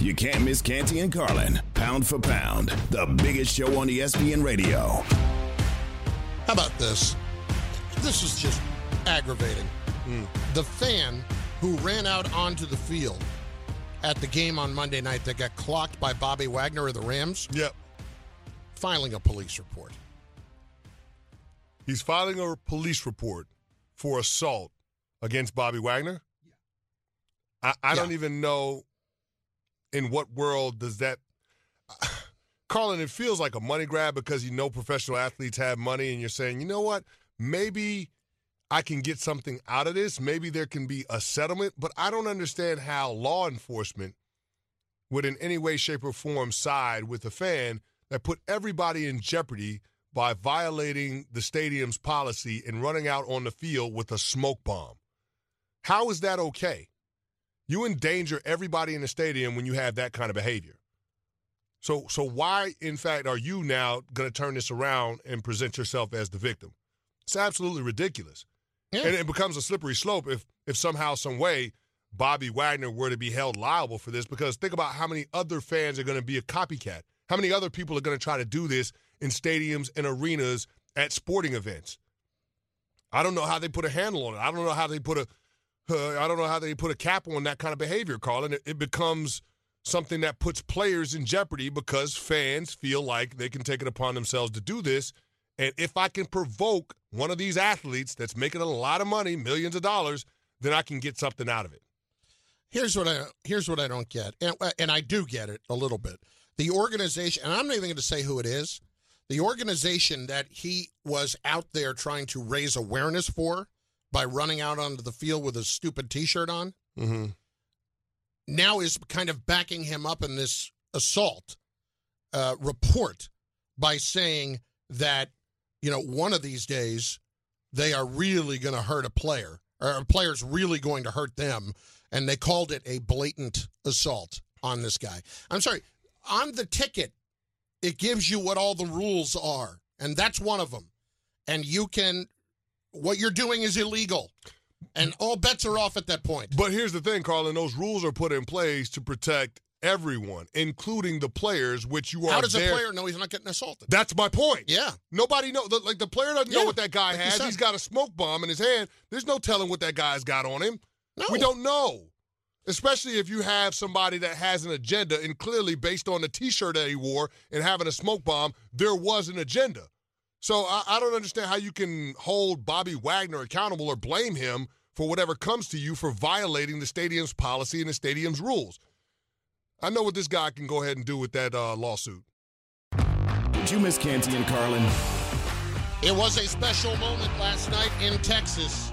You 0.00 0.14
can't 0.14 0.42
miss 0.44 0.62
Canty 0.62 1.00
and 1.00 1.12
Carlin. 1.12 1.60
Pound 1.74 2.06
for 2.06 2.18
pound, 2.18 2.68
the 2.90 3.06
biggest 3.22 3.54
show 3.54 3.78
on 3.78 3.88
ESPN 3.88 4.42
radio. 4.44 5.02
How 6.46 6.52
about 6.52 6.76
this? 6.78 7.16
This 8.02 8.22
is 8.22 8.38
just 8.38 8.60
aggravating. 9.06 9.64
Hmm. 10.04 10.24
The 10.54 10.62
fan 10.62 11.24
who 11.60 11.72
ran 11.78 12.06
out 12.06 12.32
onto 12.34 12.66
the 12.66 12.76
field 12.76 13.22
at 14.02 14.16
the 14.16 14.26
game 14.26 14.58
on 14.58 14.72
Monday 14.72 15.00
night 15.00 15.24
that 15.24 15.36
got 15.38 15.54
clocked 15.56 15.98
by 15.98 16.12
Bobby 16.12 16.46
Wagner 16.46 16.86
of 16.86 16.94
the 16.94 17.00
Rams, 17.00 17.48
Yep. 17.52 17.74
filing 18.76 19.14
a 19.14 19.20
police 19.20 19.58
report. 19.58 19.92
He's 21.86 22.02
filing 22.02 22.38
a 22.38 22.56
police 22.66 23.06
report 23.06 23.46
for 23.94 24.18
assault 24.18 24.70
against 25.22 25.54
Bobby 25.54 25.78
Wagner. 25.78 26.20
I, 27.62 27.74
I 27.82 27.94
don't 27.94 28.12
even 28.12 28.40
know 28.40 28.82
in 29.96 30.10
what 30.10 30.30
world 30.30 30.78
does 30.78 30.98
that. 30.98 31.18
Carlin, 32.68 33.00
it 33.00 33.10
feels 33.10 33.40
like 33.40 33.54
a 33.54 33.60
money 33.60 33.86
grab 33.86 34.14
because 34.14 34.44
you 34.44 34.50
know 34.50 34.68
professional 34.68 35.16
athletes 35.16 35.56
have 35.56 35.78
money, 35.78 36.10
and 36.12 36.20
you're 36.20 36.28
saying, 36.28 36.60
you 36.60 36.66
know 36.66 36.80
what, 36.80 37.04
maybe 37.38 38.10
I 38.70 38.82
can 38.82 39.00
get 39.00 39.18
something 39.18 39.60
out 39.68 39.86
of 39.86 39.94
this. 39.94 40.20
Maybe 40.20 40.50
there 40.50 40.66
can 40.66 40.86
be 40.86 41.04
a 41.08 41.20
settlement, 41.20 41.74
but 41.78 41.92
I 41.96 42.10
don't 42.10 42.26
understand 42.26 42.80
how 42.80 43.12
law 43.12 43.48
enforcement 43.48 44.16
would, 45.10 45.24
in 45.24 45.36
any 45.40 45.56
way, 45.56 45.76
shape, 45.76 46.04
or 46.04 46.12
form, 46.12 46.52
side 46.52 47.04
with 47.04 47.24
a 47.24 47.30
fan 47.30 47.80
that 48.10 48.24
put 48.24 48.40
everybody 48.48 49.06
in 49.06 49.20
jeopardy 49.20 49.80
by 50.12 50.34
violating 50.34 51.26
the 51.32 51.42
stadium's 51.42 51.98
policy 51.98 52.62
and 52.66 52.82
running 52.82 53.06
out 53.06 53.24
on 53.28 53.44
the 53.44 53.50
field 53.50 53.94
with 53.94 54.10
a 54.10 54.18
smoke 54.18 54.58
bomb. 54.64 54.96
How 55.84 56.10
is 56.10 56.20
that 56.20 56.38
okay? 56.40 56.88
You 57.68 57.84
endanger 57.84 58.40
everybody 58.44 58.94
in 58.94 59.00
the 59.00 59.08
stadium 59.08 59.56
when 59.56 59.66
you 59.66 59.72
have 59.72 59.96
that 59.96 60.12
kind 60.12 60.30
of 60.30 60.36
behavior. 60.36 60.78
So, 61.80 62.06
so 62.08 62.24
why, 62.24 62.74
in 62.80 62.96
fact, 62.96 63.26
are 63.26 63.36
you 63.36 63.62
now 63.62 64.02
going 64.12 64.28
to 64.28 64.32
turn 64.32 64.54
this 64.54 64.70
around 64.70 65.20
and 65.24 65.44
present 65.44 65.78
yourself 65.78 66.12
as 66.14 66.30
the 66.30 66.38
victim? 66.38 66.72
It's 67.22 67.36
absolutely 67.36 67.82
ridiculous, 67.82 68.46
yeah. 68.92 69.02
and 69.02 69.14
it 69.14 69.26
becomes 69.26 69.56
a 69.56 69.62
slippery 69.62 69.94
slope 69.94 70.28
if, 70.28 70.46
if 70.66 70.76
somehow, 70.76 71.16
some 71.16 71.38
way, 71.38 71.72
Bobby 72.12 72.50
Wagner 72.50 72.90
were 72.90 73.10
to 73.10 73.16
be 73.16 73.30
held 73.30 73.56
liable 73.56 73.98
for 73.98 74.10
this. 74.10 74.26
Because 74.26 74.56
think 74.56 74.72
about 74.72 74.94
how 74.94 75.06
many 75.06 75.26
other 75.34 75.60
fans 75.60 75.98
are 75.98 76.04
going 76.04 76.18
to 76.18 76.24
be 76.24 76.38
a 76.38 76.42
copycat. 76.42 77.02
How 77.28 77.36
many 77.36 77.52
other 77.52 77.70
people 77.70 77.98
are 77.98 78.00
going 78.00 78.16
to 78.16 78.22
try 78.22 78.36
to 78.36 78.44
do 78.44 78.68
this 78.68 78.92
in 79.20 79.30
stadiums 79.30 79.90
and 79.96 80.06
arenas 80.06 80.66
at 80.94 81.12
sporting 81.12 81.54
events? 81.54 81.98
I 83.12 83.22
don't 83.22 83.34
know 83.34 83.44
how 83.44 83.58
they 83.58 83.68
put 83.68 83.84
a 83.84 83.90
handle 83.90 84.26
on 84.26 84.34
it. 84.34 84.38
I 84.38 84.50
don't 84.50 84.64
know 84.64 84.70
how 84.70 84.86
they 84.86 84.98
put 84.98 85.18
a 85.18 85.26
uh, 85.90 86.18
I 86.18 86.28
don't 86.28 86.36
know 86.38 86.46
how 86.46 86.58
they 86.58 86.74
put 86.74 86.90
a 86.90 86.96
cap 86.96 87.26
on 87.28 87.44
that 87.44 87.58
kind 87.58 87.72
of 87.72 87.78
behavior, 87.78 88.18
Carlin. 88.18 88.54
It, 88.54 88.62
it 88.66 88.78
becomes 88.78 89.42
something 89.84 90.20
that 90.20 90.40
puts 90.40 90.62
players 90.62 91.14
in 91.14 91.24
jeopardy 91.24 91.68
because 91.68 92.16
fans 92.16 92.74
feel 92.74 93.02
like 93.02 93.36
they 93.36 93.48
can 93.48 93.62
take 93.62 93.82
it 93.82 93.88
upon 93.88 94.14
themselves 94.14 94.50
to 94.52 94.60
do 94.60 94.82
this. 94.82 95.12
And 95.58 95.72
if 95.78 95.96
I 95.96 96.08
can 96.08 96.26
provoke 96.26 96.94
one 97.10 97.30
of 97.30 97.38
these 97.38 97.56
athletes 97.56 98.14
that's 98.14 98.36
making 98.36 98.60
a 98.60 98.66
lot 98.66 99.00
of 99.00 99.06
money, 99.06 99.36
millions 99.36 99.76
of 99.76 99.82
dollars, 99.82 100.26
then 100.60 100.72
I 100.72 100.82
can 100.82 101.00
get 101.00 101.18
something 101.18 101.48
out 101.48 101.64
of 101.64 101.72
it. 101.72 101.82
Here's 102.68 102.96
what 102.96 103.06
I 103.08 103.22
here's 103.44 103.68
what 103.68 103.78
I 103.78 103.88
don't 103.88 104.08
get, 104.08 104.34
and, 104.40 104.54
and 104.78 104.90
I 104.90 105.00
do 105.00 105.24
get 105.24 105.48
it 105.48 105.60
a 105.70 105.74
little 105.74 105.98
bit. 105.98 106.18
The 106.58 106.70
organization, 106.70 107.44
and 107.44 107.52
I'm 107.52 107.68
not 107.68 107.76
even 107.76 107.88
going 107.88 107.96
to 107.96 108.02
say 108.02 108.22
who 108.22 108.38
it 108.38 108.46
is. 108.46 108.80
The 109.28 109.40
organization 109.40 110.26
that 110.26 110.46
he 110.50 110.88
was 111.04 111.36
out 111.44 111.66
there 111.72 111.94
trying 111.94 112.26
to 112.26 112.42
raise 112.42 112.76
awareness 112.76 113.28
for 113.28 113.68
by 114.16 114.24
running 114.24 114.62
out 114.62 114.78
onto 114.78 115.02
the 115.02 115.12
field 115.12 115.44
with 115.44 115.58
a 115.58 115.62
stupid 115.62 116.08
T-shirt 116.08 116.48
on, 116.48 116.72
mm-hmm. 116.98 117.26
now 118.48 118.80
is 118.80 118.96
kind 119.10 119.28
of 119.28 119.44
backing 119.44 119.84
him 119.84 120.06
up 120.06 120.24
in 120.24 120.36
this 120.36 120.72
assault 120.94 121.58
uh, 122.32 122.56
report 122.58 123.28
by 123.76 123.98
saying 123.98 124.60
that 124.88 125.28
you 125.82 125.90
know 125.90 126.00
one 126.00 126.32
of 126.32 126.40
these 126.40 126.64
days 126.64 127.20
they 127.74 127.92
are 127.92 128.06
really 128.06 128.56
going 128.56 128.74
to 128.74 128.80
hurt 128.80 129.04
a 129.04 129.10
player 129.10 129.60
or 129.82 129.90
a 129.90 130.04
player's 130.06 130.42
really 130.42 130.78
going 130.78 131.04
to 131.04 131.10
hurt 131.10 131.36
them, 131.36 131.74
and 132.10 132.26
they 132.26 132.36
called 132.36 132.72
it 132.72 132.80
a 132.86 133.00
blatant 133.00 133.68
assault 133.84 134.40
on 134.62 134.80
this 134.80 134.96
guy. 134.96 135.20
I'm 135.50 135.60
sorry, 135.60 135.82
on 136.30 136.52
the 136.52 136.64
ticket, 136.64 137.12
it 137.82 137.98
gives 137.98 138.30
you 138.30 138.38
what 138.38 138.56
all 138.56 138.74
the 138.74 138.86
rules 138.86 139.36
are, 139.36 139.78
and 140.00 140.16
that's 140.16 140.40
one 140.40 140.60
of 140.60 140.70
them. 140.70 140.86
And 141.46 141.66
you 141.66 141.86
can 141.86 142.28
what 143.02 143.18
you're 143.18 143.30
doing 143.30 143.62
is 143.62 143.76
illegal. 143.76 144.30
And 144.94 145.14
all 145.18 145.36
bets 145.36 145.66
are 145.66 145.78
off 145.78 145.96
at 145.96 146.06
that 146.06 146.22
point. 146.22 146.56
But 146.56 146.72
here's 146.72 146.92
the 146.92 147.00
thing, 147.00 147.22
Carlin. 147.22 147.54
Those 147.54 147.74
rules 147.74 148.04
are 148.04 148.12
put 148.12 148.32
in 148.32 148.44
place 148.44 148.88
to 148.90 149.00
protect 149.00 149.60
everyone, 149.82 150.46
including 150.54 151.18
the 151.20 151.28
players, 151.28 151.86
which 151.86 152.12
you 152.12 152.26
are. 152.26 152.32
How 152.32 152.40
does 152.40 152.52
there. 152.52 152.70
a 152.70 152.74
player 152.74 152.92
know 152.92 153.04
he's 153.06 153.18
not 153.18 153.28
getting 153.28 153.48
assaulted? 153.48 153.88
That's 153.90 154.16
my 154.16 154.28
point. 154.28 154.64
Yeah. 154.68 154.90
Nobody 155.12 155.52
know. 155.52 155.66
Like 155.84 155.98
the 155.98 156.06
player 156.06 156.32
doesn't 156.34 156.50
Yeah, 156.50 156.60
know 156.60 156.64
what 156.66 156.76
that 156.76 156.90
guy 156.92 157.12
like 157.12 157.20
has. 157.20 157.34
said. 157.34 157.46
He's 157.46 157.56
got 157.56 157.74
a 157.74 157.78
smoke 157.78 158.16
bomb 158.16 158.42
in 158.42 158.48
his 158.48 158.58
hand. 158.58 158.88
There's 159.10 159.26
no 159.26 159.38
telling 159.38 159.68
what 159.68 159.80
that 159.80 159.94
guy's 159.94 160.24
got 160.24 160.46
on 160.46 160.62
him. 160.62 160.80
No. 161.16 161.26
We 161.30 161.38
don't 161.38 161.62
know. 161.62 162.04
Especially 162.66 163.18
if 163.18 163.28
you 163.28 163.42
have 163.42 163.74
somebody 163.74 164.18
that 164.18 164.34
has 164.34 164.64
an 164.64 164.72
agenda, 164.72 165.20
and 165.22 165.38
clearly, 165.38 165.76
based 165.76 166.08
on 166.08 166.20
the 166.20 166.28
T-shirt 166.28 166.74
that 166.74 166.88
he 166.88 166.96
wore 166.96 167.30
and 167.52 167.62
having 167.62 167.86
a 167.86 167.92
smoke 167.92 168.24
bomb, 168.24 168.54
there 168.72 168.94
was 168.94 169.28
an 169.28 169.38
agenda. 169.38 169.82
So 170.40 170.64
I, 170.68 170.82
I 170.88 171.00
don't 171.00 171.14
understand 171.14 171.48
how 171.48 171.56
you 171.56 171.72
can 171.72 172.14
hold 172.18 172.64
Bobby 172.64 172.94
Wagner 172.94 173.40
accountable 173.40 173.88
or 173.88 173.96
blame 173.96 174.34
him 174.34 174.68
for 174.94 175.08
whatever 175.08 175.34
comes 175.34 175.68
to 175.68 175.78
you 175.78 175.94
for 175.94 176.10
violating 176.10 176.80
the 176.80 176.86
stadium's 176.86 177.32
policy 177.32 177.80
and 177.80 177.88
the 177.88 177.94
stadium's 177.94 178.40
rules. 178.40 178.80
I 179.82 179.90
know 179.90 180.02
what 180.02 180.14
this 180.14 180.28
guy 180.28 180.50
can 180.50 180.66
go 180.66 180.82
ahead 180.82 180.96
and 180.96 181.04
do 181.04 181.18
with 181.18 181.32
that 181.32 181.54
uh, 181.54 181.76
lawsuit. 181.76 182.22
Did 183.52 183.70
you 183.70 183.78
miss 183.78 183.98
Canty 183.98 184.34
and 184.34 184.46
Carlin? 184.46 184.84
It 186.02 186.14
was 186.14 186.38
a 186.38 186.46
special 186.46 186.96
moment 186.96 187.30
last 187.38 187.70
night 187.70 187.90
in 188.00 188.16
Texas 188.22 188.92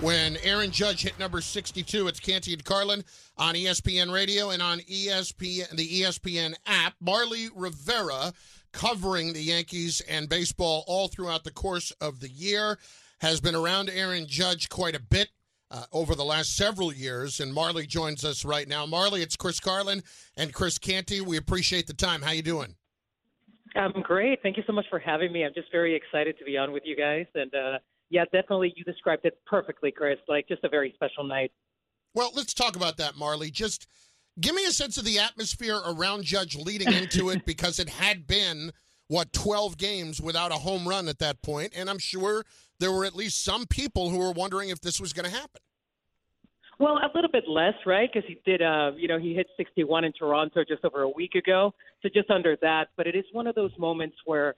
when 0.00 0.36
Aaron 0.42 0.70
Judge 0.70 1.02
hit 1.02 1.18
number 1.18 1.40
62. 1.40 2.08
It's 2.08 2.20
Canty 2.20 2.52
and 2.52 2.64
Carlin 2.64 3.04
on 3.36 3.54
ESPN 3.54 4.12
Radio 4.12 4.50
and 4.50 4.62
on 4.62 4.80
ESPN, 4.80 5.70
the 5.76 6.02
ESPN 6.02 6.54
app. 6.66 6.94
Marly 7.00 7.48
Rivera 7.54 8.32
covering 8.72 9.32
the 9.32 9.42
Yankees 9.42 10.00
and 10.08 10.28
baseball 10.28 10.84
all 10.86 11.08
throughout 11.08 11.44
the 11.44 11.52
course 11.52 11.90
of 12.00 12.20
the 12.20 12.28
year 12.28 12.78
has 13.20 13.40
been 13.40 13.54
around 13.54 13.90
Aaron 13.90 14.26
Judge 14.26 14.68
quite 14.68 14.94
a 14.96 15.00
bit. 15.00 15.28
Uh, 15.74 15.84
over 15.90 16.14
the 16.14 16.22
last 16.22 16.54
several 16.54 16.92
years, 16.92 17.40
and 17.40 17.54
Marly 17.54 17.86
joins 17.86 18.26
us 18.26 18.44
right 18.44 18.68
now. 18.68 18.84
Marly, 18.84 19.22
it's 19.22 19.36
Chris 19.36 19.58
Carlin 19.58 20.02
and 20.36 20.52
Chris 20.52 20.76
Canty. 20.76 21.22
We 21.22 21.38
appreciate 21.38 21.86
the 21.86 21.94
time. 21.94 22.20
How 22.20 22.32
you 22.32 22.42
doing? 22.42 22.76
I'm 23.74 24.02
great. 24.02 24.42
Thank 24.42 24.58
you 24.58 24.64
so 24.66 24.74
much 24.74 24.84
for 24.90 24.98
having 24.98 25.32
me. 25.32 25.46
I'm 25.46 25.54
just 25.54 25.72
very 25.72 25.94
excited 25.94 26.38
to 26.38 26.44
be 26.44 26.58
on 26.58 26.72
with 26.72 26.82
you 26.84 26.94
guys. 26.94 27.24
And 27.34 27.54
uh, 27.54 27.78
yeah, 28.10 28.24
definitely, 28.24 28.74
you 28.76 28.84
described 28.84 29.24
it 29.24 29.38
perfectly, 29.46 29.90
Chris. 29.90 30.18
Like 30.28 30.46
just 30.46 30.62
a 30.62 30.68
very 30.68 30.92
special 30.94 31.24
night. 31.24 31.52
Well, 32.14 32.32
let's 32.36 32.52
talk 32.52 32.76
about 32.76 32.98
that, 32.98 33.16
Marly. 33.16 33.50
Just 33.50 33.86
give 34.40 34.54
me 34.54 34.64
a 34.66 34.70
sense 34.72 34.98
of 34.98 35.04
the 35.04 35.18
atmosphere 35.18 35.78
around 35.86 36.24
Judge 36.24 36.56
leading 36.56 36.92
into 36.92 37.30
it 37.30 37.44
because 37.46 37.78
it 37.78 37.88
had 37.88 38.26
been, 38.26 38.72
what, 39.08 39.32
12 39.32 39.76
games 39.76 40.20
without 40.20 40.52
a 40.52 40.56
home 40.56 40.88
run 40.88 41.08
at 41.08 41.18
that 41.18 41.42
point, 41.42 41.72
And 41.74 41.90
I'm 41.90 41.98
sure 41.98 42.44
there 42.78 42.92
were 42.92 43.04
at 43.04 43.14
least 43.14 43.44
some 43.44 43.66
people 43.66 44.10
who 44.10 44.18
were 44.18 44.32
wondering 44.32 44.70
if 44.70 44.80
this 44.80 45.00
was 45.00 45.12
going 45.12 45.30
to 45.30 45.36
happen. 45.36 45.60
Well, 46.78 46.96
a 46.96 47.10
little 47.14 47.30
bit 47.30 47.44
less, 47.46 47.74
right? 47.86 48.10
Because 48.12 48.28
he 48.28 48.40
did, 48.44 48.60
uh, 48.60 48.90
you 48.96 49.06
know, 49.06 49.18
he 49.18 49.34
hit 49.34 49.46
61 49.56 50.04
in 50.04 50.12
Toronto 50.12 50.64
just 50.66 50.84
over 50.84 51.02
a 51.02 51.08
week 51.08 51.36
ago, 51.36 51.72
so 52.02 52.08
just 52.12 52.28
under 52.28 52.56
that. 52.60 52.88
But 52.96 53.06
it 53.06 53.14
is 53.14 53.24
one 53.30 53.46
of 53.46 53.54
those 53.54 53.70
moments 53.78 54.16
where 54.24 54.56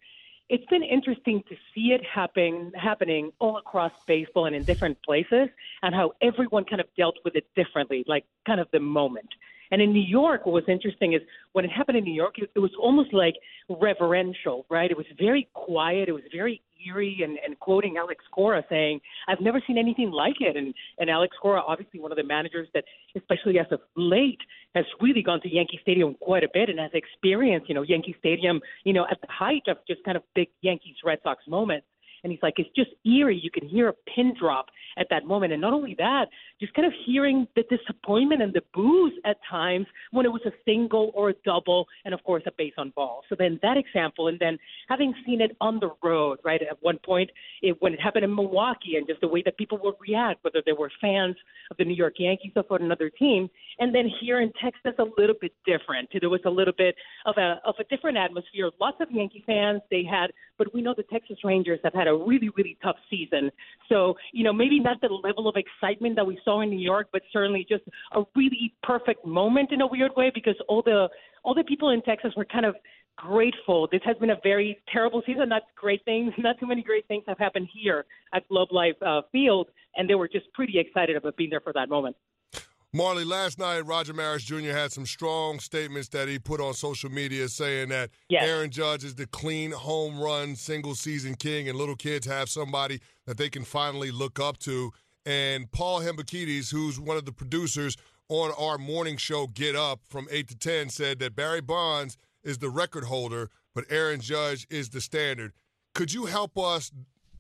it's 0.49 0.65
been 0.67 0.83
interesting 0.83 1.43
to 1.49 1.57
see 1.75 1.93
it 1.93 2.01
happen, 2.03 2.73
happening 2.75 3.31
all 3.41 3.59
across 3.59 3.93
baseball 4.07 4.47
and 4.47 4.57
in 4.57 4.65
different 4.65 5.03
places, 5.03 5.49
and 5.83 5.95
how 5.95 6.13
everyone 6.23 6.65
kind 6.65 6.81
of 6.81 6.87
dealt 6.97 7.17
with 7.25 7.35
it 7.35 7.47
differently, 7.57 8.05
like 8.07 8.25
kind 8.47 8.61
of 8.61 8.69
the 8.73 8.81
moment. 8.81 9.29
And 9.71 9.81
in 9.83 9.93
New 9.93 10.03
York, 10.03 10.47
what 10.47 10.53
was 10.53 10.65
interesting 10.69 11.15
is 11.15 11.21
when 11.53 11.65
it 11.65 11.71
happened 11.71 11.99
in 11.99 12.05
New 12.05 12.15
York, 12.15 12.39
it, 12.39 12.51
it 12.55 12.59
was 12.59 12.73
almost 12.81 13.13
like 13.13 13.35
reverential, 13.69 14.67
right? 14.71 14.91
It 14.91 14.97
was 14.97 15.07
very 15.19 15.49
quiet. 15.55 16.09
It 16.09 16.13
was 16.13 16.23
very 16.33 16.63
eerie 16.87 17.21
and, 17.23 17.39
and 17.45 17.59
quoting 17.61 17.97
Alex 17.97 18.25
Cora 18.31 18.63
saying, 18.69 19.01
I've 19.29 19.41
never 19.41 19.63
seen 19.67 19.79
anything 19.79 20.11
like 20.11 20.37
it. 20.41 20.57
And, 20.57 20.75
and 20.99 21.09
Alex 21.11 21.37
Cora, 21.41 21.63
obviously 21.67 22.01
one 22.01 22.13
of 22.13 22.17
the 22.17 22.25
managers 22.25 22.69
that, 22.75 22.85
especially 23.17 23.59
as 23.59 23.67
of 23.71 23.81
late, 23.97 24.41
has 24.75 24.85
really 25.01 25.23
gone 25.23 25.41
to 25.43 25.49
Yankee 25.49 25.79
Stadium 25.83 26.15
quite 26.21 26.45
a 26.45 26.49
bit 26.53 26.69
and 26.69 26.79
has 26.79 26.91
experienced, 26.95 27.69
you 27.69 27.75
know, 27.75 27.83
Yankee 27.83 28.15
Stadium, 28.19 28.61
you 28.85 28.93
know, 28.93 29.07
at 29.11 29.21
the 29.21 29.29
height 29.31 29.63
of 29.69 29.79
just 29.89 30.03
kind 30.05 30.17
of 30.17 30.23
big 30.35 30.49
Yankees 30.63 30.97
Red 31.05 31.19
Sox 31.23 31.43
moments. 31.47 31.87
And 32.25 32.33
he's 32.33 32.43
like, 32.43 32.55
it's 32.57 32.71
just 32.75 32.91
eerie. 33.05 33.39
You 33.41 33.51
can 33.51 33.69
hear 33.69 33.89
a 33.89 33.93
pin 34.15 34.35
drop 34.39 34.67
at 34.97 35.07
that 35.11 35.27
moment. 35.27 35.53
And 35.53 35.61
not 35.61 35.73
only 35.73 35.95
that, 35.99 36.27
just 36.61 36.73
kind 36.75 36.87
of 36.87 36.93
hearing 37.07 37.47
the 37.55 37.65
disappointment 37.71 38.43
and 38.43 38.53
the 38.53 38.63
boos 38.73 39.13
at 39.25 39.37
times 39.49 39.87
when 40.11 40.25
it 40.25 40.31
was 40.31 40.41
a 40.47 40.53
single 40.65 41.13
or 41.15 41.31
a 41.31 41.35
double, 41.45 41.87
and 42.05 42.15
of 42.15 42.23
course, 42.25 42.43
a 42.47 42.53
base 42.57 42.73
on 42.79 42.93
ball. 42.97 43.23
So 43.29 43.37
then 43.39 43.61
that 43.63 43.77
example, 43.77 44.29
and 44.29 44.39
then 44.39 44.59
having 44.89 45.15
seen 45.27 45.41
it 45.41 45.57
on 45.61 45.81
the 45.81 45.91
road, 46.03 46.39
right? 46.45 46.61
At 46.63 46.83
one 46.83 46.99
point, 47.05 47.31
it, 47.63 47.77
when 47.81 47.93
it 47.93 48.01
happened 48.01 48.25
in 48.25 48.35
Milwaukee, 48.35 48.97
and 48.97 49.07
just 49.07 49.21
the 49.21 49.29
way 49.29 49.43
that 49.45 49.57
people 49.59 49.79
would 49.83 49.95
react, 50.01 50.43
whether 50.43 50.63
they 50.65 50.73
were 50.73 50.91
fans 51.01 51.37
of 51.71 51.77
the 51.77 51.85
New 51.85 51.95
York 51.95 52.15
Yankees 52.19 52.53
or 52.57 52.65
for 52.65 52.79
another 52.79 53.11
team. 53.11 53.51
And 53.79 53.95
then 53.95 54.11
here 54.21 54.41
in 54.41 54.51
Texas, 54.63 54.93
a 54.99 55.21
little 55.21 55.37
bit 55.41 55.53
different. 55.67 56.09
There 56.19 56.31
was 56.31 56.41
a 56.47 56.51
little 56.51 56.75
bit 56.77 56.95
of 57.27 57.35
a 57.37 57.61
of 57.65 57.75
a 57.79 57.85
different 57.85 58.17
atmosphere. 58.17 58.71
Lots 58.81 58.97
of 59.01 59.11
Yankee 59.11 59.43
fans 59.47 59.83
they 59.91 60.05
had, 60.05 60.31
but 60.57 60.73
we 60.73 60.81
know 60.81 60.95
the 60.97 61.05
Texas 61.05 61.39
Rangers 61.45 61.81
have 61.85 61.95
had 61.95 62.07
a 62.07 62.14
really 62.17 62.51
really 62.57 62.77
tough 62.83 62.97
season. 63.11 63.51
So 63.89 64.15
you 64.33 64.45
know 64.45 64.53
maybe 64.53 64.81
not 64.81 65.01
the 65.01 65.09
level 65.09 65.49
of 65.49 65.57
excitement 65.57 66.17
that 66.17 66.27
we 66.27 66.39
saw 66.45 66.61
in 66.61 66.71
New 66.71 66.79
York, 66.79 67.09
but 67.13 67.23
certainly 67.33 67.67
just 67.69 67.85
a 68.13 68.23
really 68.35 68.75
perfect 68.83 69.25
moment 69.25 69.73
in 69.73 69.81
a 69.81 69.87
weird 69.87 70.13
way 70.17 70.31
because 70.35 70.57
all 70.69 70.83
the 70.83 71.09
all 71.45 71.55
the 71.55 71.65
people 71.65 71.91
in 71.91 72.03
Texas 72.03 72.33
were 72.37 72.45
kind 72.45 72.67
of 72.67 72.75
grateful. 73.17 73.89
This 73.91 74.01
has 74.05 74.17
been 74.19 74.31
a 74.31 74.39
very 74.43 74.81
terrible 74.93 75.23
season. 75.27 75.49
Not 75.49 75.63
great 75.77 76.05
things, 76.05 76.33
not 76.39 76.59
too 76.59 76.67
many 76.67 76.83
great 76.83 77.07
things 77.09 77.25
have 77.29 77.39
happened 77.39 77.69
here 77.73 78.05
at 78.33 78.47
Globe 78.49 78.73
Life 78.73 78.97
uh, 79.07 79.23
Field, 79.33 79.69
and 79.97 80.09
they 80.09 80.15
were 80.15 80.29
just 80.29 80.53
pretty 80.53 80.79
excited 80.79 81.17
about 81.17 81.37
being 81.37 81.51
there 81.51 81.61
for 81.61 81.73
that 81.75 81.89
moment. 81.89 82.17
Marly, 82.95 83.25
last 83.25 83.59
night 83.59 83.81
Roger 83.85 84.15
Maris 84.15 84.45
Jr. 84.45 84.71
had 84.71 84.93
some 84.93 85.05
strong 85.05 85.59
statements 85.59 86.09
that 86.11 86.29
he 86.29 86.39
put 86.39 86.61
on 86.61 86.75
social 86.75 87.11
media 87.11 87.49
saying 87.49 87.89
that 87.89 88.11
Yes. 88.29 88.45
Aaron 88.47 88.71
Judge 88.71 89.03
is 89.03 89.17
the 89.17 89.27
clean 89.27 89.73
home 89.73 90.21
run 90.21 90.55
single 90.55 90.95
season 90.95 91.35
king 91.35 91.69
and 91.69 91.77
little 91.77 91.97
kids 91.97 92.25
have 92.27 92.49
somebody 92.49 93.01
that 93.27 93.37
they 93.37 93.51
can 93.51 93.65
finally 93.65 94.13
look 94.13 94.39
up 94.39 94.59
to. 94.61 94.93
And 95.27 95.69
Paul 95.73 96.03
Hembekides, 96.03 96.71
who's 96.71 97.01
one 97.01 97.17
of 97.17 97.25
the 97.25 97.33
producers 97.33 97.97
on 98.29 98.53
our 98.57 98.79
morning 98.79 99.17
show 99.17 99.49
Get 99.49 99.75
Up 99.75 100.01
from 100.09 100.29
8 100.31 100.47
to 100.49 100.57
10, 100.57 100.89
said 100.91 101.19
that 101.19 101.35
Barry 101.35 101.61
Bonds 101.63 102.17
is 102.45 102.59
the 102.59 102.71
record 102.71 103.05
holder 103.05 103.51
but 103.75 103.85
Aaron 103.91 104.21
Judge 104.21 104.69
is 104.71 104.91
the 104.91 105.01
standard. 105.01 105.53
Could 105.97 106.13
you 106.13 106.27
help 106.27 106.57
us, 106.57 106.93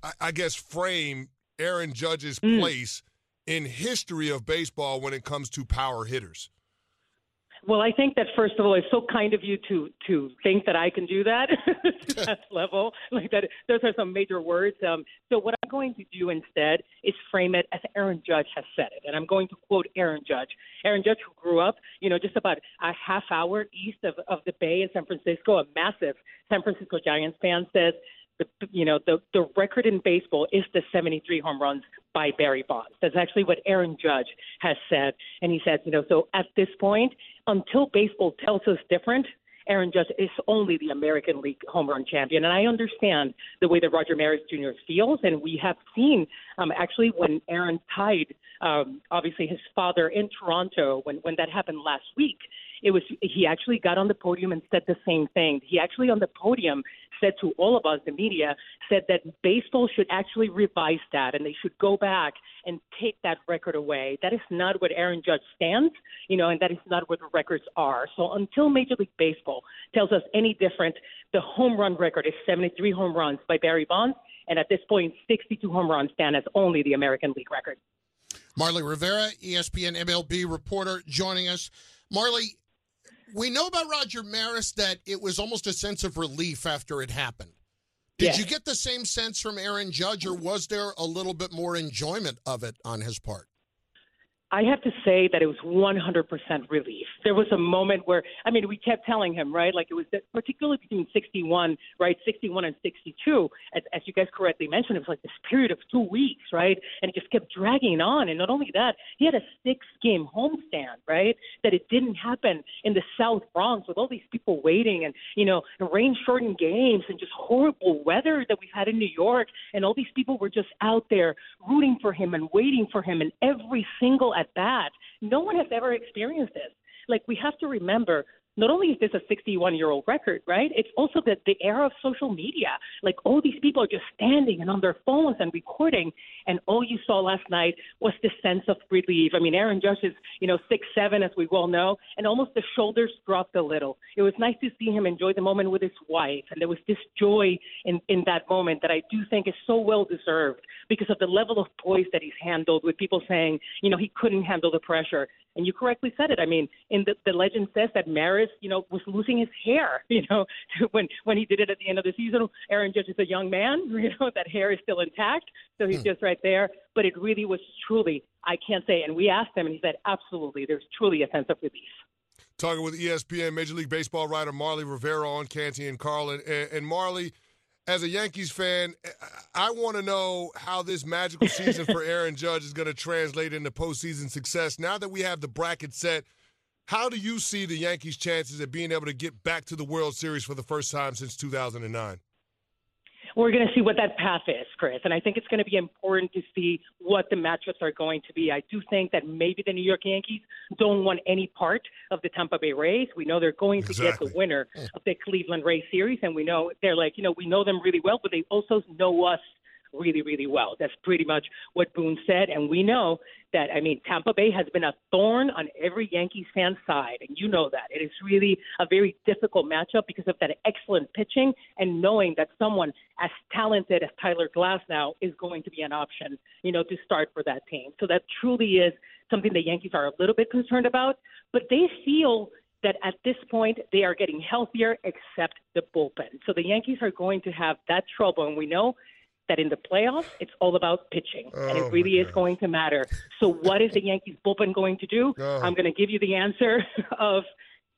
I, 0.03 0.11
I 0.21 0.33
guess, 0.33 0.57
frame 0.57 1.29
Aaron 1.61 1.93
Judge's 1.93 2.41
Mm. 2.41 2.59
place 2.59 3.05
in 3.47 3.65
history 3.65 4.31
of 4.31 4.47
baseball 4.47 5.01
when 5.01 5.15
it 5.15 5.25
comes 5.25 5.51
to 5.51 5.65
power 5.65 6.05
hitters? 6.05 6.51
Well, 7.67 7.81
I 7.81 7.93
think 7.93 8.15
that 8.17 8.27
first 8.37 8.55
of 8.59 8.67
all, 8.67 8.75
it's 8.75 8.87
so 8.91 9.07
kind 9.11 9.33
of 9.33 9.43
you 9.43 9.57
to 9.69 9.89
to 10.07 10.31
think 10.43 10.67
that 10.67 10.77
I 10.77 10.91
can 10.91 11.07
do 11.07 11.25
that 11.25 11.49
to 12.09 12.15
that 12.27 12.41
level. 12.51 12.93
Like 13.11 13.31
that, 13.31 13.45
those 13.69 13.81
are 13.83 13.93
some 13.97 14.13
major 14.13 14.41
words. 14.43 14.77
Um, 14.87 15.05
so 15.31 15.39
what 15.39 15.55
I'm 15.63 15.71
going 15.71 15.95
to 15.95 16.05
do 16.13 16.31
instead 16.31 16.83
is 17.03 17.15
frame 17.31 17.55
it 17.55 17.67
as 17.73 17.81
Aaron 17.97 18.23
Judge 18.27 18.47
has 18.55 18.65
said 18.77 18.89
it, 18.93 19.05
and 19.07 19.17
I'm 19.17 19.27
going 19.27 19.49
to 19.49 19.57
quote 19.67 19.87
Aaron 19.97 20.21
Judge. 20.27 20.51
Aaron 20.85 21.03
Judge, 21.05 21.19
who 21.27 21.33
grew 21.41 21.61
up, 21.61 21.77
you 22.01 22.11
know, 22.11 22.19
just 22.19 22.37
about 22.37 22.59
a 22.83 22.93
half 22.93 23.25
hour 23.31 23.65
east 23.73 24.05
of 24.05 24.15
of 24.29 24.41
the 24.45 24.53
Bay 24.61 24.83
in 24.83 24.89
San 24.93 25.07
Francisco, 25.07 25.59
a 25.59 25.65
massive 25.75 26.17
San 26.51 26.63
Francisco 26.63 26.99
Giants 27.03 27.39
fan, 27.41 27.67
says 27.73 27.95
the 28.39 28.47
you 28.71 28.85
know 28.85 28.99
the 29.07 29.19
the 29.33 29.49
record 29.57 29.87
in 29.87 30.01
baseball 30.05 30.47
is 30.53 30.65
the 30.73 30.83
73 30.93 31.41
home 31.41 31.61
runs 31.61 31.83
by 32.13 32.31
Barry 32.37 32.65
Bonds. 32.69 32.95
That's 33.03 33.17
actually 33.17 33.45
what 33.45 33.59
Aaron 33.67 33.97
Judge 34.01 34.27
has 34.61 34.77
said, 34.89 35.15
and 35.43 35.53
he 35.53 35.61
says, 35.65 35.81
you 35.85 35.93
know, 35.93 36.05
so 36.09 36.29
at 36.35 36.47
this 36.57 36.69
point, 36.81 37.13
until 37.47 37.87
baseball 37.93 38.35
tells 38.45 38.63
us 38.67 38.79
different. 38.91 39.27
Aaron 39.67 39.91
Judge 39.95 40.09
is 40.19 40.29
only 40.47 40.77
the 40.77 40.91
American 40.91 41.41
League 41.41 41.57
home 41.69 41.89
run 41.89 42.05
champion, 42.05 42.45
and 42.45 42.53
I 42.53 42.67
understand 42.67 43.33
the 43.63 43.69
way 43.69 43.81
that 43.81 43.89
Roger 43.91 44.15
Maris 44.15 44.43
Jr. 44.51 44.77
feels, 44.87 45.21
and 45.23 45.41
we 45.41 45.59
have 45.63 45.77
seen 45.95 46.27
um, 46.59 46.71
actually 46.77 47.13
when 47.17 47.41
Aaron 47.49 47.81
tied, 47.97 48.27
um, 48.61 49.01
obviously 49.11 49.47
his 49.47 49.59
father 49.75 50.09
in 50.09 50.29
Toronto 50.39 51.01
when 51.05 51.17
when 51.23 51.35
that 51.39 51.49
happened 51.49 51.79
last 51.83 52.05
week. 52.15 52.37
It 52.85 52.91
was 52.91 53.03
he 53.23 53.47
actually 53.47 53.79
got 53.79 53.97
on 53.97 54.09
the 54.09 54.15
podium 54.15 54.53
and 54.53 54.63
said 54.71 54.83
the 54.87 54.97
same 55.07 55.27
thing. 55.35 55.61
He 55.65 55.79
actually 55.79 56.11
on 56.11 56.19
the 56.19 56.29
podium 56.29 56.83
said 57.21 57.33
to 57.41 57.53
all 57.57 57.77
of 57.77 57.87
us, 57.87 58.01
the 58.05 58.13
media, 58.13 58.55
said 58.89 59.05
that 59.09 59.21
baseball 59.43 59.89
should 59.97 60.07
actually 60.11 60.51
revise 60.51 60.99
that 61.13 61.35
and 61.35 61.45
they 61.47 61.57
should 61.63 61.77
go 61.79 61.97
back 61.97 62.35
and 62.67 62.81
take 63.01 63.17
that 63.23 63.39
record 63.49 63.75
away. 63.75 64.19
That 64.23 64.35
is 64.35 64.41
not 64.51 64.81
what 64.83 64.91
Aaron 64.95 65.23
Judge 65.25 65.41
stands, 65.57 65.95
you 66.29 66.37
know, 66.37 66.51
and 66.51 66.61
that 66.61 66.71
is 66.71 66.79
not 66.87 67.09
what 67.09 67.21
the 67.21 67.29
records 67.33 67.65
are. 67.77 68.07
So 68.17 68.33
until 68.35 68.69
Major 68.69 68.97
League 68.99 69.09
Baseball 69.17 69.63
tells 69.95 70.13
us 70.13 70.23
any 70.35 70.55
different, 70.61 70.95
the 71.33 71.41
home 71.41 71.79
run 71.79 71.97
record 71.97 72.27
is 72.27 72.35
73 72.47 72.93
home 72.93 73.17
runs 73.17 73.39
by 73.49 73.57
Barry 73.59 73.87
Bonds, 73.89 74.17
and 74.49 74.59
at 74.59 74.67
this 74.69 74.81
point, 74.89 75.15
62 75.27 75.71
home 75.71 75.91
runs 75.91 76.11
stand 76.13 76.37
as 76.37 76.45
only 76.55 76.83
the 76.83 76.93
American 76.93 77.33
League 77.37 77.51
record. 77.51 77.79
Marly 78.57 78.83
Rivera, 78.83 79.29
ESPN 79.43 79.97
MLB 79.97 80.51
reporter, 80.51 81.03
joining 81.07 81.49
us. 81.49 81.71
Marly, 82.11 82.57
we 83.35 83.51
know 83.51 83.67
about 83.67 83.91
Roger 83.91 84.23
Maris 84.23 84.73
that 84.73 84.99
it 85.07 85.21
was 85.21 85.39
almost 85.39 85.67
a 85.67 85.73
sense 85.73 86.05
of 86.05 86.17
relief 86.17 86.65
after 86.67 87.03
it 87.03 87.11
happened. 87.11 87.51
Did 88.17 88.27
Yes. 88.27 88.39
you 88.39 88.47
get 88.47 88.65
the 88.65 88.77
same 88.77 89.05
sense 89.05 89.41
from 89.41 89.59
Aaron 89.59 89.91
Judge, 89.91 90.25
or 90.25 90.35
was 90.35 90.69
there 90.69 90.93
a 90.97 91.05
little 91.05 91.35
bit 91.35 91.53
more 91.53 91.77
enjoyment 91.77 92.39
of 92.47 92.63
it 92.63 92.77
on 92.85 93.01
his 93.01 93.19
part? 93.19 93.49
I 94.53 94.63
have 94.63 94.81
to 94.83 94.93
say 95.05 95.29
that 95.33 95.43
it 95.43 95.47
was 95.47 95.57
100% 95.65 96.71
relief. 96.71 97.09
There 97.25 97.35
was 97.35 97.47
a 97.53 97.59
moment 97.59 98.07
where, 98.07 98.23
I 98.45 98.51
mean, 98.51 98.69
we 98.69 98.77
kept 98.77 99.07
telling 99.07 99.35
him, 99.35 99.55
right? 99.55 99.75
Like 99.75 99.89
it 99.91 99.95
was 99.95 100.07
that 100.13 100.23
particularly 100.33 100.79
between 100.81 101.07
61, 101.13 101.77
right? 101.99 102.17
61 102.25 102.65
and 102.65 102.77
62, 102.83 103.49
as, 103.75 103.83
as 103.93 104.03
you 104.05 104.13
guys 104.13 104.27
correctly 104.35 104.69
mentioned, 104.69 104.97
it 104.97 105.01
was 105.01 105.09
like 105.09 105.23
this 105.23 105.33
period 105.49 105.71
of 105.71 105.79
two 105.91 106.07
weeks, 106.11 106.43
right? 106.53 106.79
And 107.03 107.09
it 107.09 107.15
just 107.15 107.31
kept 107.31 107.53
dragging 107.53 108.01
on. 108.01 108.29
And 108.29 108.39
not 108.39 108.51
only 108.51 108.71
that, 108.75 108.97
he 109.19 109.25
had 109.25 109.35
a 109.35 109.41
six 109.65 109.87
game 110.03 110.29
homestand, 110.35 111.01
right? 111.09 111.37
That 111.63 111.75
it 111.75 111.89
didn't 111.89 112.15
happen 112.15 112.63
in 112.85 112.95
the 112.95 113.03
South 113.19 113.43
Bronx 113.53 113.89
with 113.89 113.99
all 113.99 114.09
these 114.09 114.23
people 114.31 114.61
waiting 114.63 115.05
and, 115.05 115.15
you 115.37 115.45
know, 115.45 115.63
rain 115.93 116.17
shortened 116.27 116.59
games 116.59 117.05
and 117.09 117.19
just 117.19 117.33
horrible 117.37 118.03
weather 118.05 118.45
that 118.49 118.59
we've 118.61 118.71
had 118.75 118.89
in 118.89 118.99
New 118.99 119.09
York. 119.17 119.49
And 119.73 119.85
all 119.85 119.95
these 119.95 120.07
people 120.15 120.39
were 120.39 120.49
just 120.51 120.69
out 120.81 121.07
there 121.11 121.35
rooting 121.69 121.99
for 122.01 122.13
him 122.13 122.35
and 122.35 122.49
waiting 122.53 122.87
for 122.93 123.03
him. 123.03 123.21
And 123.21 123.33
every 123.43 123.87
single 124.01 124.35
at 124.35 124.53
bat, 124.55 124.93
no 125.21 125.41
one 125.41 125.57
has 125.57 125.67
ever 125.73 125.95
experienced 125.95 126.55
this. 126.55 126.73
Like, 127.09 127.23
we 127.27 127.39
have 127.43 127.59
to 127.59 127.67
remember 127.67 128.25
not 128.57 128.71
only 128.71 128.89
is 128.89 128.99
this 129.01 129.11
a 129.15 129.21
61 129.29 129.75
year 129.75 129.91
old 129.91 130.05
record, 130.07 130.43
right? 130.47 130.71
It's 130.75 130.89
also 130.97 131.21
that 131.27 131.39
the 131.47 131.57
era 131.63 131.87
of 131.87 131.93
social 132.03 132.33
media. 132.33 132.69
Like 133.03 133.17
all 133.25 133.41
these 133.43 133.59
people 133.61 133.83
are 133.83 133.89
just 133.89 134.05
standing 134.15 134.61
and 134.61 134.71
on 134.71 134.81
their 134.81 134.97
phones 135.05 135.37
and 135.41 135.53
recording, 135.53 136.13
and 136.47 136.61
all 136.67 136.85
you 136.85 136.99
saw 137.07 137.21
last 137.21 137.43
night 137.51 137.75
was 138.01 138.13
this 138.23 138.33
sense 138.43 138.63
of 138.69 138.77
relief. 138.91 139.33
I 139.35 139.41
mean, 139.41 139.55
Aaron 139.55 139.81
Judge 139.83 139.99
is, 140.03 140.13
you 140.41 140.47
know, 140.47 140.59
six 140.69 140.87
seven, 140.95 141.23
as 141.23 141.31
we 141.37 141.49
well 141.51 141.67
know, 141.67 141.97
and 142.17 142.27
almost 142.27 142.55
the 142.55 142.63
shoulders 142.77 143.11
dropped 143.27 143.57
a 143.57 143.63
little. 143.63 143.99
It 144.17 144.23
was 144.23 144.35
nice 144.39 144.57
to 144.63 144.71
see 144.79 144.87
him 144.87 145.07
enjoy 145.07 145.33
the 145.33 145.43
moment 145.43 145.71
with 145.71 145.83
his 145.83 145.93
wife, 146.09 146.45
and 146.51 146.61
there 146.61 146.69
was 146.69 146.79
this 146.87 146.99
joy 147.19 147.59
in 147.85 148.01
in 148.09 148.23
that 148.27 148.49
moment 148.49 148.83
that 148.83 148.91
I 148.91 149.03
do 149.11 149.23
think 149.31 149.49
is 149.49 149.55
so 149.67 149.79
well 149.79 150.05
deserved 150.05 150.61
because 150.89 151.11
of 151.11 151.19
the 151.19 151.27
level 151.27 151.61
of 151.61 151.67
poise 151.83 152.07
that 152.13 152.23
he's 152.23 152.33
handled. 152.41 152.85
With 152.85 152.97
people 152.97 153.23
saying, 153.27 153.59
you 153.83 153.91
know, 153.91 153.99
he 153.99 154.13
couldn't 154.15 154.45
handle 154.45 154.71
the 154.71 154.81
pressure. 154.81 155.29
And 155.57 155.67
you 155.67 155.73
correctly 155.73 156.13
said 156.17 156.31
it. 156.31 156.41
I 156.41 156.47
mean, 156.47 156.69
in 156.91 157.05
the, 157.07 157.15
the 157.25 157.33
legend 157.33 157.69
says 157.75 157.89
that 157.95 158.09
Maris, 158.09 158.51
you 158.61 158.69
know, 158.69 158.87
was 158.91 159.03
losing 159.07 159.39
his 159.39 159.49
hair, 159.65 160.05
you 160.09 160.23
know, 160.31 160.45
when 160.91 161.09
when 161.25 161.37
he 161.37 161.45
did 161.45 161.61
it 161.61 161.71
at 161.71 161.79
the 161.79 161.89
end 161.89 161.99
of 161.99 162.05
the 162.05 162.13
season. 162.17 162.49
Aaron 162.71 162.93
Judge 162.95 163.09
is 163.09 163.19
a 163.19 163.27
young 163.27 163.51
man, 163.51 163.83
you 163.89 164.11
know, 164.21 164.31
that 164.35 164.49
hair 164.49 164.73
is 164.73 164.79
still 164.83 165.01
intact, 165.01 165.47
so 165.79 165.87
he's 165.87 165.99
hmm. 165.99 166.05
just 166.05 166.23
right 166.23 166.39
there. 166.43 166.71
But 166.95 167.05
it 167.05 167.17
really 167.17 167.45
was 167.45 167.61
truly, 167.87 168.25
I 168.45 168.57
can't 168.67 168.85
say. 168.87 169.03
And 169.03 169.15
we 169.15 169.29
asked 169.29 169.57
him, 169.57 169.67
and 169.67 169.75
he 169.75 169.81
said, 169.81 169.97
absolutely, 170.07 170.65
there's 170.67 170.85
truly 170.97 171.23
a 171.23 171.29
sense 171.31 171.47
of 171.49 171.59
relief. 171.61 171.83
Talking 172.57 172.85
with 172.85 172.99
ESPN 172.99 173.53
Major 173.53 173.75
League 173.75 173.89
Baseball 173.89 174.29
writer 174.29 174.53
Marly 174.53 174.85
Rivera 174.85 175.29
on 175.29 175.47
Canty 175.47 175.89
and 175.89 175.99
Carlin. 175.99 176.41
And, 176.47 176.71
and 176.71 176.87
Marly, 176.87 177.33
as 177.87 178.03
a 178.03 178.09
Yankees 178.09 178.51
fan, 178.51 178.95
I 179.55 179.71
want 179.71 179.97
to 179.97 180.03
know 180.03 180.51
how 180.57 180.83
this 180.83 181.05
magical 181.05 181.49
season 181.49 181.85
for 181.85 182.03
Aaron 182.05 182.37
Judge 182.37 182.65
is 182.65 182.73
going 182.73 182.87
to 182.87 182.95
translate 182.95 183.53
into 183.53 183.71
postseason 183.71 184.31
success. 184.31 184.79
Now 184.79 184.99
that 184.99 185.11
we 185.11 185.21
have 185.21 185.41
the 185.41 185.49
bracket 185.49 185.93
set, 185.95 186.25
how 186.87 187.09
do 187.09 187.17
you 187.17 187.39
see 187.39 187.67
the 187.67 187.77
Yankees' 187.77 188.17
chances 188.17 188.61
at 188.61 188.71
being 188.71 188.93
able 188.93 189.07
to 189.07 189.13
get 189.13 189.43
back 189.43 189.65
to 189.67 189.77
the 189.77 189.85
World 189.85 190.15
Series 190.15 190.45
for 190.45 190.55
the 190.55 190.63
first 190.63 190.91
time 190.91 191.15
since 191.15 191.37
2009? 191.37 192.19
We're 193.37 193.51
going 193.51 193.67
to 193.67 193.75
see 193.75 193.81
what 193.81 193.97
that 193.97 194.17
path 194.17 194.43
is, 194.47 194.67
Chris. 194.79 195.01
And 195.05 195.13
I 195.13 195.19
think 195.19 195.37
it's 195.37 195.47
going 195.49 195.59
to 195.59 195.69
be 195.69 195.77
important 195.77 196.33
to 196.35 196.43
see 196.55 196.81
what 197.01 197.29
the 197.31 197.37
matchups 197.37 197.83
are 197.83 197.91
going 197.91 198.21
to 198.29 198.33
be. 198.33 198.53
I 198.53 198.63
do 198.71 198.81
think 198.91 199.11
that 199.11 199.27
maybe 199.27 199.63
the 199.67 199.73
New 199.73 199.83
York 199.83 200.03
Yankees 200.05 200.41
don't 200.79 201.05
want 201.05 201.21
any 201.27 201.49
part 201.49 201.83
of 202.13 202.23
the 202.23 202.29
Tampa 202.29 202.59
Bay 202.61 202.73
Rays. 202.73 203.09
We 203.17 203.25
know 203.25 203.41
they're 203.41 203.53
going 203.53 203.83
to 203.83 203.95
get 203.95 204.19
the 204.21 204.31
winner 204.35 204.69
of 204.95 205.03
the 205.05 205.17
Cleveland 205.25 205.65
Rays 205.65 205.83
series. 205.91 206.21
And 206.23 206.35
we 206.35 206.45
know 206.45 206.71
they're 206.81 206.97
like, 206.97 207.15
you 207.17 207.25
know, 207.25 207.35
we 207.37 207.47
know 207.47 207.65
them 207.65 207.81
really 207.83 208.01
well, 208.05 208.21
but 208.23 208.31
they 208.31 208.45
also 208.51 208.83
know 208.99 209.25
us 209.25 209.41
really, 209.99 210.23
really 210.23 210.47
well. 210.47 210.77
That's 210.79 210.93
pretty 211.03 211.25
much 211.25 211.47
what 211.75 211.93
Boone 211.95 212.19
said. 212.27 212.49
And 212.49 212.69
we 212.69 212.83
know 212.83 213.19
that, 213.53 213.69
I 213.75 213.81
mean, 213.81 214.01
Tampa 214.07 214.35
Bay 214.35 214.51
has 214.51 214.67
been 214.73 214.85
a 214.85 214.93
thorn 215.11 215.51
on 215.51 215.69
every 215.83 216.09
Yankees 216.13 216.47
fan 216.55 216.77
side. 216.87 217.19
And 217.27 217.37
you 217.39 217.49
know 217.49 217.71
that. 217.71 217.89
It 217.91 218.03
is 218.03 218.11
really 218.25 218.59
a 218.81 218.87
very 218.89 219.17
difficult 219.27 219.67
matchup 219.67 220.03
because 220.07 220.27
of 220.27 220.37
that 220.41 220.51
excellent 220.67 221.13
pitching 221.15 221.53
and 221.79 222.03
knowing 222.03 222.35
that 222.37 222.49
someone 222.59 222.93
as 223.21 223.31
talented 223.53 224.03
as 224.03 224.11
Tyler 224.21 224.51
Glasnow 224.55 225.13
is 225.21 225.33
going 225.39 225.63
to 225.63 225.71
be 225.71 225.83
an 225.83 225.93
option, 225.93 226.39
you 226.63 226.73
know, 226.73 226.83
to 226.83 226.97
start 227.05 227.31
for 227.33 227.43
that 227.45 227.63
team. 227.69 227.93
So 228.01 228.07
that 228.09 228.23
truly 228.41 228.77
is 228.77 228.93
something 229.31 229.53
the 229.53 229.65
Yankees 229.65 229.93
are 229.95 230.07
a 230.07 230.13
little 230.19 230.35
bit 230.35 230.51
concerned 230.51 230.87
about. 230.87 231.19
But 231.53 231.63
they 231.71 231.89
feel 232.05 232.51
that 232.83 232.97
at 233.03 233.15
this 233.25 233.37
point 233.51 233.79
they 233.93 234.05
are 234.05 234.15
getting 234.15 234.41
healthier 234.41 234.97
except 235.05 235.55
the 235.75 235.83
bullpen. 235.95 236.39
So 236.47 236.53
the 236.55 236.65
Yankees 236.65 236.99
are 237.01 237.11
going 237.11 237.41
to 237.43 237.51
have 237.51 237.77
that 237.89 238.05
trouble. 238.15 238.47
And 238.47 238.57
we 238.57 238.67
know 238.67 238.95
that 239.49 239.59
in 239.59 239.69
the 239.69 239.77
playoffs, 239.77 240.27
it's 240.41 240.53
all 240.61 240.77
about 240.77 241.11
pitching, 241.11 241.51
and 241.55 241.79
Oh, 241.79 241.87
it 241.87 241.93
really 241.93 242.19
is 242.19 242.31
going 242.33 242.57
to 242.59 242.69
matter. 242.69 243.05
So, 243.41 243.53
what 243.53 243.83
is 243.83 243.93
the 243.93 244.03
Yankees 244.03 244.37
bullpen 244.45 244.75
going 244.75 244.99
to 244.99 245.07
do? 245.07 245.35
Oh. 245.39 245.61
I'm 245.61 245.75
going 245.75 245.85
to 245.85 245.93
give 245.93 246.11
you 246.11 246.19
the 246.19 246.35
answer 246.35 246.85
of 247.19 247.45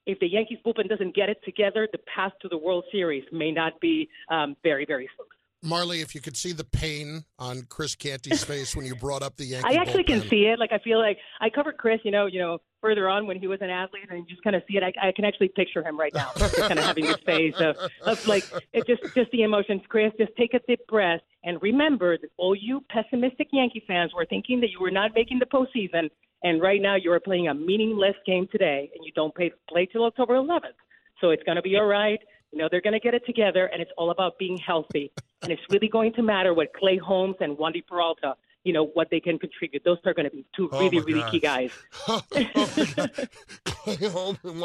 if 0.06 0.18
the 0.20 0.28
Yankees 0.28 0.58
bullpen 0.64 0.88
doesn't 0.88 1.14
get 1.14 1.28
it 1.28 1.38
together, 1.44 1.88
the 1.90 1.98
path 2.14 2.32
to 2.42 2.48
the 2.48 2.58
World 2.58 2.84
Series 2.92 3.24
may 3.32 3.50
not 3.50 3.80
be 3.80 4.08
um, 4.30 4.56
very, 4.62 4.84
very 4.86 5.08
smooth. 5.16 5.28
Marly, 5.62 6.00
if 6.00 6.14
you 6.14 6.20
could 6.20 6.36
see 6.36 6.52
the 6.52 6.64
pain 6.64 7.24
on 7.38 7.62
Chris 7.68 7.94
Canty's 7.94 8.44
face 8.44 8.76
when 8.76 8.86
you 8.86 8.94
brought 8.94 9.22
up 9.22 9.36
the 9.36 9.44
Yankee 9.46 9.76
I 9.76 9.80
actually 9.80 10.04
can 10.04 10.20
see 10.22 10.46
it. 10.46 10.58
Like 10.58 10.72
I 10.72 10.78
feel 10.78 10.98
like 10.98 11.18
I 11.40 11.50
covered 11.50 11.76
Chris, 11.78 12.00
you 12.04 12.10
know, 12.10 12.26
you 12.26 12.38
know, 12.38 12.58
further 12.80 13.08
on 13.08 13.26
when 13.26 13.38
he 13.38 13.48
was 13.48 13.60
an 13.62 13.70
athlete, 13.70 14.04
and 14.08 14.18
you 14.18 14.26
just 14.26 14.44
kind 14.44 14.54
of 14.54 14.62
see 14.68 14.76
it. 14.76 14.82
I, 14.82 15.08
I 15.08 15.12
can 15.12 15.24
actually 15.24 15.48
picture 15.48 15.82
him 15.82 15.98
right 15.98 16.14
now, 16.14 16.30
just 16.38 16.56
kind 16.56 16.78
of 16.78 16.84
having 16.84 17.06
this 17.06 17.16
face 17.26 17.54
of, 17.58 17.76
of 18.02 18.26
like 18.26 18.44
it 18.72 18.86
just 18.86 19.02
just 19.14 19.30
the 19.32 19.42
emotions. 19.42 19.82
Chris, 19.88 20.12
just 20.18 20.32
take 20.36 20.54
a 20.54 20.60
deep 20.68 20.86
breath 20.88 21.20
and 21.44 21.60
remember 21.62 22.18
that 22.18 22.30
all 22.36 22.54
you 22.54 22.84
pessimistic 22.90 23.48
Yankee 23.52 23.82
fans 23.86 24.12
were 24.14 24.26
thinking 24.26 24.60
that 24.60 24.70
you 24.70 24.80
were 24.80 24.90
not 24.90 25.12
making 25.14 25.38
the 25.38 25.46
postseason, 25.46 26.10
and 26.42 26.60
right 26.60 26.82
now 26.82 26.96
you 26.96 27.10
are 27.12 27.20
playing 27.20 27.48
a 27.48 27.54
meaningless 27.54 28.16
game 28.26 28.46
today, 28.52 28.90
and 28.94 29.04
you 29.04 29.12
don't 29.14 29.34
pay, 29.34 29.50
play 29.68 29.86
till 29.86 30.04
October 30.04 30.34
11th. 30.34 30.76
So 31.20 31.30
it's 31.30 31.42
going 31.44 31.56
to 31.56 31.62
be 31.62 31.76
all 31.76 31.86
right. 31.86 32.20
You 32.56 32.62
know, 32.62 32.68
they're 32.70 32.80
going 32.80 32.94
to 32.94 33.00
get 33.00 33.12
it 33.12 33.26
together, 33.26 33.66
and 33.66 33.82
it's 33.82 33.90
all 33.98 34.10
about 34.10 34.38
being 34.38 34.56
healthy. 34.56 35.12
and 35.42 35.52
it's 35.52 35.60
really 35.68 35.88
going 35.88 36.14
to 36.14 36.22
matter 36.22 36.54
what 36.54 36.72
Clay 36.72 36.96
Holmes 36.96 37.36
and 37.40 37.54
Wandy 37.58 37.86
Peralta, 37.86 38.34
you 38.66 38.72
know 38.72 38.86
what 38.94 39.08
they 39.10 39.20
can 39.20 39.38
contribute. 39.38 39.84
Those 39.84 39.98
are 40.04 40.12
going 40.12 40.28
to 40.28 40.36
be 40.36 40.44
two 40.56 40.68
Oh, 40.72 40.80
really 40.80 40.98
my 40.98 41.04
really 41.04 41.30
key 41.30 41.38
gosh. 41.38 41.70
guys. 42.08 42.46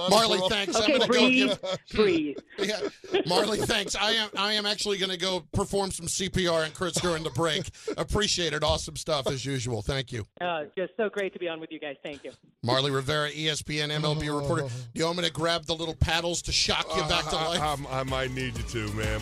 Marly, 0.09 0.39
thanks. 0.49 0.75
Okay, 0.75 0.93
I'm 0.93 0.99
gonna 0.99 1.07
breathe, 1.07 1.49
go 1.49 1.55
give, 1.87 1.95
breathe. 1.95 2.37
Yeah. 2.57 2.79
Marly, 3.27 3.59
thanks. 3.59 3.95
I 3.95 4.11
am 4.13 4.29
I 4.35 4.53
am 4.53 4.65
actually 4.65 4.97
going 4.97 5.11
to 5.11 5.17
go 5.17 5.43
perform 5.53 5.91
some 5.91 6.07
CPR 6.07 6.65
and 6.65 6.73
Chris 6.73 6.93
during 6.95 7.21
the 7.23 7.29
break. 7.29 7.69
Appreciate 7.97 8.53
it. 8.53 8.63
Awesome 8.63 8.95
stuff 8.95 9.27
as 9.27 9.45
usual. 9.45 9.83
Thank 9.83 10.11
you. 10.11 10.25
Uh, 10.39 10.63
just 10.75 10.93
so 10.97 11.09
great 11.09 11.33
to 11.33 11.39
be 11.39 11.47
on 11.47 11.59
with 11.59 11.71
you 11.71 11.79
guys. 11.79 11.97
Thank 12.01 12.23
you. 12.23 12.31
Marly 12.63 12.89
Rivera, 12.89 13.29
ESPN 13.29 13.89
MLB 14.01 14.35
reporter. 14.41 14.63
Do 14.63 14.69
you 14.99 15.05
want 15.05 15.17
me 15.17 15.23
to 15.25 15.31
grab 15.31 15.65
the 15.65 15.75
little 15.75 15.95
paddles 15.95 16.41
to 16.43 16.51
shock 16.51 16.87
you 16.95 17.03
back 17.03 17.25
to 17.29 17.35
life? 17.35 17.61
I, 17.61 17.97
I, 17.97 17.99
I 17.99 18.03
might 18.03 18.31
need 18.31 18.57
you 18.57 18.63
to, 18.63 18.93
man. 18.93 19.21